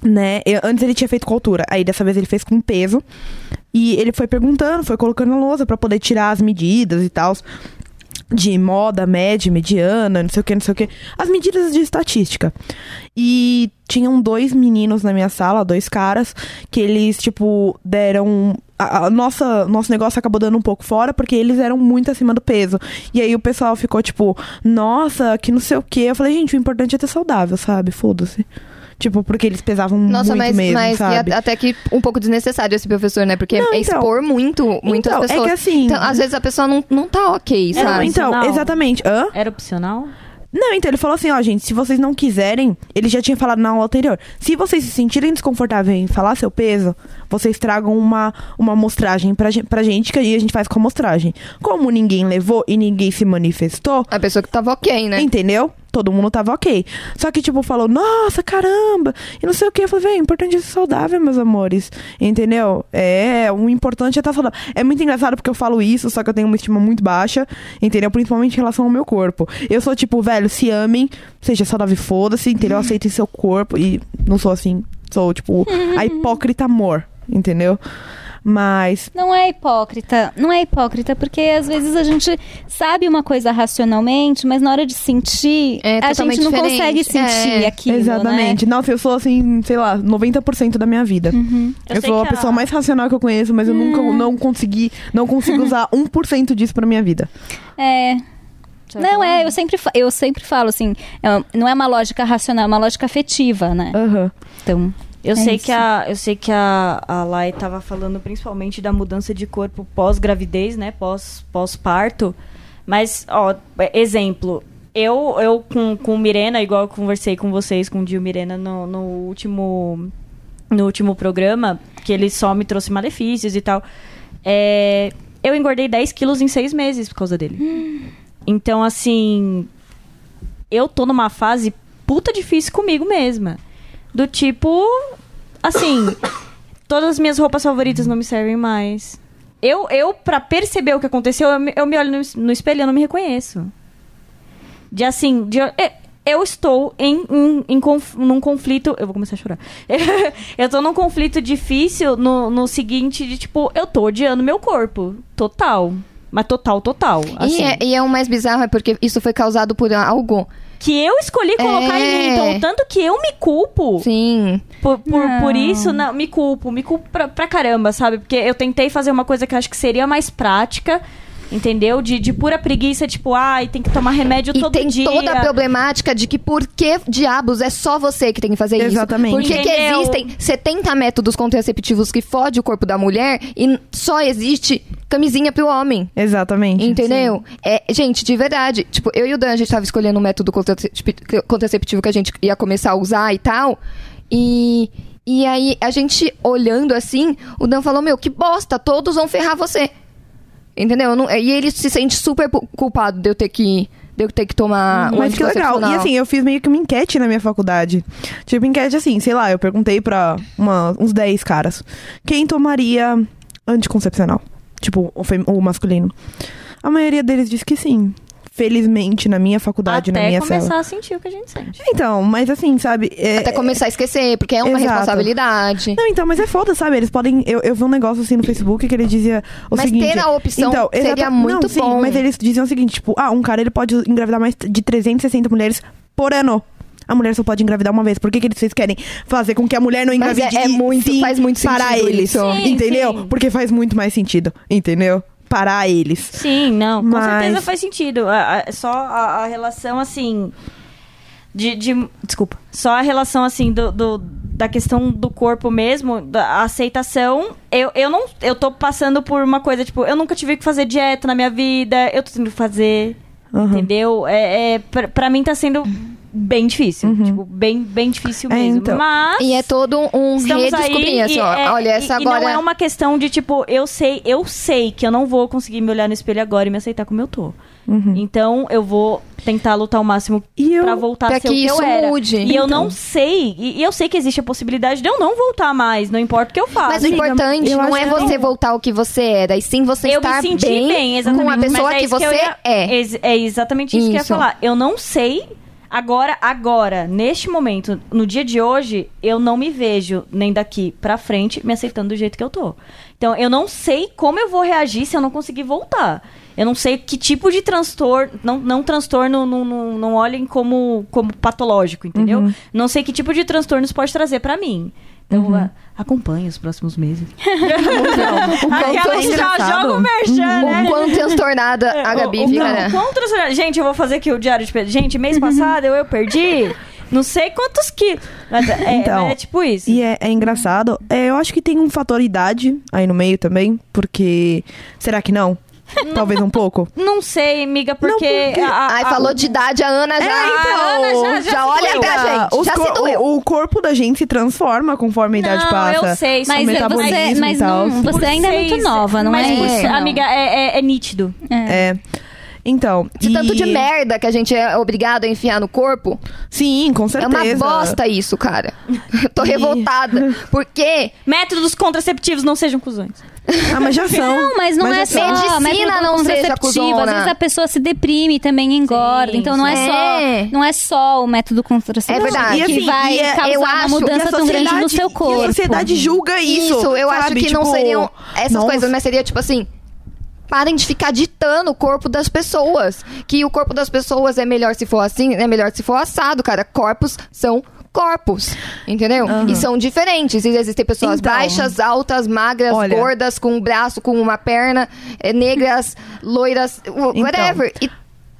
[0.03, 0.41] Né?
[0.45, 3.01] Eu- antes ele tinha feito com altura, aí dessa vez ele fez com peso.
[3.73, 7.33] E ele foi perguntando, foi colocando na lousa pra poder tirar as medidas e tal.
[8.31, 10.89] De moda, média, mediana, não sei o que, não sei o que.
[11.17, 12.53] As medidas de estatística.
[13.15, 16.35] E tinham dois meninos na minha sala, dois caras,
[16.71, 18.55] que eles, tipo, deram.
[18.77, 22.33] A, a nossa, nosso negócio acabou dando um pouco fora porque eles eram muito acima
[22.33, 22.79] do peso.
[23.13, 26.01] E aí o pessoal ficou, tipo, nossa, que não sei o que.
[26.01, 27.91] Eu falei, gente, o importante é ter saudável, sabe?
[27.91, 28.45] Foda-se.
[29.03, 31.33] Tipo, porque eles pesavam Nossa, muito mas, mesmo, mas sabe?
[31.33, 33.35] a- até que um pouco desnecessário esse professor, né?
[33.35, 33.99] Porque Não, é então.
[33.99, 35.45] expor muito, muitas Então, é pessoas.
[35.47, 38.05] que assim- Então, às vezes a pessoa não, não tá ok, É, Não, sabe?
[38.07, 39.03] então, exatamente.
[39.05, 39.27] Hã?
[39.33, 40.07] Era opcional?
[40.53, 43.57] Não, então ele falou assim, ó, gente, se vocês não quiserem, ele já tinha falado
[43.59, 44.17] na aula anterior.
[44.39, 46.95] Se vocês se sentirem desconfortáveis em falar seu peso,
[47.37, 50.79] vocês tragam uma, uma amostragem pra, gen- pra gente, que aí a gente faz com
[50.79, 51.33] a amostragem.
[51.61, 55.21] Como ninguém levou e ninguém se manifestou, A pessoa que tava ok, né?
[55.21, 55.71] entendeu?
[55.91, 56.83] Todo mundo tava ok.
[57.15, 59.83] Só que, tipo, falou, nossa, caramba, e não sei o que.
[59.83, 61.91] Eu falei, velho, importante é ser saudável, meus amores.
[62.19, 62.83] Entendeu?
[62.91, 64.57] É, o importante é estar saudável.
[64.73, 67.47] É muito engraçado porque eu falo isso, só que eu tenho uma estima muito baixa,
[67.79, 68.09] entendeu?
[68.09, 69.47] Principalmente em relação ao meu corpo.
[69.69, 71.07] Eu sou, tipo, velho, se amem,
[71.39, 72.77] seja saudável, foda-se, entendeu?
[72.79, 73.77] Aceitem seu corpo.
[73.77, 75.63] E não sou assim, sou, tipo,
[75.95, 77.79] a hipócrita amor, entendeu?
[78.45, 80.33] Mas Não é hipócrita.
[80.35, 84.85] Não é hipócrita, porque às vezes a gente sabe uma coisa racionalmente, mas na hora
[84.85, 86.71] de sentir, É a gente não diferente.
[86.71, 87.97] consegue sentir É, aquilo.
[87.97, 88.65] Exatamente.
[88.65, 91.31] Nossa, eu sou assim, sei lá, 90% da minha vida.
[91.31, 91.37] Né?
[91.39, 91.73] Uhum.
[91.89, 94.91] Eu, Eu sou a pessoa mais racional que eu conheço, mas eu nunca não consegui,
[95.13, 97.29] não consigo usar 1% disso pra minha vida.
[97.77, 98.17] É.
[98.93, 100.93] Não, é, eu sempre, eu sempre falo assim,
[101.23, 103.91] é, não é uma lógica racional, é uma lógica afetiva, né?
[103.95, 104.31] Aham.
[104.61, 104.93] Então,
[105.23, 105.65] Eu É sei isso.
[105.65, 109.87] que a eu sei que a, a Lai tava falando principalmente da mudança de corpo
[109.95, 110.91] pós-gravidez, né?
[110.91, 112.35] Pós pós-parto.
[112.85, 114.61] Mas, ó, é, exemplo,
[114.93, 118.85] eu eu com com Mirena, igual eu conversei com vocês com o Dio Mirena no,
[118.85, 120.11] no último
[120.69, 123.81] no último programa, que ele só me trouxe malefícios e tal.
[124.43, 125.11] É,
[125.43, 128.11] eu engordei 10 quilos em seis meses por causa dele.
[128.45, 129.65] Então, assim,
[130.69, 131.73] eu tô numa fase
[132.05, 133.57] puta difícil comigo mesma.
[134.13, 134.85] Do tipo,
[135.61, 136.15] assim,
[136.87, 139.19] todas as minhas roupas favoritas não me servem mais.
[139.61, 142.79] Eu, eu pra perceber o que aconteceu, eu me, eu me olho no, no espelho
[142.79, 143.65] e eu não me reconheço.
[144.91, 145.71] De assim, de, eu-
[146.25, 148.95] eu estou em, em, em conf- num conflito.
[148.99, 149.57] Eu vou começar a chorar.
[150.57, 155.15] eu tô num conflito difícil no, no seguinte, de tipo, eu tô odiando meu corpo.
[155.35, 155.91] Total.
[156.31, 157.21] Mas total, total.
[157.37, 160.47] Assim, E, é, e é o mais bizarro é porque isso foi causado por algo.
[160.83, 162.29] Que eu escolhi colocar em mim.
[162.29, 162.33] É.
[162.33, 164.59] Então, tanto que eu me culpo Sim.
[164.81, 165.41] por, por, Não.
[165.41, 166.71] por isso, não, me culpo.
[166.73, 168.17] Me culpo pra, pra caramba, sabe?
[168.17, 171.01] Porque eu tentei fazer uma coisa que eu acho que seria mais prática.
[171.51, 172.01] Entendeu?
[172.01, 175.05] De, de pura preguiça, tipo, ai, tem que tomar remédio E todo tem dia.
[175.05, 178.77] toda a problemática de que por que diabos é só você que tem que fazer
[178.81, 179.39] Exatamente.
[179.43, 179.53] isso?
[179.53, 184.83] Por que, existem 70 métodos contraceptivos que fodem o corpo da mulher e só existe
[185.13, 186.09] camisinha pro homem?
[186.15, 186.83] Exatamente.
[186.83, 187.43] Entendeu?
[187.63, 188.85] É, gente, de verdade.
[188.89, 192.31] Tipo, eu e o Dan, a gente tava escolhendo um método contraceptivo, que a gente
[192.41, 193.79] ia começar a usar e tal.
[194.31, 194.89] E,
[195.25, 199.55] e aí, a gente olhando assim, o Dan falou: Meu, que bosta, todos vão ferrar
[199.55, 199.89] você.
[200.75, 201.11] Entendeu?
[201.11, 203.87] Eu não- e ele se sente super culpado de eu ter que,
[204.17, 205.79] de eu ter que tomar um Mas que legal.
[205.79, 208.03] E assim, eu fiz meio que uma enquete na minha faculdade.
[208.45, 211.83] Tipo, enquete assim, sei lá, eu perguntei pra uma- uns 10 caras.
[212.25, 213.21] Quem tomaria
[213.67, 214.41] anticoncepcional?
[214.83, 216.13] Tipo, o, fem- o masculino.
[216.83, 218.13] A maioria deles disse que sim.
[218.55, 220.79] Felizmente, na minha faculdade, na Até minha começar cela.
[220.81, 221.81] a sentir o que a gente sente.
[221.87, 223.11] Então, mas assim, sabe?
[223.17, 224.91] é- Até começar a esquecer, porque é uma Exato.
[224.99, 225.95] responsabilidade.
[225.97, 226.97] Não, então, mas é foda, sabe?
[226.97, 227.43] Eles podem.
[227.47, 230.13] Eu, eu vi um negócio assim no Facebook que ele dizia o Mas seguinte.
[230.13, 231.99] ter a opção então, seria muito não, sim, bom.
[231.99, 235.49] Mas eles diziam o seguinte: tipo, ah, um cara ele pode engravidar mais de 360
[235.49, 235.81] mulheres
[236.15, 236.61] por ano.
[237.07, 238.17] A mulher só pode engravidar uma vez.
[238.17, 240.57] Por que, que vocês querem fazer com que a mulher não Mas é- engravide?
[240.57, 242.29] é muito- sim, faz muito para sentido eles.
[242.35, 242.39] isso.
[242.53, 243.11] Sim, entendeu?
[243.13, 243.27] sim.
[243.27, 244.53] Porque faz muito mais sentido.
[244.69, 245.21] Entendeu?
[245.49, 246.19] Para eles.
[246.19, 248.27] Sim, não, com Mas- certeza faz sentido.
[248.27, 250.51] A- a- só a, a relação, assim.
[251.53, 252.57] De, de- Desculpa.
[252.71, 257.55] Só a relação, assim, do, do- da questão do corpo mesmo, da aceitação.
[257.71, 258.25] Eu, eu não.
[258.41, 261.49] Eu tô passando por uma coisa, tipo, eu nunca tive que fazer dieta na minha
[261.51, 263.15] vida, eu tô tendo que fazer.
[263.53, 264.25] Entendeu?
[264.25, 265.83] É, é, pra, pra mim tá sendo
[266.33, 267.15] bem difícil.
[267.23, 268.77] Tipo, bem, bem difícil É, mesmo.
[268.79, 268.97] então.
[268.97, 269.37] Mas.
[269.41, 271.53] E é todo um redescobrir, aí assim, e ó.
[271.53, 272.39] é- olha, essa e, agora.
[272.39, 275.47] E não é uma questão de, tipo, eu sei, eu sei que eu não vou
[275.47, 277.53] conseguir me olhar no espelho agora e me aceitar como eu tô.
[278.15, 280.83] Então, eu vou tentar lutar o máximo E eu.
[280.85, 282.07] pra voltar pra a ser que o que isso eu era.
[282.07, 282.37] mude.
[282.37, 282.83] E eu Então.
[282.85, 286.09] não sei, e, e eu sei que existe a possibilidade de eu não voltar mais,
[286.09, 286.93] não importa o que eu faça.
[286.93, 288.41] Mas o importante eu não é que você não.
[288.41, 291.43] voltar ao que você era, e sim você eu estar me senti bem, bem, exatamente.
[291.43, 293.01] com a pessoa Mas é que isso você eu ia- é.
[293.21, 294.33] É exatamente isso, que eu ia Isso.
[294.33, 294.57] falar.
[294.61, 295.43] Eu não sei.
[295.95, 301.19] Agora, agora, neste momento, no dia de hoje, eu não me vejo nem daqui pra
[301.19, 302.73] frente me aceitando do jeito que eu tô.
[303.15, 306.27] Então, eu não sei como eu vou reagir se eu não conseguir voltar.
[306.57, 311.05] Eu não sei que tipo de transtorno, não, não transtorno, não, não, não olhem como,
[311.11, 312.39] como patológico, entendeu?
[312.73, 314.91] Não sei que tipo de transtorno isso pode trazer pra mim.
[315.27, 317.27] Então, a- acompanhe os próximos meses.
[318.63, 319.21] O quanto Aquela é
[319.71, 320.83] joga o merchan, né?
[320.83, 322.89] O quão transtornada a Gabi É, O- o- fica, não, né?
[322.91, 324.85] quão transtornada- Gente, eu vou fazer aqui o diário de.
[324.85, 326.73] Gente, mês passado eu, eu perdi
[327.11, 328.23] não sei quantos quilos.
[328.49, 329.89] Mas é, Então, é tipo isso.
[329.89, 330.99] E é, é engraçado.
[331.09, 334.63] É, eu acho que tem um fator idade aí no meio também, porque.
[334.99, 335.57] Será que não?
[336.13, 336.87] Talvez um pouco.
[336.95, 338.13] Não sei, amiga, porque.
[338.53, 340.31] porque- a- a- Ai, a- falou de idade, a Ana já.
[340.31, 342.55] É, então, a Ana já, já já se olha pra gente.
[342.59, 343.21] os Já cor- se doeu.
[343.21, 346.05] o, o corpo da gente se transforma conforme a idade Não, passa.
[346.07, 347.87] eu sei, Mas, é- você, metabolismo mas e tal.
[347.89, 349.83] não, você ainda é ser muito nova, não mas é isso?
[349.87, 349.95] não.
[349.95, 351.33] Amiga, é, é- é nítido.
[351.49, 351.95] É.
[352.65, 353.09] Então.
[353.19, 356.17] De tanto e- de merda que a gente é obrigado a enfiar no corpo.
[356.49, 357.55] Sim, com É certeza.
[357.57, 358.73] uma bosta isso, cara.
[359.35, 360.33] Tô E- revoltada.
[360.49, 363.11] Porque Métodos contraceptivos não sejam cuzões.
[363.75, 364.35] Ah, mas já são.
[364.41, 365.25] Não, mas não Mas é só
[365.59, 366.59] Medicina método não seja contraceptivo.
[366.59, 367.03] cuzona.
[367.03, 369.31] Às vezes a pessoa se deprime e também engorda.
[369.33, 369.85] Sim, então não é, sim.
[369.85, 370.47] só É.
[370.51, 372.55] não é só o método contraceptivo É verdade.
[372.55, 374.73] que E assim, vai e é- causar eu uma acho- E a mudança tão grande
[374.75, 375.41] no seu E corpo.
[375.43, 376.77] a sociedade julga isso.
[376.77, 377.43] Isso, eu acho sabe?
[377.43, 378.65] que não Tipo, seriam essas nossa.
[378.67, 379.67] coisas, mas seria tipo assim.
[380.47, 383.03] Parem de ficar ditando o corpo das pessoas.
[383.25, 386.43] Que o corpo das pessoas é melhor se for assim, é melhor se for assado,
[386.43, 386.63] cara.
[386.63, 387.63] Corpos são
[387.93, 388.55] corpos,
[388.87, 389.27] entendeu?
[389.47, 390.43] E são diferentes.
[390.43, 391.31] E existem pessoas Então.
[391.31, 392.97] baixas, altas, magras, Olha.
[392.97, 394.89] gordas, com um braço, com uma perna,
[395.19, 397.13] eh, negras, loiras, Então.
[397.21, 397.71] whatever.
[397.79, 397.89] E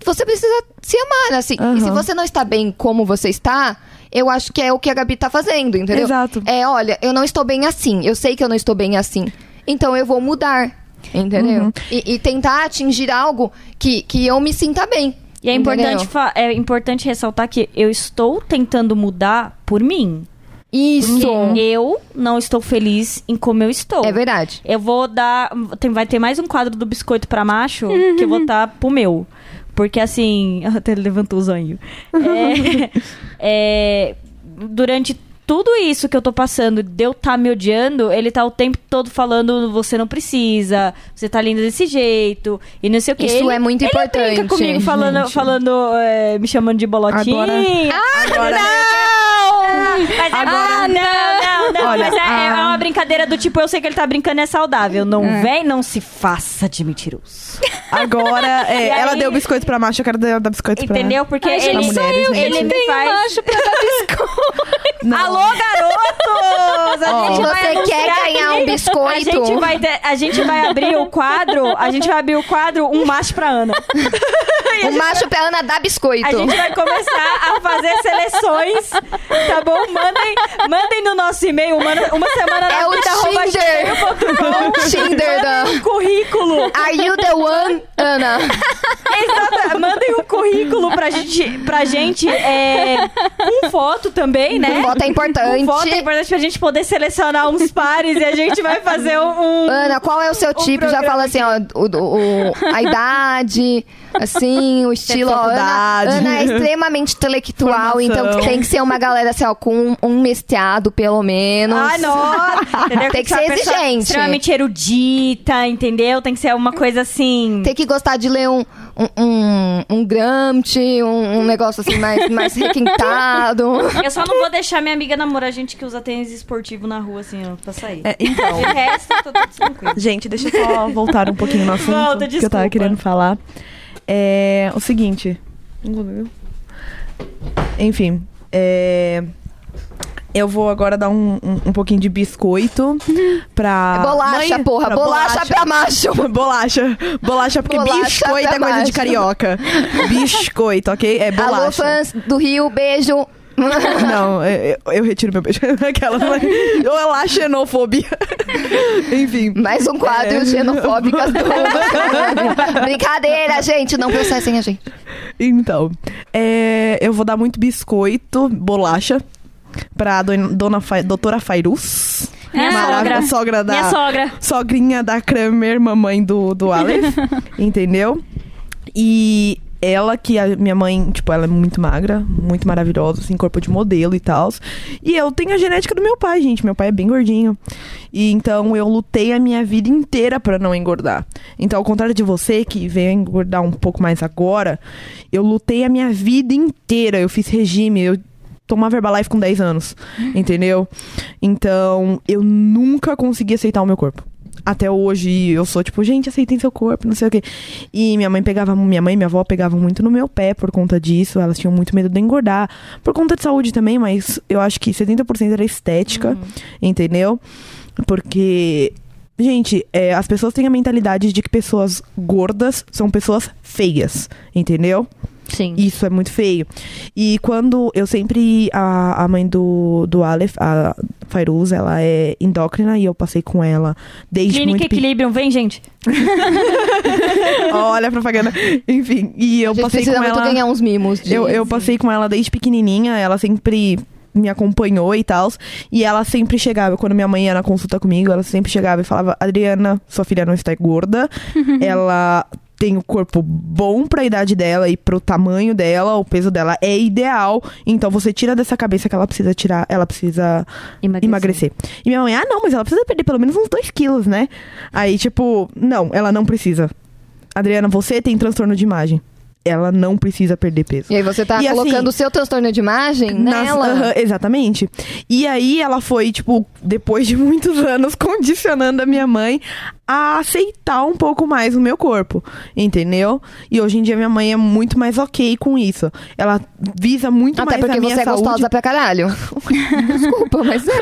[0.04, 1.56] você precisa se amar, assim.
[1.78, 3.78] E se você não está bem como você está,
[4.12, 6.06] eu acho que é o que a Gabi tá fazendo, entendeu?
[6.06, 6.42] Exato.
[6.46, 8.06] É, olha, eu não estou bem assim.
[8.06, 9.32] Eu sei que eu não estou bem assim.
[9.66, 10.72] Então eu vou mudar.
[11.14, 11.64] Entendeu?
[11.64, 11.74] Uhum.
[11.92, 15.16] E, e tentar atingir algo que, que eu me sinta bem.
[15.44, 20.24] E é importante, é importante ressaltar que eu estou tentando mudar por mim.
[20.72, 21.28] Isso.
[21.56, 24.04] Eu não estou feliz em como eu estou.
[24.04, 24.60] É verdade.
[24.66, 25.52] Eu vou dar.
[25.80, 27.88] tem- vai ter mais um quadro do biscoito pra macho
[28.18, 29.28] que eu vou dar pro meu.
[29.76, 30.64] Porque assim.
[30.76, 31.78] Até ele levantou o zonho.
[33.40, 34.16] É, é,
[34.70, 38.52] durante tudo isso que eu tô passando, de eu tá me odiando, ele tá o
[38.52, 43.18] tempo todo falando: você não precisa, você tá linda desse jeito, e não sei o
[43.18, 43.26] que.
[43.26, 45.34] Isso é muito ele importante, brinca comigo, falando, gente.
[45.34, 47.44] falando é, me chamando de bolotinha.
[47.44, 48.58] Agora- Agora-
[50.18, 51.92] Mas é- Agora- ah, não, não, não.
[51.92, 52.66] Olha, mas é, é ah.
[52.68, 55.06] uma brincadeira do tipo, eu sei que ele tá brincando, é saudável.
[55.06, 57.60] Não vem, não se faça de mentiroso.
[57.92, 60.98] Agora, é, E ela aí- deu biscoito pra macho, eu quero dar, dar biscoito pra
[60.98, 61.26] Entendeu?
[61.26, 62.28] Porque ele, mulheres.
[62.28, 62.38] gente.
[62.40, 63.12] ele me Tem um faz...
[63.12, 65.16] macho pra dar biscoito.
[65.16, 67.04] Alô, garotos!
[67.04, 67.28] A Ó.
[67.28, 69.10] gente vai Você quer ganhar um biscoito?
[69.10, 72.44] A gente, vai ter- a gente vai abrir o quadro, a gente vai abrir o
[72.44, 73.74] quadro Um Macho pra Ana.
[73.74, 76.26] O macho pra Ana dá biscoito.
[76.26, 79.73] A gente vai começar a fazer seleções, tá bom?
[79.92, 80.36] Mandem,
[80.70, 84.90] mandem no nosso e-mail, uma, uma semana na É o vida, Tinder.
[84.90, 85.64] Tinder da...
[85.64, 86.72] Mandem um currículo.
[86.74, 88.38] Are you the one, Ana?
[88.40, 89.80] Exato.
[89.80, 94.82] Mandem um currículo pra gente, pra gente é, com foto também, né?
[94.82, 95.60] Com foto é importante.
[95.60, 99.20] Com foto é importante pra gente poder selecionar uns pares e a gente vai fazer
[99.20, 99.42] um...
[99.66, 100.86] um- Ana, qual é o seu tipo?
[100.88, 103.86] Já programa fala assim, ó, o- o- a idade,
[104.20, 105.32] assim, o estilo.
[105.32, 106.18] ó, Ana, faculdade.
[106.18, 108.02] Ana é extremamente intelectual, Formação.
[108.02, 111.78] então tem que ser uma galera assim, ó, com um, mestrado, pelo menos.
[111.78, 112.86] Ai, nossa!
[112.86, 113.12] Entendeu?
[113.12, 114.04] Tem que ser exigente.
[114.04, 116.22] Extremamente erudita, entendeu?
[116.22, 117.62] Tem que ser uma coisa assim...
[117.64, 118.64] Tem que gostar de ler um,
[118.96, 123.64] um, um, um Gramsci, um, um negócio assim mais, mais requintado.
[124.04, 127.22] Eu só não vou deixar minha amiga namorar gente que usa tênis esportivo na rua,
[127.22, 128.02] assim, ó, pra sair.
[128.04, 129.94] É, então, De resto, tá tudo tranquilo.
[129.98, 133.38] gente, deixa eu só voltar um pouquinho no assunto Volta, que eu tava querendo falar.
[134.08, 135.40] É o seguinte.
[137.80, 139.24] Enfim, é,
[140.34, 142.98] eu vou agora dar um, um, um pouquinho de biscoito
[143.56, 144.00] pra.
[144.04, 146.14] bolacha, Mãe- porra, pra bolacha pra macho.
[146.30, 146.98] Bolacha.
[147.22, 149.60] Bolacha, porque Bolacha biscoito é coisa de carioca.
[150.10, 151.18] Biscoito, ok?
[151.20, 151.84] É Alô, bolacha.
[151.84, 153.28] fãs do Rio, beijo.
[154.08, 155.60] Não, eu, eu retiro meu beijo.
[155.88, 156.18] Aquela.
[156.18, 158.06] Ou lá xenofobia.
[159.12, 159.54] Enfim.
[159.56, 160.46] Mais um quadro É.
[160.46, 161.40] xenofóbicas do
[162.84, 164.82] Brincadeira, gente, não processem a gente.
[165.40, 165.92] Então,
[166.34, 169.22] é, eu vou dar muito biscoito, bolacha,
[169.96, 172.30] pra don- dona Fa- doutora Fairuz.
[172.54, 173.28] Minha Maravilha- sogra.
[173.28, 173.74] sogra da.
[173.74, 174.32] Minha sogra.
[174.40, 177.16] Sogrinha da Kramer, mamãe do, do Aleph.
[177.58, 178.22] entendeu?
[178.96, 183.60] E ela, que a minha mãe, tipo, ela é muito magra, muito maravilhosa, assim, corpo
[183.60, 184.50] de modelo e tal.
[185.04, 186.64] E eu tenho a genética do meu pai, gente.
[186.64, 187.58] Meu pai é bem gordinho.
[188.12, 191.26] E então eu lutei a minha vida inteira pra não engordar.
[191.60, 194.80] Então, ao contrário de você, que veio engordar um pouco mais agora,
[195.30, 197.20] eu lutei a minha vida inteira.
[197.20, 198.18] Eu fiz regime, eu
[198.66, 199.98] tomava Herbalife com 10 anos,
[200.34, 200.88] entendeu?
[201.42, 204.24] Então, eu nunca consegui aceitar o meu corpo.
[204.66, 207.42] Até hoje, eu sou tipo, gente, aceitem seu corpo, não sei o quê.
[207.94, 210.72] E minha mãe pegava, minha mãe e minha avó pegavam muito no meu pé por
[210.72, 211.40] conta disso.
[211.40, 212.70] Elas tinham muito medo de engordar.
[213.04, 216.38] Por conta de saúde também, mas eu acho que 70% era estética,
[216.82, 217.40] entendeu?
[218.08, 218.94] Porque
[219.38, 225.08] Gente, é, as pessoas têm a mentalidade de que pessoas gordas são pessoas feias, entendeu?
[225.48, 225.76] Sim.
[225.78, 226.66] Isso é muito feio.
[227.16, 228.70] E quando eu sempre.
[228.74, 230.96] A, a mãe do, do Aleph, a
[231.28, 233.96] Fairuz, ela é endócrina e eu passei com ela
[234.32, 234.94] desde Clínica muito.
[234.94, 235.82] Equilibrium, vem, gente.
[237.74, 238.52] Olha a propaganda.
[238.88, 240.44] Enfim, e eu a gente passei com muito ela.
[240.44, 241.20] ganhar uns mimos.
[241.22, 241.34] De...
[241.34, 244.00] Eu, eu passei com ela desde pequenininha, ela sempre
[244.34, 245.52] me acompanhou e tal.
[245.92, 249.06] E ela sempre chegava, quando minha mãe ia na consulta comigo, ela sempre chegava e
[249.06, 251.30] falava: Adriana, sua filha não está gorda.
[251.82, 252.46] ela
[252.84, 257.00] tem o corpo bom pra idade dela e pro tamanho dela, o peso dela é
[257.00, 257.64] ideal.
[257.86, 260.68] Então você tira dessa cabeça que ela precisa tirar, ela precisa
[261.02, 261.72] emagrecer.
[262.04, 264.50] E minha mãe, ah, não, mas ela precisa perder pelo menos uns 2 quilos, né?
[264.92, 266.90] Aí, tipo, não, ela não precisa.
[267.56, 269.22] Adriana, você tem transtorno de imagem.
[269.66, 271.08] Ela não precisa perder peso.
[271.12, 273.88] E aí você tá E assim- colocando o seu transtorno de imagem Nas- nela.
[273.88, 274.90] Aham, exatamente.
[275.30, 279.62] E aí ela foi, tipo, depois de muitos anos, condicionando a minha mãe
[280.06, 282.44] a aceitar um pouco mais o meu corpo,
[282.76, 283.42] entendeu?
[283.72, 286.12] E hoje em dia minha mãe é muito mais ok com isso.
[286.38, 286.60] Ela
[287.00, 288.42] visa muito Até mais a porque minha você é saúde.
[288.44, 289.28] gostosa pra caralho.
[290.08, 290.94] Desculpa, mas é.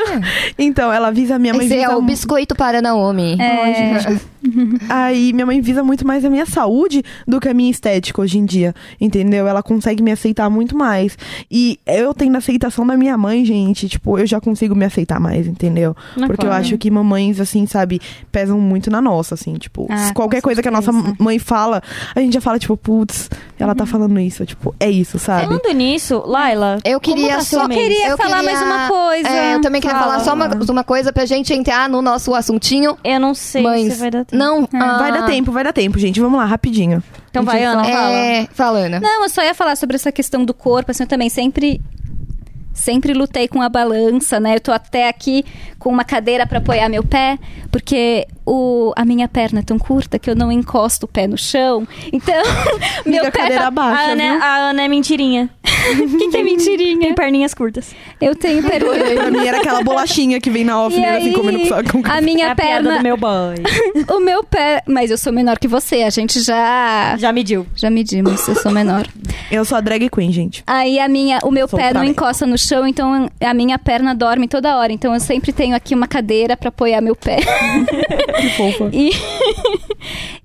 [0.56, 3.36] Então, ela visa a minha mãe Esse visa é o mu- biscoito para Naomi.
[3.40, 4.20] É,
[4.88, 8.38] Aí minha mãe visa muito mais a minha saúde do que a minha estética hoje
[8.38, 9.46] em dia, entendeu?
[9.46, 11.16] Ela consegue me aceitar muito mais.
[11.50, 15.20] E eu tendo a aceitação da minha mãe, gente, tipo, eu já consigo me aceitar
[15.20, 15.96] mais, entendeu?
[16.26, 18.00] Porque eu acho que mamães, assim, sabe,
[18.30, 21.82] pesam muito na nossa, assim, tipo, Ah, qualquer coisa que a nossa mãe fala,
[22.14, 23.76] a gente já fala, tipo, putz, ela Uhum.
[23.76, 25.46] tá falando isso, tipo, é isso, sabe?
[25.46, 27.68] Falando nisso, Laila, Eu queria tá só.
[27.68, 27.80] mês?
[27.80, 29.28] queria eu falar mais uma coisa.
[29.28, 30.12] É, eu também queria Fala.
[30.12, 32.96] falar só uma, uma coisa pra gente entrar no nosso assuntinho.
[33.04, 33.92] Eu não sei Mães.
[33.94, 34.31] se vai dar tempo.
[34.32, 34.66] Não.
[34.72, 36.20] ah, Vai dar tempo, vai dar tempo, gente.
[36.20, 37.02] Vamos lá, rapidinho.
[37.30, 38.12] Então vai, Ana, fala.
[38.12, 39.00] É, fala, Ana.
[39.00, 41.80] Não, eu só ia falar sobre essa questão do corpo, assim, eu também sempre
[42.74, 44.56] sempre lutei com a balança, né?
[44.56, 45.44] Eu tô até aqui
[45.78, 47.38] com uma cadeira pra apoiar meu pé,
[47.70, 51.36] porque o, a minha perna é tão curta que eu não encosto o pé no
[51.38, 51.86] chão.
[52.12, 52.42] Então,
[53.06, 55.50] meu pé tá baixa, A Ana, a Ana é mentirinha.
[55.64, 56.98] O que, que é mentirinha?
[57.00, 57.92] Tem perninhas curtas.
[58.20, 58.98] Eu tenho pergunta.
[59.14, 61.58] Pra mim era aquela bolachinha que vem na E alfineira, assim, comendo
[61.90, 63.54] com, com a É minha a piada perna, do meu boy.
[64.16, 67.66] o meu pé, mas eu sou menor que você, a gente já Já mediu.
[67.74, 69.06] já medimos, eu sou menor.
[69.50, 70.62] Eu sou a drag queen, gente.
[70.66, 74.14] Aí a minha, o meu Sou pé não encosta no chão, então a minha perna
[74.14, 74.92] dorme toda hora.
[74.92, 77.38] Então eu sempre tenho aqui uma cadeira pra apoiar meu pé.
[78.32, 78.90] Que fofa.
[78.92, 79.10] E,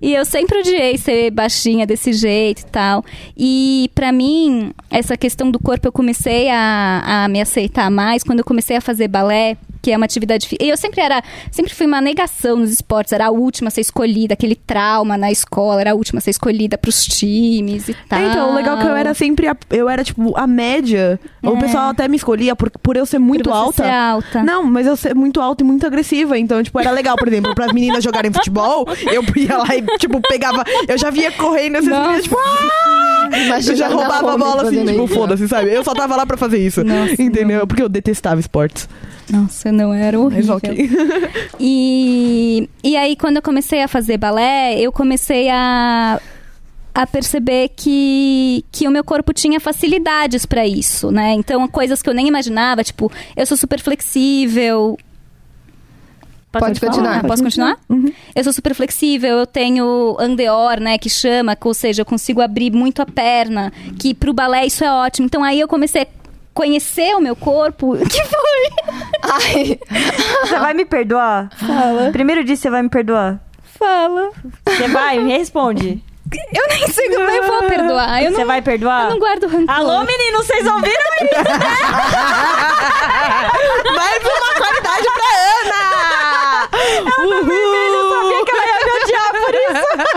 [0.00, 3.04] e eu sempre odiei ser baixinha desse jeito e tal.
[3.36, 8.40] E pra mim, essa questão do corpo eu comecei a, a me aceitar mais quando
[8.40, 10.48] eu comecei a fazer balé, que é uma atividade.
[10.60, 13.80] E eu sempre era, sempre fui uma negação nos esportes, era a última a ser
[13.80, 18.18] escolhida, aquele trauma na escola, era a última a ser escolhida pros times e tal.
[18.20, 21.18] É, então, o legal é que eu era sempre a, eu era tipo a média.
[21.42, 23.84] O pessoal até me escolhia por, por eu ser muito Por alta.
[23.84, 24.42] ser alta.
[24.42, 26.38] Não, mas eu ser muito alta e muito agressiva.
[26.38, 30.20] Então, tipo, era legal, por exemplo, pras meninas jogarem futebol, eu ia lá e, tipo,
[30.20, 30.64] pegava.
[30.86, 33.07] Eu já via correndo essas meninas, tipo, ah!
[33.36, 35.72] Imagina Eu já roubava a bola assim, tipo, foda-se, sabe?
[35.72, 36.84] Eu só tava lá pra fazer isso.
[36.84, 37.66] Nossa, entendeu?
[37.66, 38.88] Porque eu detestava esportes.
[39.30, 40.54] Nossa, não era horrível.
[40.54, 40.90] Mas ok.
[41.60, 46.20] E, e aí, quando eu comecei a fazer balé, eu comecei a,
[46.94, 51.32] a perceber que, que o meu corpo tinha facilidades pra isso, né?
[51.32, 54.96] Então, coisas que eu nem imaginava, tipo, eu sou super flexível.
[56.52, 56.92] Pode falar?
[56.92, 57.22] continuar.
[57.24, 57.76] Posso continuar?
[58.34, 62.72] Eu sou super flexível, eu tenho andeor, né, que chama, ou seja, eu consigo abrir
[62.72, 65.26] muito a perna, que pro balé isso é ótimo.
[65.26, 66.06] Então, aí eu comecei a
[66.54, 67.96] conhecer o meu corpo.
[68.08, 68.70] Que foi?
[69.22, 69.78] Ai,
[70.42, 71.50] Você vai me perdoar?
[71.56, 72.10] Fala.
[72.12, 73.38] Primeiro dia você vai me perdoar?
[73.78, 74.30] Fala.
[74.66, 75.18] Você vai?
[75.20, 76.02] Me responde.
[76.52, 78.22] Eu nem sei como eu vou perdoar.
[78.22, 79.04] Eu Você não, vai perdoar?
[79.04, 79.74] eu não guardo rancor.
[79.74, 81.34] Alô, meninos, vocês ouviram isso?
[83.94, 85.28] Mais uma qualidade pra
[85.62, 85.87] Ana!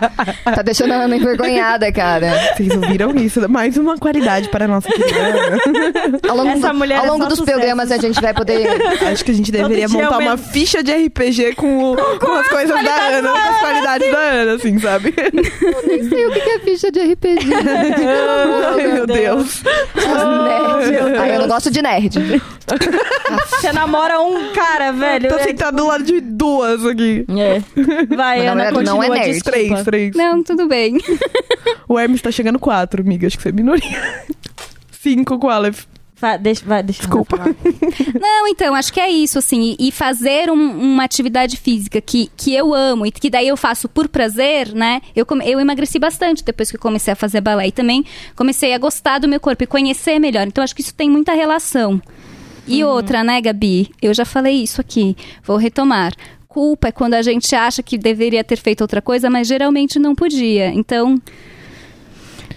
[0.44, 2.54] tá deixando a Ana envergonhada, cara.
[2.56, 3.48] Vocês ouviram isso?
[3.48, 5.58] Mais uma qualidade para a nossa querida Ana.
[6.28, 7.58] Ao longo, Essa do- mulher ao é longo só dos sucesso.
[7.58, 8.66] programas a gente vai poder.
[9.10, 10.52] Acho que a gente deveria dia montar eu uma mesmo.
[10.52, 14.52] ficha de RPG com, o- com as coisas da Ana, com as qualidades da Ana,
[14.54, 15.14] assim, sabe?
[15.86, 17.46] Nem sei o que é ficha de RPG.
[18.76, 19.62] Ai, meu Deus.
[19.94, 21.16] nerd.
[21.18, 22.42] Ai, eu não gosto de nerd.
[23.50, 25.28] Você namora um cara, velho.
[25.28, 27.24] Tô é- sentado do lado de duas aqui.
[27.28, 27.60] É.
[28.14, 29.32] Vai, Meu Ana, continua, não é nerd.
[29.32, 29.58] desculpa.
[29.58, 30.14] Três, três.
[30.16, 30.98] Não, tudo bem.
[31.88, 33.26] O Hermes tá chegando quatro, amiga.
[33.28, 34.24] Acho que você é minoria.
[34.90, 35.84] Cinco com o Aleph.
[36.18, 37.36] Vai, deixa, vai, deixa Desculpa.
[38.20, 39.76] Não, então, acho que é isso, assim.
[39.78, 43.88] E fazer um- uma atividade física que, que eu amo e que daí eu faço
[43.88, 45.00] por prazer, né?
[45.14, 47.68] Eu, come- eu emagreci bastante depois que eu comecei a fazer balé.
[47.68, 48.04] E também
[48.34, 50.46] comecei a gostar do meu corpo e conhecer melhor.
[50.46, 52.00] Então, acho que isso tem muita relação.
[52.66, 53.90] E outra, né, Gabi?
[54.02, 55.16] Eu já falei isso aqui.
[55.44, 56.12] Vou retomar.
[56.56, 60.14] Culpa é quando a gente acha que deveria ter feito outra coisa, mas geralmente não
[60.14, 60.68] podia.
[60.68, 61.20] Então,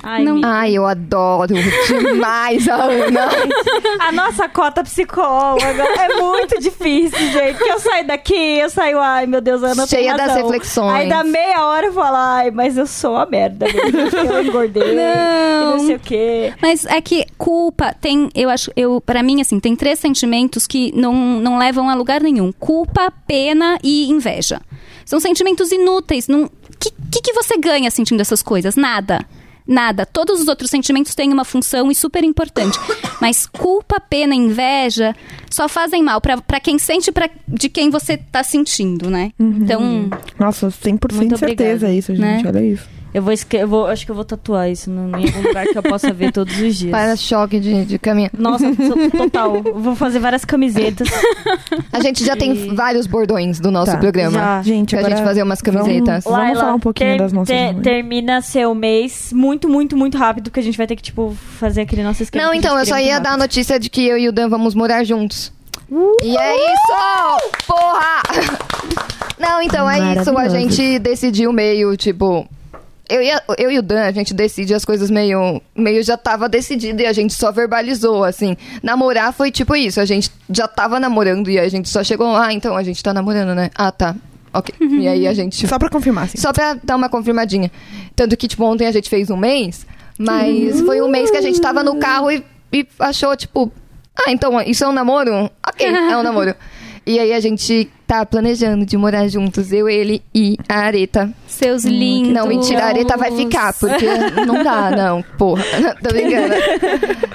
[0.01, 0.41] Ai, Não.
[0.43, 1.53] Ai, eu adoro
[1.87, 3.29] demais a Ana.
[3.99, 7.57] A nossa cota psicóloga é muito difícil, gente.
[7.57, 10.93] Que eu saio daqui, eu saio, ai meu Deus, Ana Cheia das reflexões.
[10.93, 13.65] Aí dá meia hora eu falo, ai, mas eu sou a merda.
[13.65, 14.95] mesmo, Eu engordei.
[14.95, 15.71] Não.
[15.77, 16.53] Não sei o quê.
[16.61, 20.91] Mas é que culpa tem, eu acho, eu para mim assim, tem três sentimentos que
[20.95, 24.61] não, não levam a lugar nenhum: culpa, pena e inveja.
[25.05, 26.27] São sentimentos inúteis.
[26.27, 26.49] Não,
[26.79, 28.75] que, que que você ganha sentindo essas coisas?
[28.75, 29.25] Nada.
[29.69, 30.03] Nada.
[30.03, 32.79] Todos os outros sentimentos têm uma função e super importante.
[33.21, 35.15] Mas culpa, pena inveja
[35.47, 39.31] só fazem mal pra pra quem sente pra, de quem você tá sentindo, né?
[39.39, 40.09] Então,
[40.39, 41.93] Nossa, 100% Muito certeza obrigada.
[41.93, 42.43] isso, gente.
[42.43, 42.43] Né?
[42.45, 42.98] Olha isso.
[43.13, 45.65] Eu vou, esque- eu vou, acho que eu vou tatuar isso num- em algum lugar
[45.65, 46.91] que eu possa ver todos os dias.
[46.91, 48.29] Para-choque de, de caminho.
[48.37, 49.55] Nossa, sou- total.
[49.65, 51.07] Eu Vou fazer várias camisetas.
[51.91, 53.97] A gente já tem vários bordões do nosso Tá.
[53.97, 54.31] programa.
[54.37, 54.61] Já.
[54.61, 56.23] Gente, Pra agora gente fazer umas camisetas.
[56.23, 57.75] Vamos, Laila, falar um pouquinho ter- das nossas ter-.
[57.81, 61.81] Termina seu mês muito, muito, muito rápido, porque a gente vai ter que, tipo, fazer
[61.81, 62.45] aquele nosso esquema.
[62.45, 64.49] Não, que então, eu só ia dar a notícia de que eu e o Dan
[64.49, 65.51] vamos morar juntos.
[66.21, 67.65] E é isso!
[67.65, 68.21] Porra!
[69.39, 70.37] Não, então é isso.
[70.37, 72.47] A gente decidiu meio, tipo.
[73.09, 75.59] Eu e, a- eu e o Dan, a gente decide as coisas meio.
[75.75, 78.55] Meio já tava decidido e a gente só verbalizou, assim.
[78.83, 79.99] Namorar foi tipo isso.
[79.99, 83.11] A gente já tava namorando e a gente só chegou ah, então a gente tá
[83.13, 83.71] namorando, né?
[83.75, 84.15] Ah, tá.
[84.53, 84.73] Ok.
[84.79, 85.67] E aí a gente.
[85.67, 86.37] Só pra confirmar, assim.
[86.37, 87.71] Só pra dar uma confirmadinha.
[88.15, 89.85] Tanto que, tipo, ontem a gente fez um mês,
[90.17, 93.71] mas foi um mês que a gente tava no carro e, e achou, tipo,
[94.15, 95.49] ah, então isso é um namoro?
[95.67, 96.53] Ok, é um namoro.
[97.05, 101.29] E aí a gente tá planejando de morar juntos, eu, ele e a Areta.
[101.45, 102.33] Seus lindos.
[102.33, 104.03] Não, mentira, a Areta vai ficar, porque
[104.47, 105.63] não dá, não, porra.
[106.01, 106.55] Tô brincando.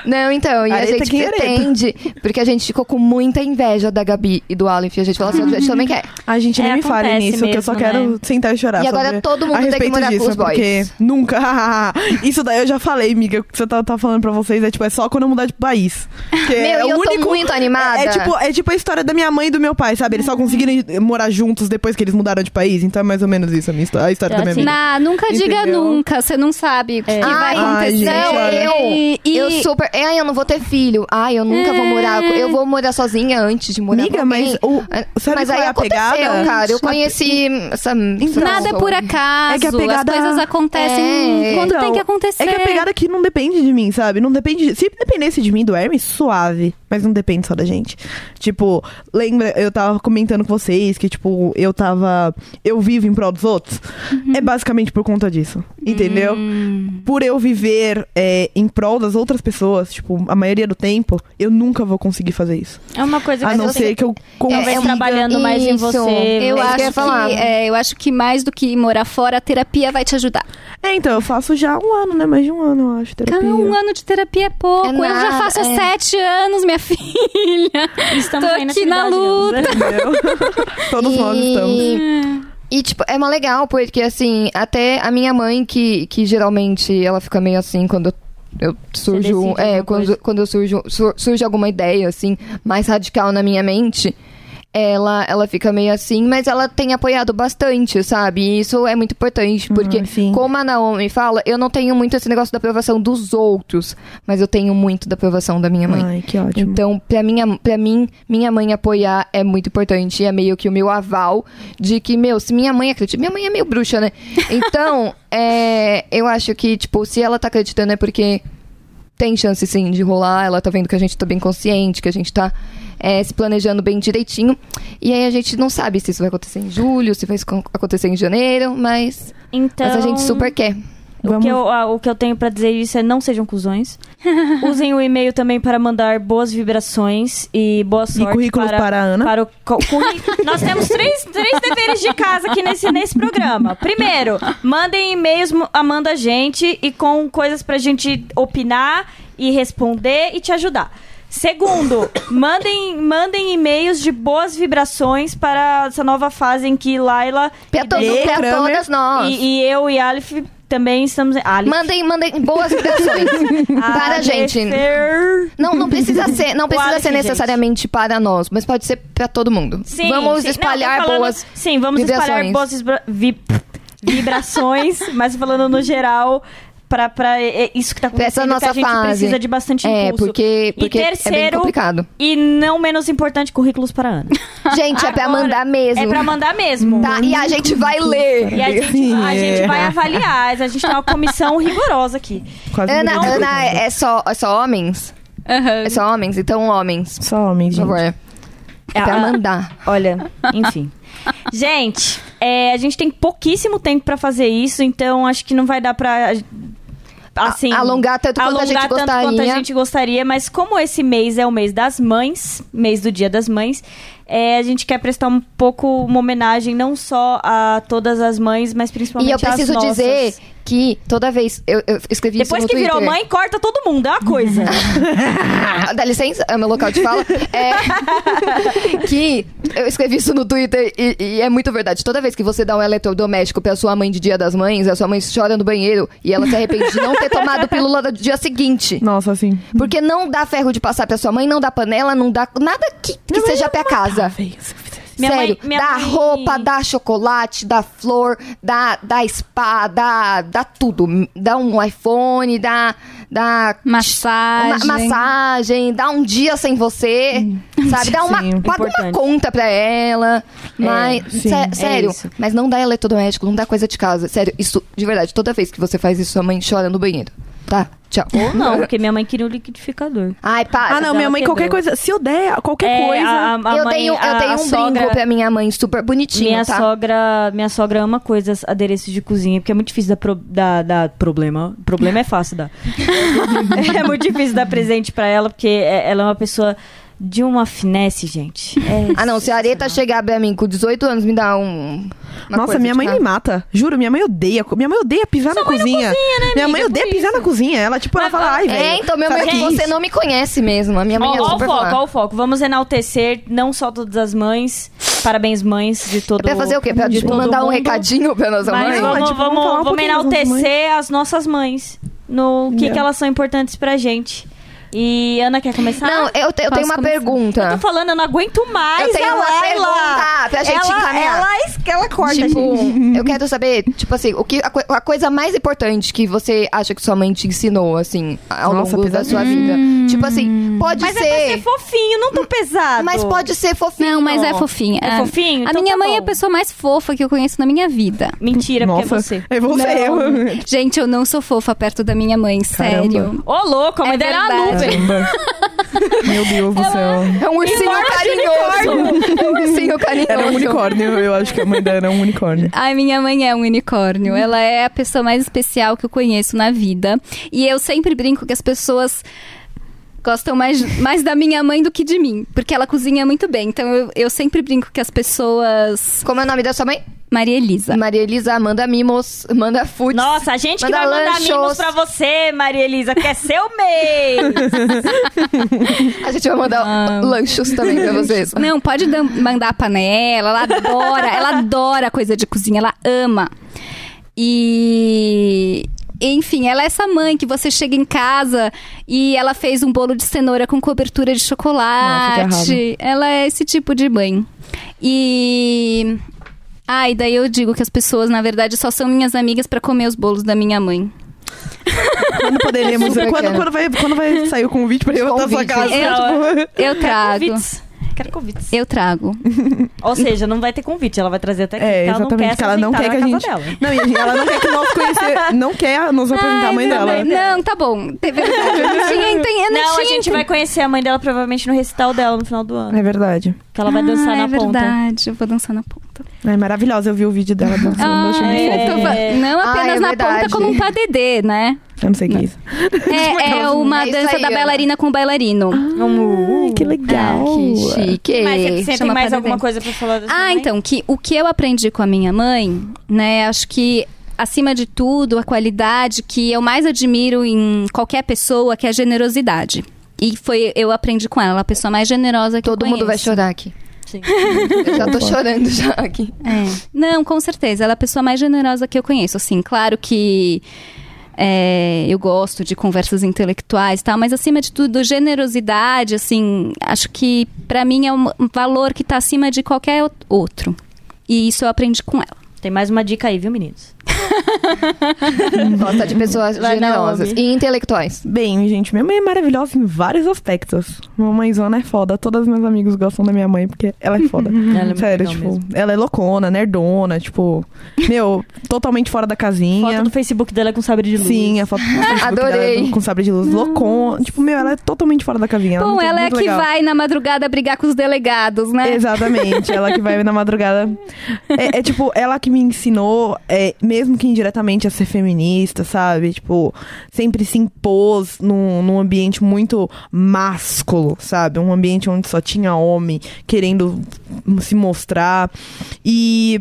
[0.05, 1.43] Não, então, e a Areta, gente quem é Areta?
[1.45, 5.05] pretende, porque a gente ficou com muita inveja da Gabi e do Aleph, e a
[5.05, 6.03] gente falou assim, a gente também quer.
[6.27, 8.19] A gente nem É, me fale nisso, que eu só mesmo, quero né?
[8.23, 8.83] sentar e chorar.
[8.83, 10.49] E agora todo mundo a tem que respeito morar com disso, os boys.
[10.49, 11.93] Porque nunca.
[12.25, 13.41] Isso daí eu já falei, amiga.
[13.41, 15.47] O que você tá, tá falando pra vocês é tipo, é só quando eu mudar
[15.47, 16.09] de país.
[16.33, 17.29] Meu, é e o eu tô único.
[17.29, 18.01] muito animada.
[18.01, 20.17] É, é tipo, é tipo a história da minha mãe e do meu pai, sabe?
[20.17, 22.82] Eles só conseguiram ir morar juntos depois que eles mudaram de país.
[22.82, 24.61] Então é mais ou menos isso a, minha histó- a história É da minha assim.
[24.61, 24.70] vida.
[24.73, 25.85] Nah, nunca diga Entendeu?
[25.85, 26.20] nunca.
[26.23, 27.97] Você não sabe o que, que vai Ai, acontecer.
[27.97, 29.91] gente, não, eu, E- e- eu super.
[29.95, 31.07] Ai, eu não vou ter filho.
[31.11, 32.23] Ai, eu nunca vou morar.
[32.24, 34.82] Eu vou morar sozinha antes de morar Amiga, com mas o-
[35.20, 36.45] sabe mas qual aí é a pegada?
[36.45, 36.73] cara.
[36.73, 37.91] Eu conheci essa.
[37.91, 38.81] essa Nada é pessoa.
[38.81, 39.55] por acaso.
[39.55, 41.55] É que a pegada- As coisas acontecem É.
[41.55, 42.43] quando Então, tem que acontecer.
[42.43, 44.20] É que a pegada aqui não depende de mim, sabe?
[44.20, 44.66] Não depende.
[44.66, 46.74] de- Se dependesse de mim, do Hermes, suave.
[46.91, 47.97] Mas não depende só da gente.
[48.39, 48.82] Tipo,
[49.12, 52.35] lembra, eu tava comentando com vocês que, tipo, eu tava.
[52.64, 53.81] Eu vivo em prol dos outros.
[54.12, 54.32] Uhum.
[54.36, 55.62] É basicamente por conta disso.
[55.86, 56.35] Entendeu?
[56.35, 57.01] Hum.
[57.05, 61.51] Por eu viver é, em prol das outras pessoas, tipo, a maioria do tempo, eu
[61.51, 62.81] nunca vou conseguir fazer isso.
[62.97, 64.81] É uma coisa A que não você ser que eu consiga.
[64.82, 65.85] trabalhando mais em Isso.
[65.85, 65.98] você.
[65.98, 67.28] Eu É que eu acho ia falar.
[67.28, 70.44] que, é, eu acho que mais do que morar fora, a terapia vai te ajudar.
[70.82, 72.26] É, então, eu faço já um ano, né?
[72.26, 73.40] Mais de um ano, eu acho, terapia.
[73.40, 75.05] Cara, um ano de terapia é pouco.
[75.05, 75.74] É eu já faço há é.
[75.76, 77.90] sete anos, minha filha.
[78.16, 79.62] Estamos Tô aqui na luta.
[79.62, 79.68] né?
[80.91, 82.55] Todos nós estamos.
[82.71, 87.21] E, tipo, é mó legal, porque, assim, até a minha mãe, que, que geralmente ela
[87.21, 88.15] fica meio assim quando eu,
[88.69, 89.55] eu surjo.
[89.59, 90.16] É, quando, coisa.
[90.16, 94.15] quando eu surjo, sur- surge alguma ideia, assim, mais radical na minha mente.
[94.77, 98.41] Ela, ela fica meio assim, mas ela tem apoiado bastante, sabe?
[98.43, 100.33] E isso é muito importante, porque, Ah, sim.
[100.35, 103.97] como a Naomi fala, eu não tenho muito esse negócio da aprovação dos outros,
[104.27, 106.03] mas eu tenho muito da aprovação da minha mãe.
[106.05, 106.73] Ai, que ótimo.
[106.73, 110.25] Então, pra, minha, pra mim, minha mãe apoiar é muito importante.
[110.25, 111.45] É meio que o meu aval
[111.79, 113.17] de que, meu, se minha mãe acredita.
[113.17, 114.11] Minha mãe é meio bruxa, né?
[114.51, 118.41] Então, é, eu acho que, tipo, se ela tá acreditando é porque
[119.16, 120.47] tem chance sim de rolar.
[120.47, 122.53] Ela tá vendo que a gente tá bem consciente, que a gente tá
[122.99, 124.57] é, se planejando bem direitinho.
[125.01, 127.36] E aí a gente não sabe se isso vai acontecer em julho, se vai
[127.73, 130.77] acontecer em janeiro, mas, Então, mas a gente super quer.
[131.25, 133.47] O Vamos- que, eu, ah, o que eu tenho pra dizer isso é não sejam
[133.47, 133.99] cuzões.
[134.63, 138.31] Usem o e-mail também para mandar boas vibrações e boa sorte.
[138.33, 139.25] currículos para a Ana.
[139.25, 139.49] para o
[140.45, 143.75] Nós temos três, três deveres de casa aqui nesse, nesse programa.
[143.75, 150.41] Primeiro, mandem e-mails amando a gente e com coisas pra gente opinar e responder e
[150.41, 150.93] te ajudar.
[151.29, 157.79] Segundo, mandem, mandem e-mails de boas vibrações para essa nova fase em que Laila e
[158.89, 159.29] nós.
[159.29, 160.33] e, e eu e Aleph
[160.75, 161.37] também estamos.
[161.45, 161.69] Aleph.
[161.71, 163.29] Mandem, mandem boas vibrações
[163.81, 164.59] para a gente.
[165.59, 167.23] Não, não precisa ser, não precisa Aleph, ser gente.
[167.23, 169.83] necessariamente para nós, mas pode ser para todo mundo.
[169.85, 170.49] Sim, Vamos sim.
[170.49, 171.47] espalhar Não, falando- boas.
[171.55, 172.53] Sim, vamos espalhar vibrações.
[172.53, 173.41] boas vibra- vi-
[174.03, 176.43] vibrações, mas falando no geral,
[176.89, 179.06] pra, pra é, isso que tá Pra essa acontecendo, que a nossa gente fase.
[179.09, 180.24] precisa de bastante É, impulso.
[180.27, 182.06] porque, porque e é bem terceiro, complicado.
[182.19, 184.31] e não menos importante, currículos para a Ana.
[184.77, 186.02] Gente, é pra Agora, mandar mesmo.
[186.02, 187.01] É pra mandar mesmo.
[187.02, 188.52] Tá, e a gente vai ler.
[188.52, 189.66] E a gente, a gente é.
[189.66, 190.51] vai avaliar.
[190.52, 192.43] A gente tem uma comissão rigorosa aqui.
[192.73, 195.15] Quase Ana, não Ana, é só, é só homens?
[195.44, 196.39] É só homens?
[196.39, 197.19] Então, homens.
[197.20, 197.89] Só homens, Por gente.
[198.05, 198.15] favor.
[198.94, 199.77] É pra Ah, mandar.
[199.86, 200.90] Olha, enfim.
[201.53, 205.81] Gente, é, a gente tem pouquíssimo tempo pra fazer isso, então acho que não vai
[205.81, 206.33] dar pra.
[207.37, 210.79] Assim, A- alongar tanto quanto a alongar gente tanto quanto a gente gostaria, mas como
[210.79, 213.83] esse mês é o mês das mães, mês do Dia das Mães,
[214.27, 218.73] é, a gente quer prestar um pouco uma homenagem não só a todas as mães,
[218.75, 219.97] mas principalmente E eu às preciso nossas.
[219.97, 220.35] dizer
[220.65, 221.63] que toda vez.
[221.67, 222.99] Eu, eu escrevi Depois isso que no Twitter.
[222.99, 224.65] virou mãe, corta todo mundo, é uma coisa.
[225.95, 227.23] Dá licença, é o meu local de fala.
[227.53, 227.73] É,
[229.07, 232.03] que eu escrevi isso no Twitter e, e é muito verdade.
[232.03, 234.97] Toda vez que você dá um eletrodoméstico pra sua mãe de dia das mães, a
[234.97, 238.13] sua mãe chora no banheiro e ela se arrepende de não ter tomado pílula do
[238.13, 238.99] dia seguinte.
[239.03, 239.59] Nossa, assim.
[239.77, 242.87] Porque não dá ferro de passar pra sua mãe, não dá panela, não dá nada
[243.03, 244.24] que, que seja pra casa.
[245.17, 250.65] Minha Sério, mãe- dá mãe- roupa, dá chocolate, dá flor, dá, dá spa, dá, dá
[250.65, 251.07] tudo.
[251.37, 252.97] Dá um iPhone, dá,
[253.31, 254.73] dá Massagem.
[254.83, 257.47] uma massagem, dá um dia sem você,
[257.89, 258.11] sabe?
[258.11, 259.13] Dá uma, Sim, paga uma importante.
[259.15, 260.43] conta pra ela.
[260.77, 262.29] Mas, sim, sé- é sério, isso.
[262.37, 264.27] mas não dá eletrodoméstico, não dá coisa de casa.
[264.27, 267.31] Sério, isso, de verdade, toda vez que você faz isso, sua mãe chora no banheiro.
[267.66, 267.89] Tá?
[268.11, 268.24] Tchau.
[268.32, 270.35] Ou não, porque minha mãe queria o liquidificador.
[270.43, 270.99] Ai, para.
[270.99, 271.82] Ah, não, minha mãe, qualquer quebrou.
[271.82, 271.97] coisa.
[271.97, 273.27] Se eu der qualquer É, coisa.
[273.28, 275.70] a- a eu mãe- tenho, eu a- tenho a um sogra- brinco pra minha mãe,
[275.70, 276.77] super bonitinho, Minha tá?
[276.77, 280.85] sogra, minha sogra ama coisas, adereços de cozinha, porque é muito difícil dar, pro- dar,
[280.85, 281.74] dar problema.
[281.85, 282.70] Problema é fácil dar.
[283.99, 286.77] é muito difícil dar presente pra ela, porque é- ela é uma pessoa
[287.20, 288.78] de uma finesse, gente.
[288.85, 292.09] É Ah, não, se a Areta chegar pra mim com 18 anos, me dá um.
[292.49, 293.65] uma Nossa, minha mãe me mata.
[293.73, 294.65] Juro, minha mãe odeia.
[294.77, 296.12] Minha mãe odeia pisar na cozinha.
[296.55, 297.39] minha mãe odeia pisar isso.
[297.39, 297.81] na cozinha.
[297.81, 298.78] Ela, tipo, ela Mas, fala, ai, velho.
[298.85, 299.89] É, então, meu mãe, que você isso?
[299.91, 300.99] não me conhece mesmo.
[300.99, 302.36] A minha mãe Ó, é ó o super foco, ó o foco.
[302.36, 304.91] Vamos enaltecer não só todas as mães.
[305.23, 306.93] Parabéns, mães de todo É pra fazer o quê?
[306.93, 307.73] Pra de tipo, mandar um mundo.
[307.73, 309.01] recadinho pra nossa Mas mãe?
[309.01, 311.99] Não, vamos, tipo, vamos vamos, um vamos enaltecer as nossas mães.
[312.28, 312.93] No que, Yeah.
[312.95, 314.47] que elas são importantes pra gente.
[314.95, 316.07] E Ana quer começar?
[316.07, 317.03] Não, eu, te- eu tenho uma começar?
[317.03, 317.62] pergunta.
[317.65, 319.61] Eu tô falando, eu não aguento mais Eu tenho a uma Laila.
[319.62, 321.37] pergunta pra gente ela, encaminhar.
[321.37, 321.49] ela,
[321.87, 323.19] ela corta, tipo, gente.
[323.19, 326.95] eu quero saber, tipo assim, o que, a, a coisa mais importante que você acha
[326.95, 329.75] que sua mãe te ensinou, assim, ao Nossa, longo da sua vida.
[330.09, 331.49] Tipo assim, pode Mas é pra ser.
[331.49, 333.05] ser fofinho, não tão pesado.
[333.05, 334.11] mas pode ser fofinho.
[334.12, 335.01] Não, mas é fofinha.
[335.03, 335.66] É fofinho?
[335.66, 336.27] A Então minha tá mãe é a bom.
[336.27, 338.31] pessoa mais fofa que eu conheço na minha vida.
[338.41, 339.45] Mentira, porque Nossa, é você.
[339.51, 340.09] é você.
[340.09, 340.21] Não.
[340.21, 343.03] eu- Gente, eu não sou fofa perto da minha mãe, Caramba.
[343.11, 343.43] sério.
[343.47, 344.45] Ô, louco, a mãe É dela
[344.84, 344.84] é.
[344.85, 345.28] Caramba.
[346.24, 347.23] Meu Deus do céu.
[347.40, 349.40] É um ursinho carinhoso.
[349.40, 350.32] É um ursinho carinhoso.
[350.32, 351.19] Era um unicórnio.
[351.19, 352.69] Eu acho que a mãe dela era um unicórnio.
[352.73, 354.35] A minha mãe é um unicórnio.
[354.35, 357.19] Ela é a pessoa mais especial que eu conheço na vida.
[357.52, 359.23] E eu sempre brinco que as pessoas
[360.25, 362.47] gostam mais, mais da minha mãe do que de mim.
[362.55, 363.69] Porque ela cozinha muito bem.
[363.69, 366.23] Então eu, eu sempre brinco que as pessoas.
[366.25, 367.03] Como é o nome da sua mãe?
[367.31, 367.97] Maria Elisa.
[367.97, 370.17] Maria Elisa manda mimos, manda foods.
[370.17, 371.49] Nossa, a gente que Manda vai mandar lanchos.
[371.49, 374.55] mimos pra você, Maria Elisa, que é seu mês.
[376.25, 377.21] A gente vai mandar Ah.
[377.25, 378.53] lanchos também pra vocês.
[378.55, 380.51] Não, pode mandar a panela.
[380.51, 383.51] Ela adora, ela adora coisa de cozinha, ela ama.
[384.37, 385.85] E.
[386.27, 388.73] Enfim, ela é essa mãe que você chega em casa
[389.07, 392.97] e ela fez um bolo de cenoura com cobertura de chocolate.
[392.99, 394.45] Ela é esse tipo de mãe.
[395.03, 396.17] E.
[396.87, 399.81] Ah, e daí eu digo que as pessoas, na verdade, só são minhas amigas pra
[399.81, 401.11] comer os bolos da minha mãe.
[402.41, 403.15] Quando poderemos.
[403.15, 405.95] Quando, quando, vai, quando vai sair o convite pra eu ir na sua casa?
[405.95, 407.47] Eu- tipo, Eu trago.
[407.47, 407.83] Convites.
[408.15, 408.73] Quero convites.
[408.73, 409.36] Eu trago.
[410.03, 411.86] Ou seja, não vai ter convite, ela vai trazer até aqui.
[411.86, 412.49] É, ela não exatamente.
[412.51, 413.47] quer que ela não quer que a gente.
[413.47, 413.62] dela.
[413.81, 415.55] Não, ela não quer que nós conhecer.
[415.55, 417.24] Não quer nos apresentar a mãe dela.
[417.24, 418.11] Não, tá bom.
[418.23, 418.81] É verdade.
[418.81, 422.15] Eu não tinha não Não, a gente vai conhecer a mãe dela provavelmente no recital
[422.15, 422.99] dela no final do ano.
[422.99, 423.55] É verdade.
[423.75, 424.79] Que ela vai dançar ah, na é ponta.
[424.81, 426.25] verdade, eu vou dançar na ponta.
[426.45, 427.11] É maravilhosa.
[427.11, 427.99] Eu vi o vídeo dela dançando.
[428.47, 428.93] eu fofo.
[428.93, 430.43] tô Não Ah, apenas é na verdade.
[430.45, 431.77] ponta, como um padedê, né?
[432.01, 432.59] Eu não sei o que é isso.
[433.11, 435.71] É, é uma É isso dança aí, da bailarina com bailarino.
[435.75, 437.45] Ai, que legal.
[437.45, 438.43] Que chique.
[438.45, 439.35] Mas você, tem mais padedê.
[439.37, 440.57] alguma coisa pra falar dessa Ah, mãe?
[440.57, 444.07] então, que o que eu aprendi com a minha mãe, né, acho que
[444.39, 448.93] acima de tudo, a qualidade que eu mais admiro em qualquer pessoa, que é a
[448.93, 449.83] generosidade.
[450.25, 452.91] E foi, eu aprendi com ela, ela é a pessoa mais generosa que Todo eu
[452.91, 453.75] mundo vai chorar aqui.
[454.07, 454.23] Sim.
[454.87, 456.33] Eu já tô chorando já aqui.
[456.43, 456.65] É.
[456.95, 457.85] Não, com certeza.
[457.85, 459.37] Ela é a pessoa mais generosa que eu conheço.
[459.37, 460.63] Assim, claro que
[461.37, 467.11] é, eu gosto de conversas intelectuais e tal, mas acima de tudo, generosidade, assim, acho
[467.11, 470.75] que pra mim é um valor que tá acima de qualquer outro.
[471.29, 472.37] E isso eu aprendi com ela.
[472.63, 473.94] Tem mais uma dica aí, viu, meninos?
[475.78, 478.22] Gosta de pessoas Vai, generosas e intelectuais.
[478.24, 481.01] Bem, gente, minha mãe é maravilhosa em vários aspectos.
[481.16, 482.16] Minha mãezona é foda.
[482.18, 484.51] Todos os meus amigos gostam da minha mãe porque ela é foda.
[484.74, 485.64] Ela é Sério, tipo, mesmo.
[485.72, 487.64] ela é loucona, nerdona, tipo,
[488.09, 489.86] meu, totalmente fora da casinha.
[489.98, 491.28] Foto do Facebook dela com sabre de luz.
[491.28, 492.76] Sim, a foto do Facebook Adorei.
[492.76, 493.52] dela com sabre de luz.
[493.52, 494.20] Loucona.
[494.22, 495.81] Tipo, meu, ela é totalmente fora da casinha.
[495.81, 496.59] Bom, muito- ela é a muito que legal.
[496.59, 498.94] vai na madrugada brigar com os delegados, né?
[498.94, 500.90] Exatamente, ela que vai na madrugada.
[501.48, 506.33] É, é, tipo, ela que me ensinou, é, mesmo que indiretamente, a ser feminista, sabe?
[506.33, 506.75] Tipo,
[507.12, 511.61] sempre se impôs num, num ambiente muito másculo, sabe?
[511.61, 514.03] Um ambiente onde só tinha homem querendo
[514.61, 515.51] se mostrar.
[516.05, 516.61] E.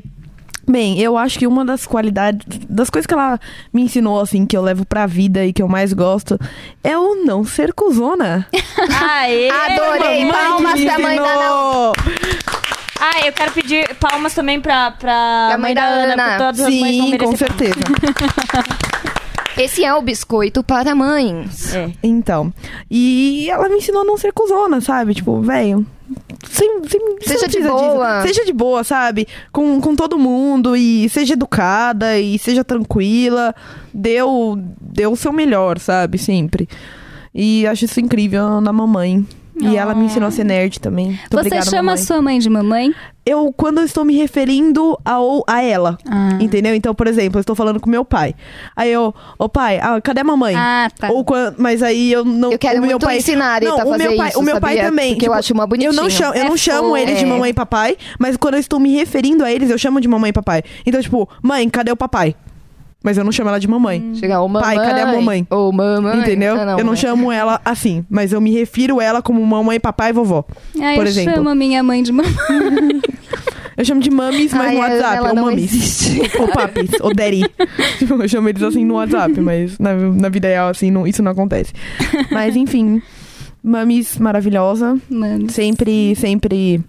[0.65, 2.39] Bem, eu acho que uma das qualidades,
[2.69, 3.37] das coisas que ela
[3.73, 6.39] me ensinou, assim, que eu levo pra vida e que eu mais gosto,
[6.81, 8.47] é o não ser cuzona.
[9.03, 9.49] Aê!
[9.49, 10.31] Adorei.
[10.31, 11.93] Palmas pra mãe da Ana.
[13.05, 16.15] Ah, eu quero pedir palmas também pra, pra Pra mãe da Ana.
[16.15, 17.75] porque todas as mães Sim, com certeza.
[19.57, 21.75] Esse é o biscoito para mães.
[21.75, 21.91] É.
[22.01, 22.51] Então,
[22.89, 25.13] e ela me ensinou a não ser cuzona, sabe?
[25.13, 25.85] Tipo, velho,
[26.49, 28.21] sem, sem, Seja de boa.
[28.21, 29.27] Seja de boa, sabe?
[29.51, 33.53] Com, com todo mundo e seja educada e seja tranquila.
[33.93, 36.17] Deu, deu o seu melhor, sabe?
[36.17, 36.69] Sempre.
[37.35, 39.25] E acho isso incrível na mamãe.
[39.71, 41.07] E ela me ensinou a ser nerd também.
[41.07, 41.97] Muito Você obrigada, chama mamãe.
[41.97, 42.93] sua mãe de mamãe?
[43.25, 46.37] Eu, quando eu estou me referindo ao, a ela, Ah.
[46.41, 46.75] entendeu?
[46.75, 48.35] Então, por exemplo, eu estou falando com meu pai.
[48.75, 50.53] Aí eu, ô pai, ah, cadê a mamãe?
[50.57, 51.09] Ah, tá.
[51.09, 51.25] Ou
[51.57, 52.51] mas aí eu não.
[52.51, 54.29] Eu quero o meu muito pai, ensinar a Areta não, a o fazer meu pai,
[54.29, 54.89] isso, o meu pai sabia?
[54.89, 55.09] também.
[55.13, 55.91] Porque eu tipo, acho uma bonitinho.
[55.91, 57.27] Eu não chamo, eu É não chamo eles de É.
[57.27, 60.31] mamãe e papai, mas quando eu estou me referindo a eles, eu chamo de mamãe
[60.31, 60.61] e papai.
[60.85, 62.35] Então, tipo, mãe, cadê o papai?
[63.03, 64.11] Mas eu não chamo ela de mamãe.
[64.15, 64.77] Chegar, ô mamãe.
[64.77, 65.45] Pai, cadê a mamãe?
[65.49, 66.19] Ô mamãe.
[66.21, 66.55] Entendeu?
[66.55, 66.97] Ah, eu não né?
[66.97, 70.45] chamo ela assim, mas eu me refiro ela como mamãe, papai e vovó.
[70.79, 71.33] Ah, Por eu exemplo.
[71.33, 72.33] chamo a minha mãe de mamãe.
[73.75, 76.11] Eu chamo de mamis, mas Ai, no WhatsApp, ou não mamis.
[76.39, 77.41] Ou papis, ou daddy.
[77.97, 81.23] Tipo, eu chamo eles assim no WhatsApp, mas na, na vida real, assim, não- isso
[81.23, 81.73] não acontece.
[82.31, 83.01] Mas enfim,
[83.63, 84.95] mamis maravilhosa.
[85.09, 85.49] Mano.
[85.49, 86.81] Sempre, sempre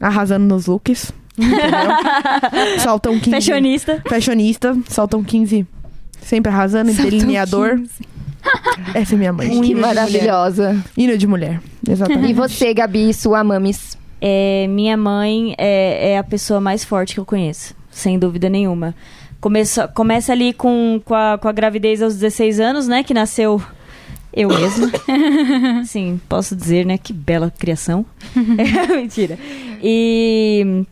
[0.00, 1.12] arrasando nos looks.
[1.40, 2.78] Entendeu?
[2.80, 3.30] Saltão 15.
[3.30, 4.02] Fashionista.
[4.08, 4.76] Fashionista.
[4.88, 5.66] Saltão 15.
[6.20, 6.92] Sempre arrasando.
[6.92, 7.80] Saltão delineador.
[8.94, 9.60] Essa é minha mãe.
[9.60, 10.82] Que maravilhosa.
[10.96, 11.60] Hino de mulher.
[11.88, 12.30] Exatamente.
[12.30, 13.98] E você, Gabi, sua mamis?
[14.20, 18.94] É, minha mãe é, é a pessoa mais forte que eu conheço, sem dúvida nenhuma.
[19.40, 23.02] Começa, começa ali com, com, a, com a gravidez aos 16 anos, né?
[23.02, 23.62] Que nasceu
[24.32, 24.90] eu mesma.
[25.84, 26.98] Sim, posso dizer, né?
[26.98, 28.04] Que bela criação.
[28.58, 29.38] É, mentira.
[29.82, 30.84] E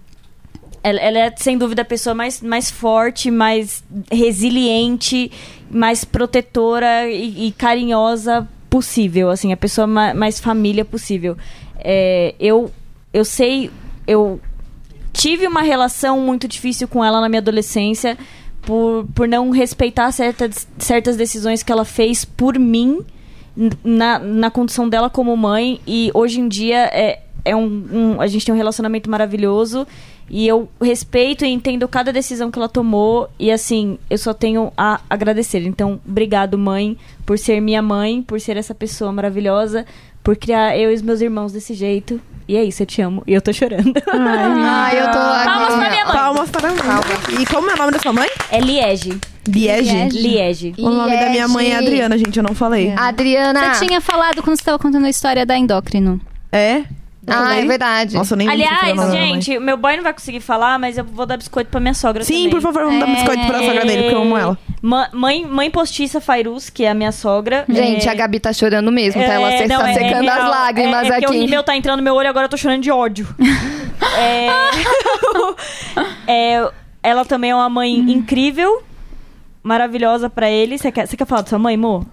[0.88, 5.30] ela, ela é, sem dúvida, a pessoa mais, mais forte, mais resiliente,
[5.70, 9.30] mais protetora e, e carinhosa possível.
[9.30, 11.36] Assim, a pessoa ma- mais família possível.
[11.78, 12.70] É, eu,
[13.12, 13.70] eu sei,
[14.06, 14.40] eu
[15.12, 18.16] tive uma relação muito difícil com ela na minha adolescência
[18.62, 23.00] por, por não respeitar certas, certas decisões que ela fez por mim
[23.82, 28.26] na, na condição dela como mãe e hoje em dia é, é um, um- a
[28.26, 29.86] gente tem um relacionamento maravilhoso
[30.30, 34.72] e eu respeito e entendo cada decisão que ela tomou e assim eu só tenho
[34.76, 39.86] a agradecer então obrigado mãe por ser minha mãe por ser essa pessoa maravilhosa
[40.22, 43.22] por criar eu e os meus irmãos desse jeito e é isso eu te amo
[43.26, 45.44] e eu tô chorando Ai, eu tô aqui.
[45.44, 46.14] Palmas pra minha mãe.
[46.14, 47.42] Palmas para a mãe.
[47.42, 48.28] E como é o nome da sua mãe?
[48.50, 50.08] é Liege Liege.
[50.10, 52.92] Liege O nome da minha mãe é Adriana, gente, eu não falei.
[52.96, 53.74] Adriana.
[53.74, 56.20] Você tinha falado quando você estava contando a história da endócrino.
[56.52, 56.84] É?
[57.28, 58.14] Ah, é verdade.
[58.14, 59.40] Nossa, eu nem lembro se eu falei o Aliás, nome da mãe.
[59.42, 62.24] gente, meu boy não vai conseguir falar, mas eu vou dar biscoito pra minha sogra
[62.24, 62.50] Sim, também.
[62.50, 64.58] por favor, vamos dar biscoito pra sogra dele, porque eu amo ela.
[64.80, 67.64] Ma- mãe, mãe postiça Fairuz, que é a minha sogra.
[67.68, 68.10] Gente, é...
[68.10, 69.32] a Gabi tá chorando mesmo, tá?
[69.32, 70.50] Ela é, está não, é- é secando as real.
[70.50, 71.36] lágrimas é, é porque aqui.
[71.36, 73.26] o rímel tá entrando no meu olho agora eu tô chorando de ódio.
[74.16, 74.48] é...
[76.26, 76.70] é,
[77.02, 78.82] Ela também é uma mãe incrível,
[79.62, 80.78] maravilhosa pra ele.
[80.78, 82.04] Você quer, você quer falar da sua mãe, amor?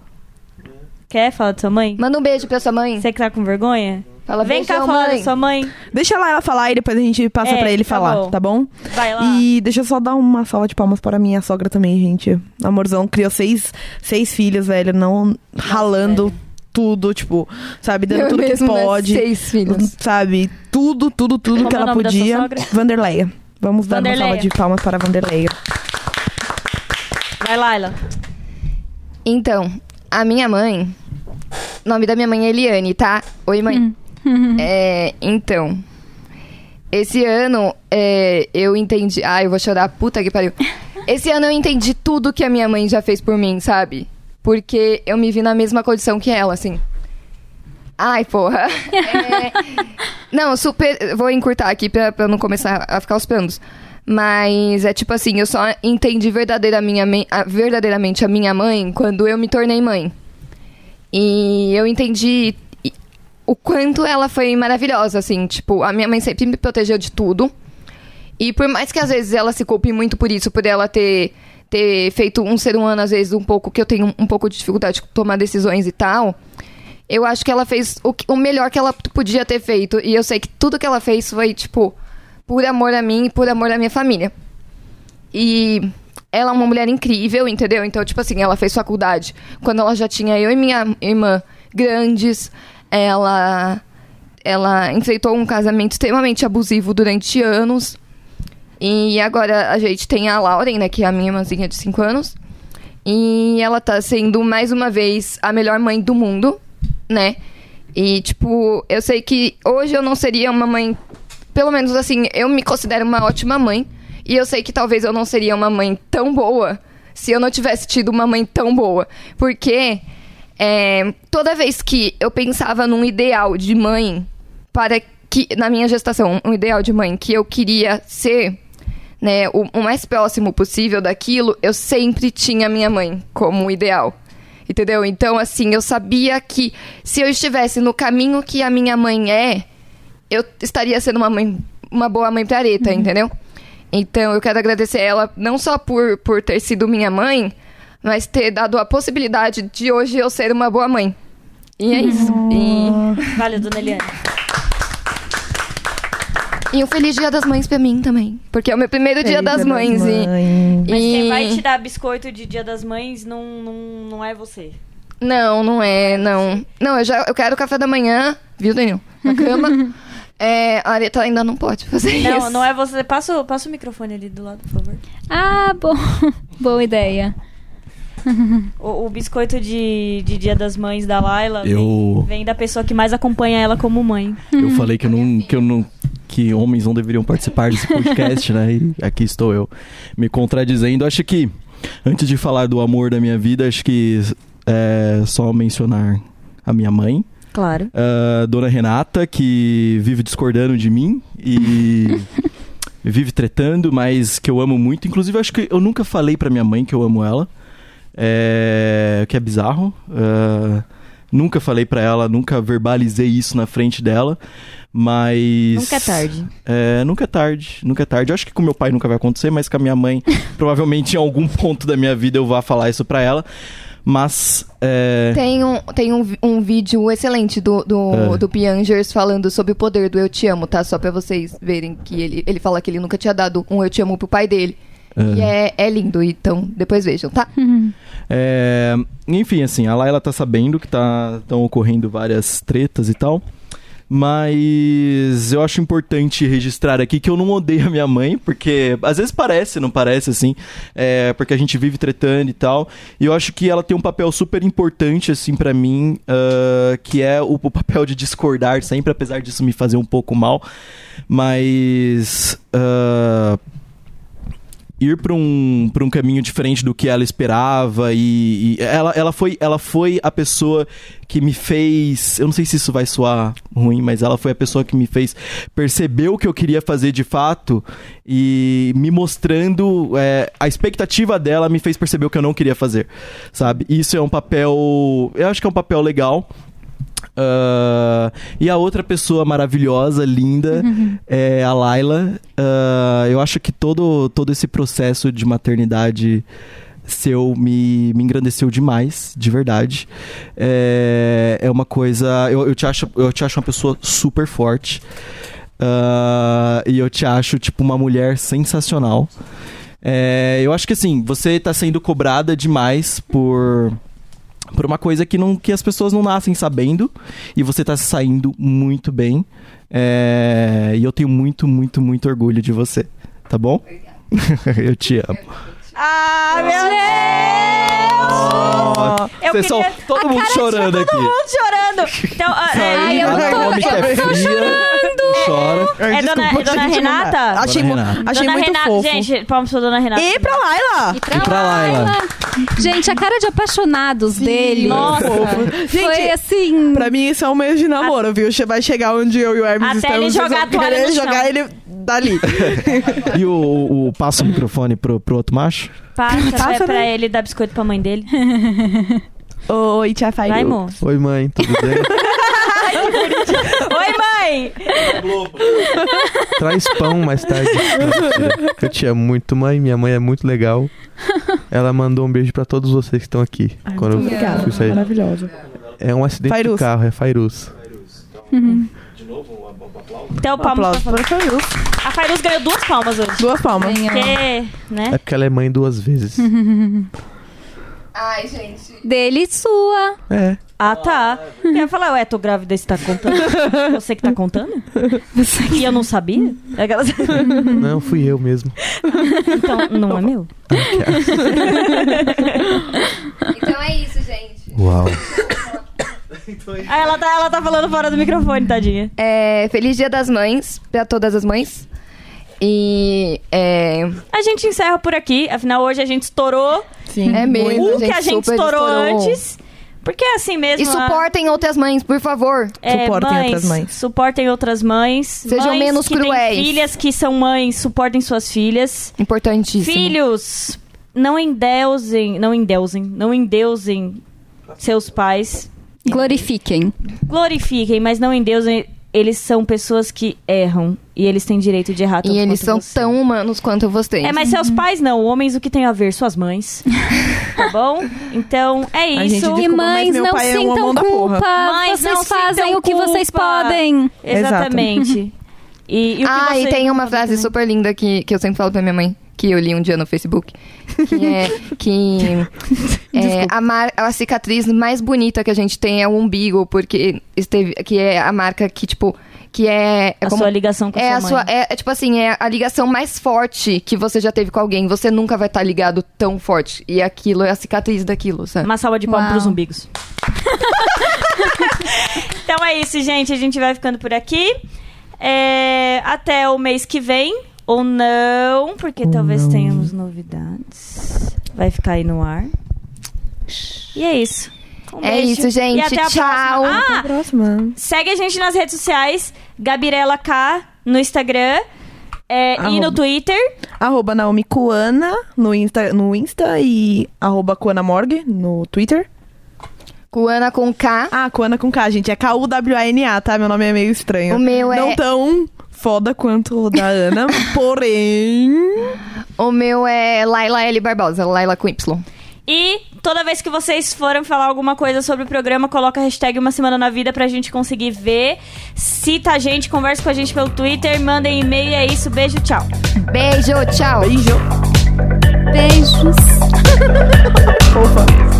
[1.08, 1.96] Quer falar da sua mãe?
[2.00, 3.00] Manda um beijo pra sua mãe.
[3.00, 4.04] Você que tá com vergonha?
[4.26, 5.18] Fala, Vem cá falar mãe.
[5.18, 5.72] da sua mãe.
[5.94, 8.30] Deixa lá ela falar e depois a gente passa É, pra ele tá falar, bom.
[8.32, 8.66] tá bom?
[8.96, 9.22] Vai lá.
[9.40, 12.40] E deixa eu só dar uma salva de palmas para minha sogra também, gente.
[12.64, 13.72] Amorzão criou seis,
[14.02, 16.34] seis filhos, velho, não ralando
[16.74, 17.48] tudo, tipo,
[17.82, 18.84] sabe, dando Eu tudo que mesmo, né?
[18.84, 19.14] pode.
[19.14, 19.96] Seis filhos.
[20.00, 22.50] Sabe, tudo, tudo, tudo Como que é ela podia.
[22.74, 23.32] Vanderleia.
[23.62, 25.50] Vamos dar uma salva de palmas para a Vanderleia.
[27.46, 27.94] Vai, Laila.
[29.24, 29.72] Então,
[30.10, 30.94] a minha mãe.
[31.86, 33.24] O nome da minha mãe é Eliane, tá?
[33.46, 33.96] Oi, mãe.
[34.60, 35.78] É, então.
[36.92, 39.24] Esse ano é, eu entendi.
[39.24, 40.52] Ai, eu vou chorar, puta que pariu.
[41.08, 44.08] Esse ano eu entendi tudo que a minha mãe já fez por mim, sabe?
[44.42, 46.80] Porque eu me vi na mesma condição que ela, assim.
[47.98, 48.68] Ai, porra.
[48.92, 49.52] É,
[50.32, 51.16] não, super.
[51.16, 53.60] Vou encurtar aqui pra, pra não começar a ficar os planos.
[54.06, 59.38] Mas é tipo assim, eu só entendi verdadeiramente, a, verdadeiramente a minha mãe quando eu
[59.38, 60.12] me tornei mãe.
[61.12, 62.54] E eu entendi
[63.46, 65.48] o quanto ela foi maravilhosa, assim.
[65.48, 67.52] Tipo, a minha mãe sempre me protegeu de tudo.
[68.40, 71.34] E por mais que às vezes ela se culpe muito por isso, por ela ter,
[71.70, 74.58] ter feito um ser humano, às vezes, um pouco, que eu tenho um pouco de
[74.58, 76.36] dificuldade de tomar decisões e tal,
[77.08, 80.00] eu acho que ela fez o, o melhor que ela podia ter feito.
[80.04, 81.94] E eu sei que tudo que ela fez foi, tipo,
[82.46, 84.32] por amor a mim e por amor à minha família.
[85.34, 85.82] E
[86.32, 87.86] ela é uma mulher incrível, entendeu?
[87.86, 91.42] Então, tipo assim, ela fez faculdade quando ela já tinha eu e minha irmã
[91.74, 92.52] grandes.
[92.98, 93.82] Ela
[94.44, 97.98] ela enfrentou um casamento extremamente abusivo durante anos.
[98.80, 102.02] E agora a gente tem a Lauren, né, que é a minha irmãzinha de 5
[102.02, 102.36] anos.
[103.04, 106.60] E ela tá sendo mais uma vez a melhor mãe do mundo,
[107.10, 107.38] né?
[107.96, 110.96] E tipo, eu sei que hoje eu não seria uma mãe,
[111.54, 113.88] pelo menos assim, eu me considero uma ótima mãe,
[114.26, 116.80] e eu sei que talvez eu não seria uma mãe tão boa
[117.14, 119.08] se eu não tivesse tido uma mãe tão boa,
[119.38, 120.02] porque
[120.58, 124.26] é, toda vez que eu pensava num ideal de mãe
[124.72, 128.58] para que na minha gestação, um ideal de mãe que eu queria ser,
[129.22, 134.18] né, o, o mais próximo possível daquilo, eu sempre tinha minha mãe como ideal.
[134.68, 135.06] Entendeu?
[135.06, 136.74] Então, assim, eu sabia que
[137.04, 139.64] se eu estivesse no caminho que a minha mãe é,
[140.30, 141.58] eu estaria sendo uma mãe,
[141.92, 143.30] uma boa mãe pra Areta, entendeu?
[143.92, 147.54] Então, eu quero agradecer ela não só por, por ter sido minha mãe,
[148.06, 151.16] mas ter dado a possibilidade de hoje eu ser uma boa mãe.
[151.80, 152.32] E é isso.
[152.52, 154.02] E, Vale, dona Eliane.
[156.72, 158.40] E um feliz dia das mães pra mim também.
[158.52, 160.02] Porque é o meu primeiro dia Feliz das mães.
[160.02, 160.86] e- mães.
[160.90, 161.12] Mas e...
[161.12, 163.74] quem vai te dar biscoito de dia das mães não, não,
[164.10, 164.72] não é você.
[165.20, 166.66] Não, não é, não.
[166.80, 169.00] Não, eu já eu quero café da manhã, viu, Daniel?
[169.24, 169.94] Na cama.
[170.38, 172.50] é, a Areta ainda não pode fazer Não, isso.
[172.50, 173.04] não é você.
[173.04, 174.96] Passa, o- passa o microfone ali do lado, por favor.
[175.30, 175.96] Ah, bom.
[176.60, 177.34] Boa ideia.
[178.80, 182.84] O, o biscoito de, de dia das mães da Laila vem, Eu, vem da pessoa
[182.84, 184.36] que mais acompanha ela como mãe.
[184.52, 185.86] eu falei que eu não, que eu não,
[186.28, 188.74] que homens não deveriam participar desse podcast, né?
[188.74, 189.70] E aqui estou eu
[190.18, 191.06] me contradizendo.
[191.06, 191.50] Acho que
[192.06, 194.22] antes de falar do amor da minha vida, acho que
[194.66, 196.20] é só mencionar
[196.66, 197.24] a minha mãe,
[197.54, 197.90] Claro.
[197.94, 202.20] a Dona Renata, que vive discordando de mim e
[203.04, 205.08] vive tretando, mas que eu amo muito.
[205.08, 207.48] Inclusive, acho que eu nunca falei pra minha mãe que eu amo ela,
[208.18, 209.94] é, o que é bizarro.
[210.12, 210.84] Ah,
[211.32, 214.38] nunca falei pra ela, nunca verbalizei isso na frente dela,
[214.94, 216.46] mas Nunca é tarde.
[216.66, 218.32] é, nunca é tarde, nunca é tarde.
[218.32, 220.24] Eu acho que com meu pai nunca vai acontecer, mas com a minha mãe,
[220.58, 223.44] provavelmente em algum ponto da minha vida eu vá falar isso pra ela.
[224.08, 228.38] Mas é, Tem, um, tem um, um vídeo excelente do, do, É.
[228.38, 230.84] do Piangers falando sobre o poder do Eu Te Amo, tá?
[230.84, 233.90] Só pra vocês verem que ele, ele fala que ele nunca tinha dado um Eu
[233.90, 234.78] Te Amo pro pai dele.
[235.18, 237.48] E é, é lindo, então depois vejam, tá?
[238.30, 238.96] É,
[239.28, 243.42] enfim, assim, a Laila tá sabendo que tá, estão ocorrendo várias tretas e tal.
[244.08, 249.18] Mas eu acho importante registrar aqui que eu não odeio a minha mãe, porque às
[249.18, 250.56] vezes parece, não parece assim,
[250.94, 252.88] é, porque a gente vive tretando e tal.
[253.20, 257.22] E eu acho que ela tem um papel super importante, assim, pra mim, ah, que
[257.22, 260.62] é o, o papel de discordar sempre, apesar disso me fazer um pouco mal.
[261.28, 262.60] Mas.
[262.72, 263.58] ah,
[265.00, 269.32] ir para um, pra um caminho diferente do que ela esperava e, e ela, ela,
[269.34, 270.88] foi, ela foi a pessoa
[271.28, 274.56] que me fez eu não sei se isso vai soar ruim mas ela foi a
[274.56, 275.36] pessoa que me fez
[275.76, 277.84] perceber o que eu queria fazer de fato
[278.26, 282.76] e me mostrando é, a expectativa dela me fez perceber o que eu não queria
[282.76, 283.08] fazer
[283.52, 283.86] sabe?
[283.90, 286.48] Isso é um papel eu acho que é um papel legal
[287.38, 290.84] Ah, e a outra pessoa maravilhosa, linda,
[291.28, 292.40] é a Laila.
[292.58, 296.44] Ah, eu acho que todo, todo esse processo de maternidade
[297.08, 300.08] seu me, me engrandeceu demais, de verdade.
[300.58, 302.50] É, é uma coisa.
[302.52, 305.02] Eu, eu, te acho, eu te acho uma pessoa super forte.
[305.80, 309.30] Ah, e eu te acho, tipo, uma mulher sensacional.
[310.02, 313.92] É, eu acho que assim, você tá sendo cobrada demais por
[314.74, 317.12] por uma coisa que, não, que as pessoas não nascem sabendo
[317.56, 319.46] e você tá se saindo muito bem.
[319.90, 323.06] É, e eu tenho muito, muito, muito orgulho de você,
[323.48, 323.84] tá bom?
[324.78, 325.40] eu te amo.
[325.96, 327.06] Ah, meu Deus!
[329.42, 331.06] Eu Vocês queria- são todo mundo chorando aqui.
[331.10, 332.06] Todo mundo chorando.
[332.32, 334.50] Então, é, Ai, eu Ela tô- come que é fria,
[335.46, 335.88] chora.
[336.00, 336.96] é dona, é dona gente.
[336.96, 337.38] Renata?
[337.60, 338.32] Achei, Dona Renata.
[338.32, 339.10] achei dona muito Renata, fofo.
[339.10, 340.22] gente, palmas pra dona Renata.
[340.22, 341.16] E pra Laila!
[341.16, 342.18] E pra, E pra Laila?
[342.80, 344.88] Gente, a cara de apaixonados dele.
[344.88, 345.26] Nossa.
[345.30, 346.94] Foi Gente, assim.
[346.94, 348.50] Pra mim isso é um mês de namoro, viu?
[348.66, 350.16] Vai chegar onde eu e o Hermes Até estamos.
[350.18, 351.24] ele vocês jogar a toalha no chão.
[351.24, 351.66] jogar ele
[352.06, 352.40] dali.
[353.38, 355.90] E o, o passa o microfone pro, pro outro macho?
[356.16, 357.14] Passa, Passa, pra, pra né?
[357.14, 358.26] ele dar biscoito pra mãe dele.
[359.68, 360.54] Oi, tia Fairu.
[360.54, 360.90] Vai, amor.
[361.02, 361.98] Oi, mãe, tudo bem?
[363.98, 364.72] Oi, mãe!
[366.60, 367.70] Traz pão mais tarde.
[368.82, 369.80] Eu te amo muito, mãe.
[369.80, 370.90] Minha mãe é muito legal.
[371.72, 373.72] Ela mandou um beijo pra todos vocês que estão aqui.
[373.84, 374.64] Ai, quando muito eu obrigada.
[374.64, 374.90] fui sair.
[374.90, 375.50] Maravilhosa.
[376.00, 376.76] É um acidente Fairuz.
[376.76, 377.72] de carro, é Fairuz.
[380.36, 381.64] Então, palmas Aplausos pra para a Fairuz.
[382.06, 383.32] A Fairuz ganhou duas palmas hoje.
[383.40, 383.94] Duas palmas.
[383.98, 384.10] Porque,
[384.92, 385.10] né?
[385.14, 386.38] É porque ela é mãe duas vezes.
[388.18, 388.94] Ai, gente.
[389.06, 390.16] Dele e sua.
[390.30, 390.58] É.
[390.80, 391.38] Ah, tá.
[391.64, 393.36] Eu ia falar, ué, tô grávida e você tá contando?
[393.94, 394.82] Você que tá contando?
[395.74, 396.54] E eu não sabia?
[396.78, 397.08] Aquelas-
[397.82, 398.72] Não, fui eu mesmo.
[399.48, 400.48] Então, não é meu?
[403.58, 404.74] Então é isso, gente.
[404.80, 405.06] Uau.
[406.88, 409.12] Ah, ela tá, ela tá falando fora do microfone, tadinha.
[409.18, 411.88] É, feliz Dia das Mães pra todas as mães.
[412.62, 417.36] E é, A gente encerra por aqui, afinal hoje a gente estourou Sim.
[417.36, 417.96] é mesmo.
[417.96, 419.28] o que a gente super estourou, estourou.
[419.28, 419.58] antes.
[420.04, 420.86] Porque é assim mesmo.
[420.86, 422.70] E a- suportem outras mães, por favor.
[422.82, 423.92] é, Suportem outras mães.
[423.94, 425.28] Suportem outras mães.
[425.28, 426.58] Sejam mães menos que têm cruéis.
[426.60, 429.14] filhas que são mães, suportem suas filhas.
[429.18, 429.84] Importantíssimo.
[429.84, 430.80] Filhos,
[431.14, 434.22] não endeusem, não endeusem, não endeusem
[434.78, 435.72] seus pais.
[436.08, 436.94] Glorifiquem.
[437.26, 438.86] Glorifiquem, mas não endeusem.
[439.14, 442.66] Eles são pessoas que erram e eles têm direito de errar tanto E eles quanto
[442.66, 442.94] são você.
[443.00, 444.26] tão humanos quanto vocês.
[444.26, 446.12] É, mas seus pais não, homens o que tem a ver?
[446.12, 446.84] Suas mães.
[447.56, 448.04] tá bom?
[448.34, 449.20] Então, é isso.
[449.22, 451.40] gente, E Desculpa, mas mães, meu não pai é um sintam da culpa.
[451.40, 451.40] porra.
[451.72, 454.12] Mães, vocês não fazem o que vocês podem.
[454.22, 455.34] Exatamente.
[455.88, 458.40] E, e o que Ah, e você- tem uma frase super linda que, que eu
[458.40, 460.52] sempre falo pra minha mãe, que eu li um dia no Facebook,
[461.08, 462.18] que é que
[463.14, 467.22] é, a, mar, a cicatriz mais bonita que a gente tem é o umbigo, porque
[467.36, 469.16] esteve, que é a marca que, tipo,
[469.52, 470.16] que é...
[470.20, 472.50] é A como- sua ligação com é a sua é, é tipo assim, é a
[472.50, 474.88] ligação mais forte que você já teve com alguém.
[474.88, 476.84] Você nunca vai estar ligado tão forte.
[476.88, 478.66] E aquilo é a cicatriz daquilo, sabe?
[478.66, 479.34] Uma salva de palmas Uau.
[479.34, 479.88] pros umbigos.
[482.44, 483.32] então é isso, gente.
[483.32, 484.56] A gente vai ficando por aqui.
[485.20, 487.42] É, até o mês que vem.
[487.68, 489.50] Ou não, porque Ou talvez não.
[489.52, 491.36] tenhamos novidades.
[491.56, 492.46] Vai ficar aí no ar.
[493.96, 494.52] E é isso.
[494.94, 495.32] Um É beijo.
[495.32, 495.78] isso, gente.
[495.78, 496.62] E até a Tchau.
[496.64, 496.78] próxima.
[496.80, 497.70] Até Ah, a próxima.
[497.76, 499.34] segue a gente nas redes sociais.
[499.60, 501.60] Gabirela K no Instagram.
[502.28, 502.82] é, e Arroba.
[502.82, 503.38] no Twitter.
[503.80, 509.08] Arroba Naomi Kuana no Insta, no Insta e arroba Kuana Morgue no Twitter.
[510.10, 511.08] Kuana com K.
[511.12, 512.10] Ah, Kuana com K, gente.
[512.10, 513.38] É K-U-W-A-N-A, tá?
[513.38, 514.38] Meu nome é meio estranho.
[514.38, 518.52] O meu é- Não tão foda quanto o da Ana, porém...
[519.38, 520.80] O meu é Laila L.
[520.80, 522.00] Barbosa, Laila com Y.
[522.48, 526.38] E toda vez que vocês forem falar alguma coisa sobre o programa, coloca a hashtag
[526.38, 528.38] Uma Semana na Vida pra gente conseguir ver.
[528.76, 531.74] Cita a gente, conversa com a gente pelo Twitter, mandem e-mail.
[531.74, 532.66] É isso, beijo, tchau.
[533.12, 534.02] Beijo, tchau.
[534.02, 534.40] Beijo.
[535.52, 536.16] Beijos.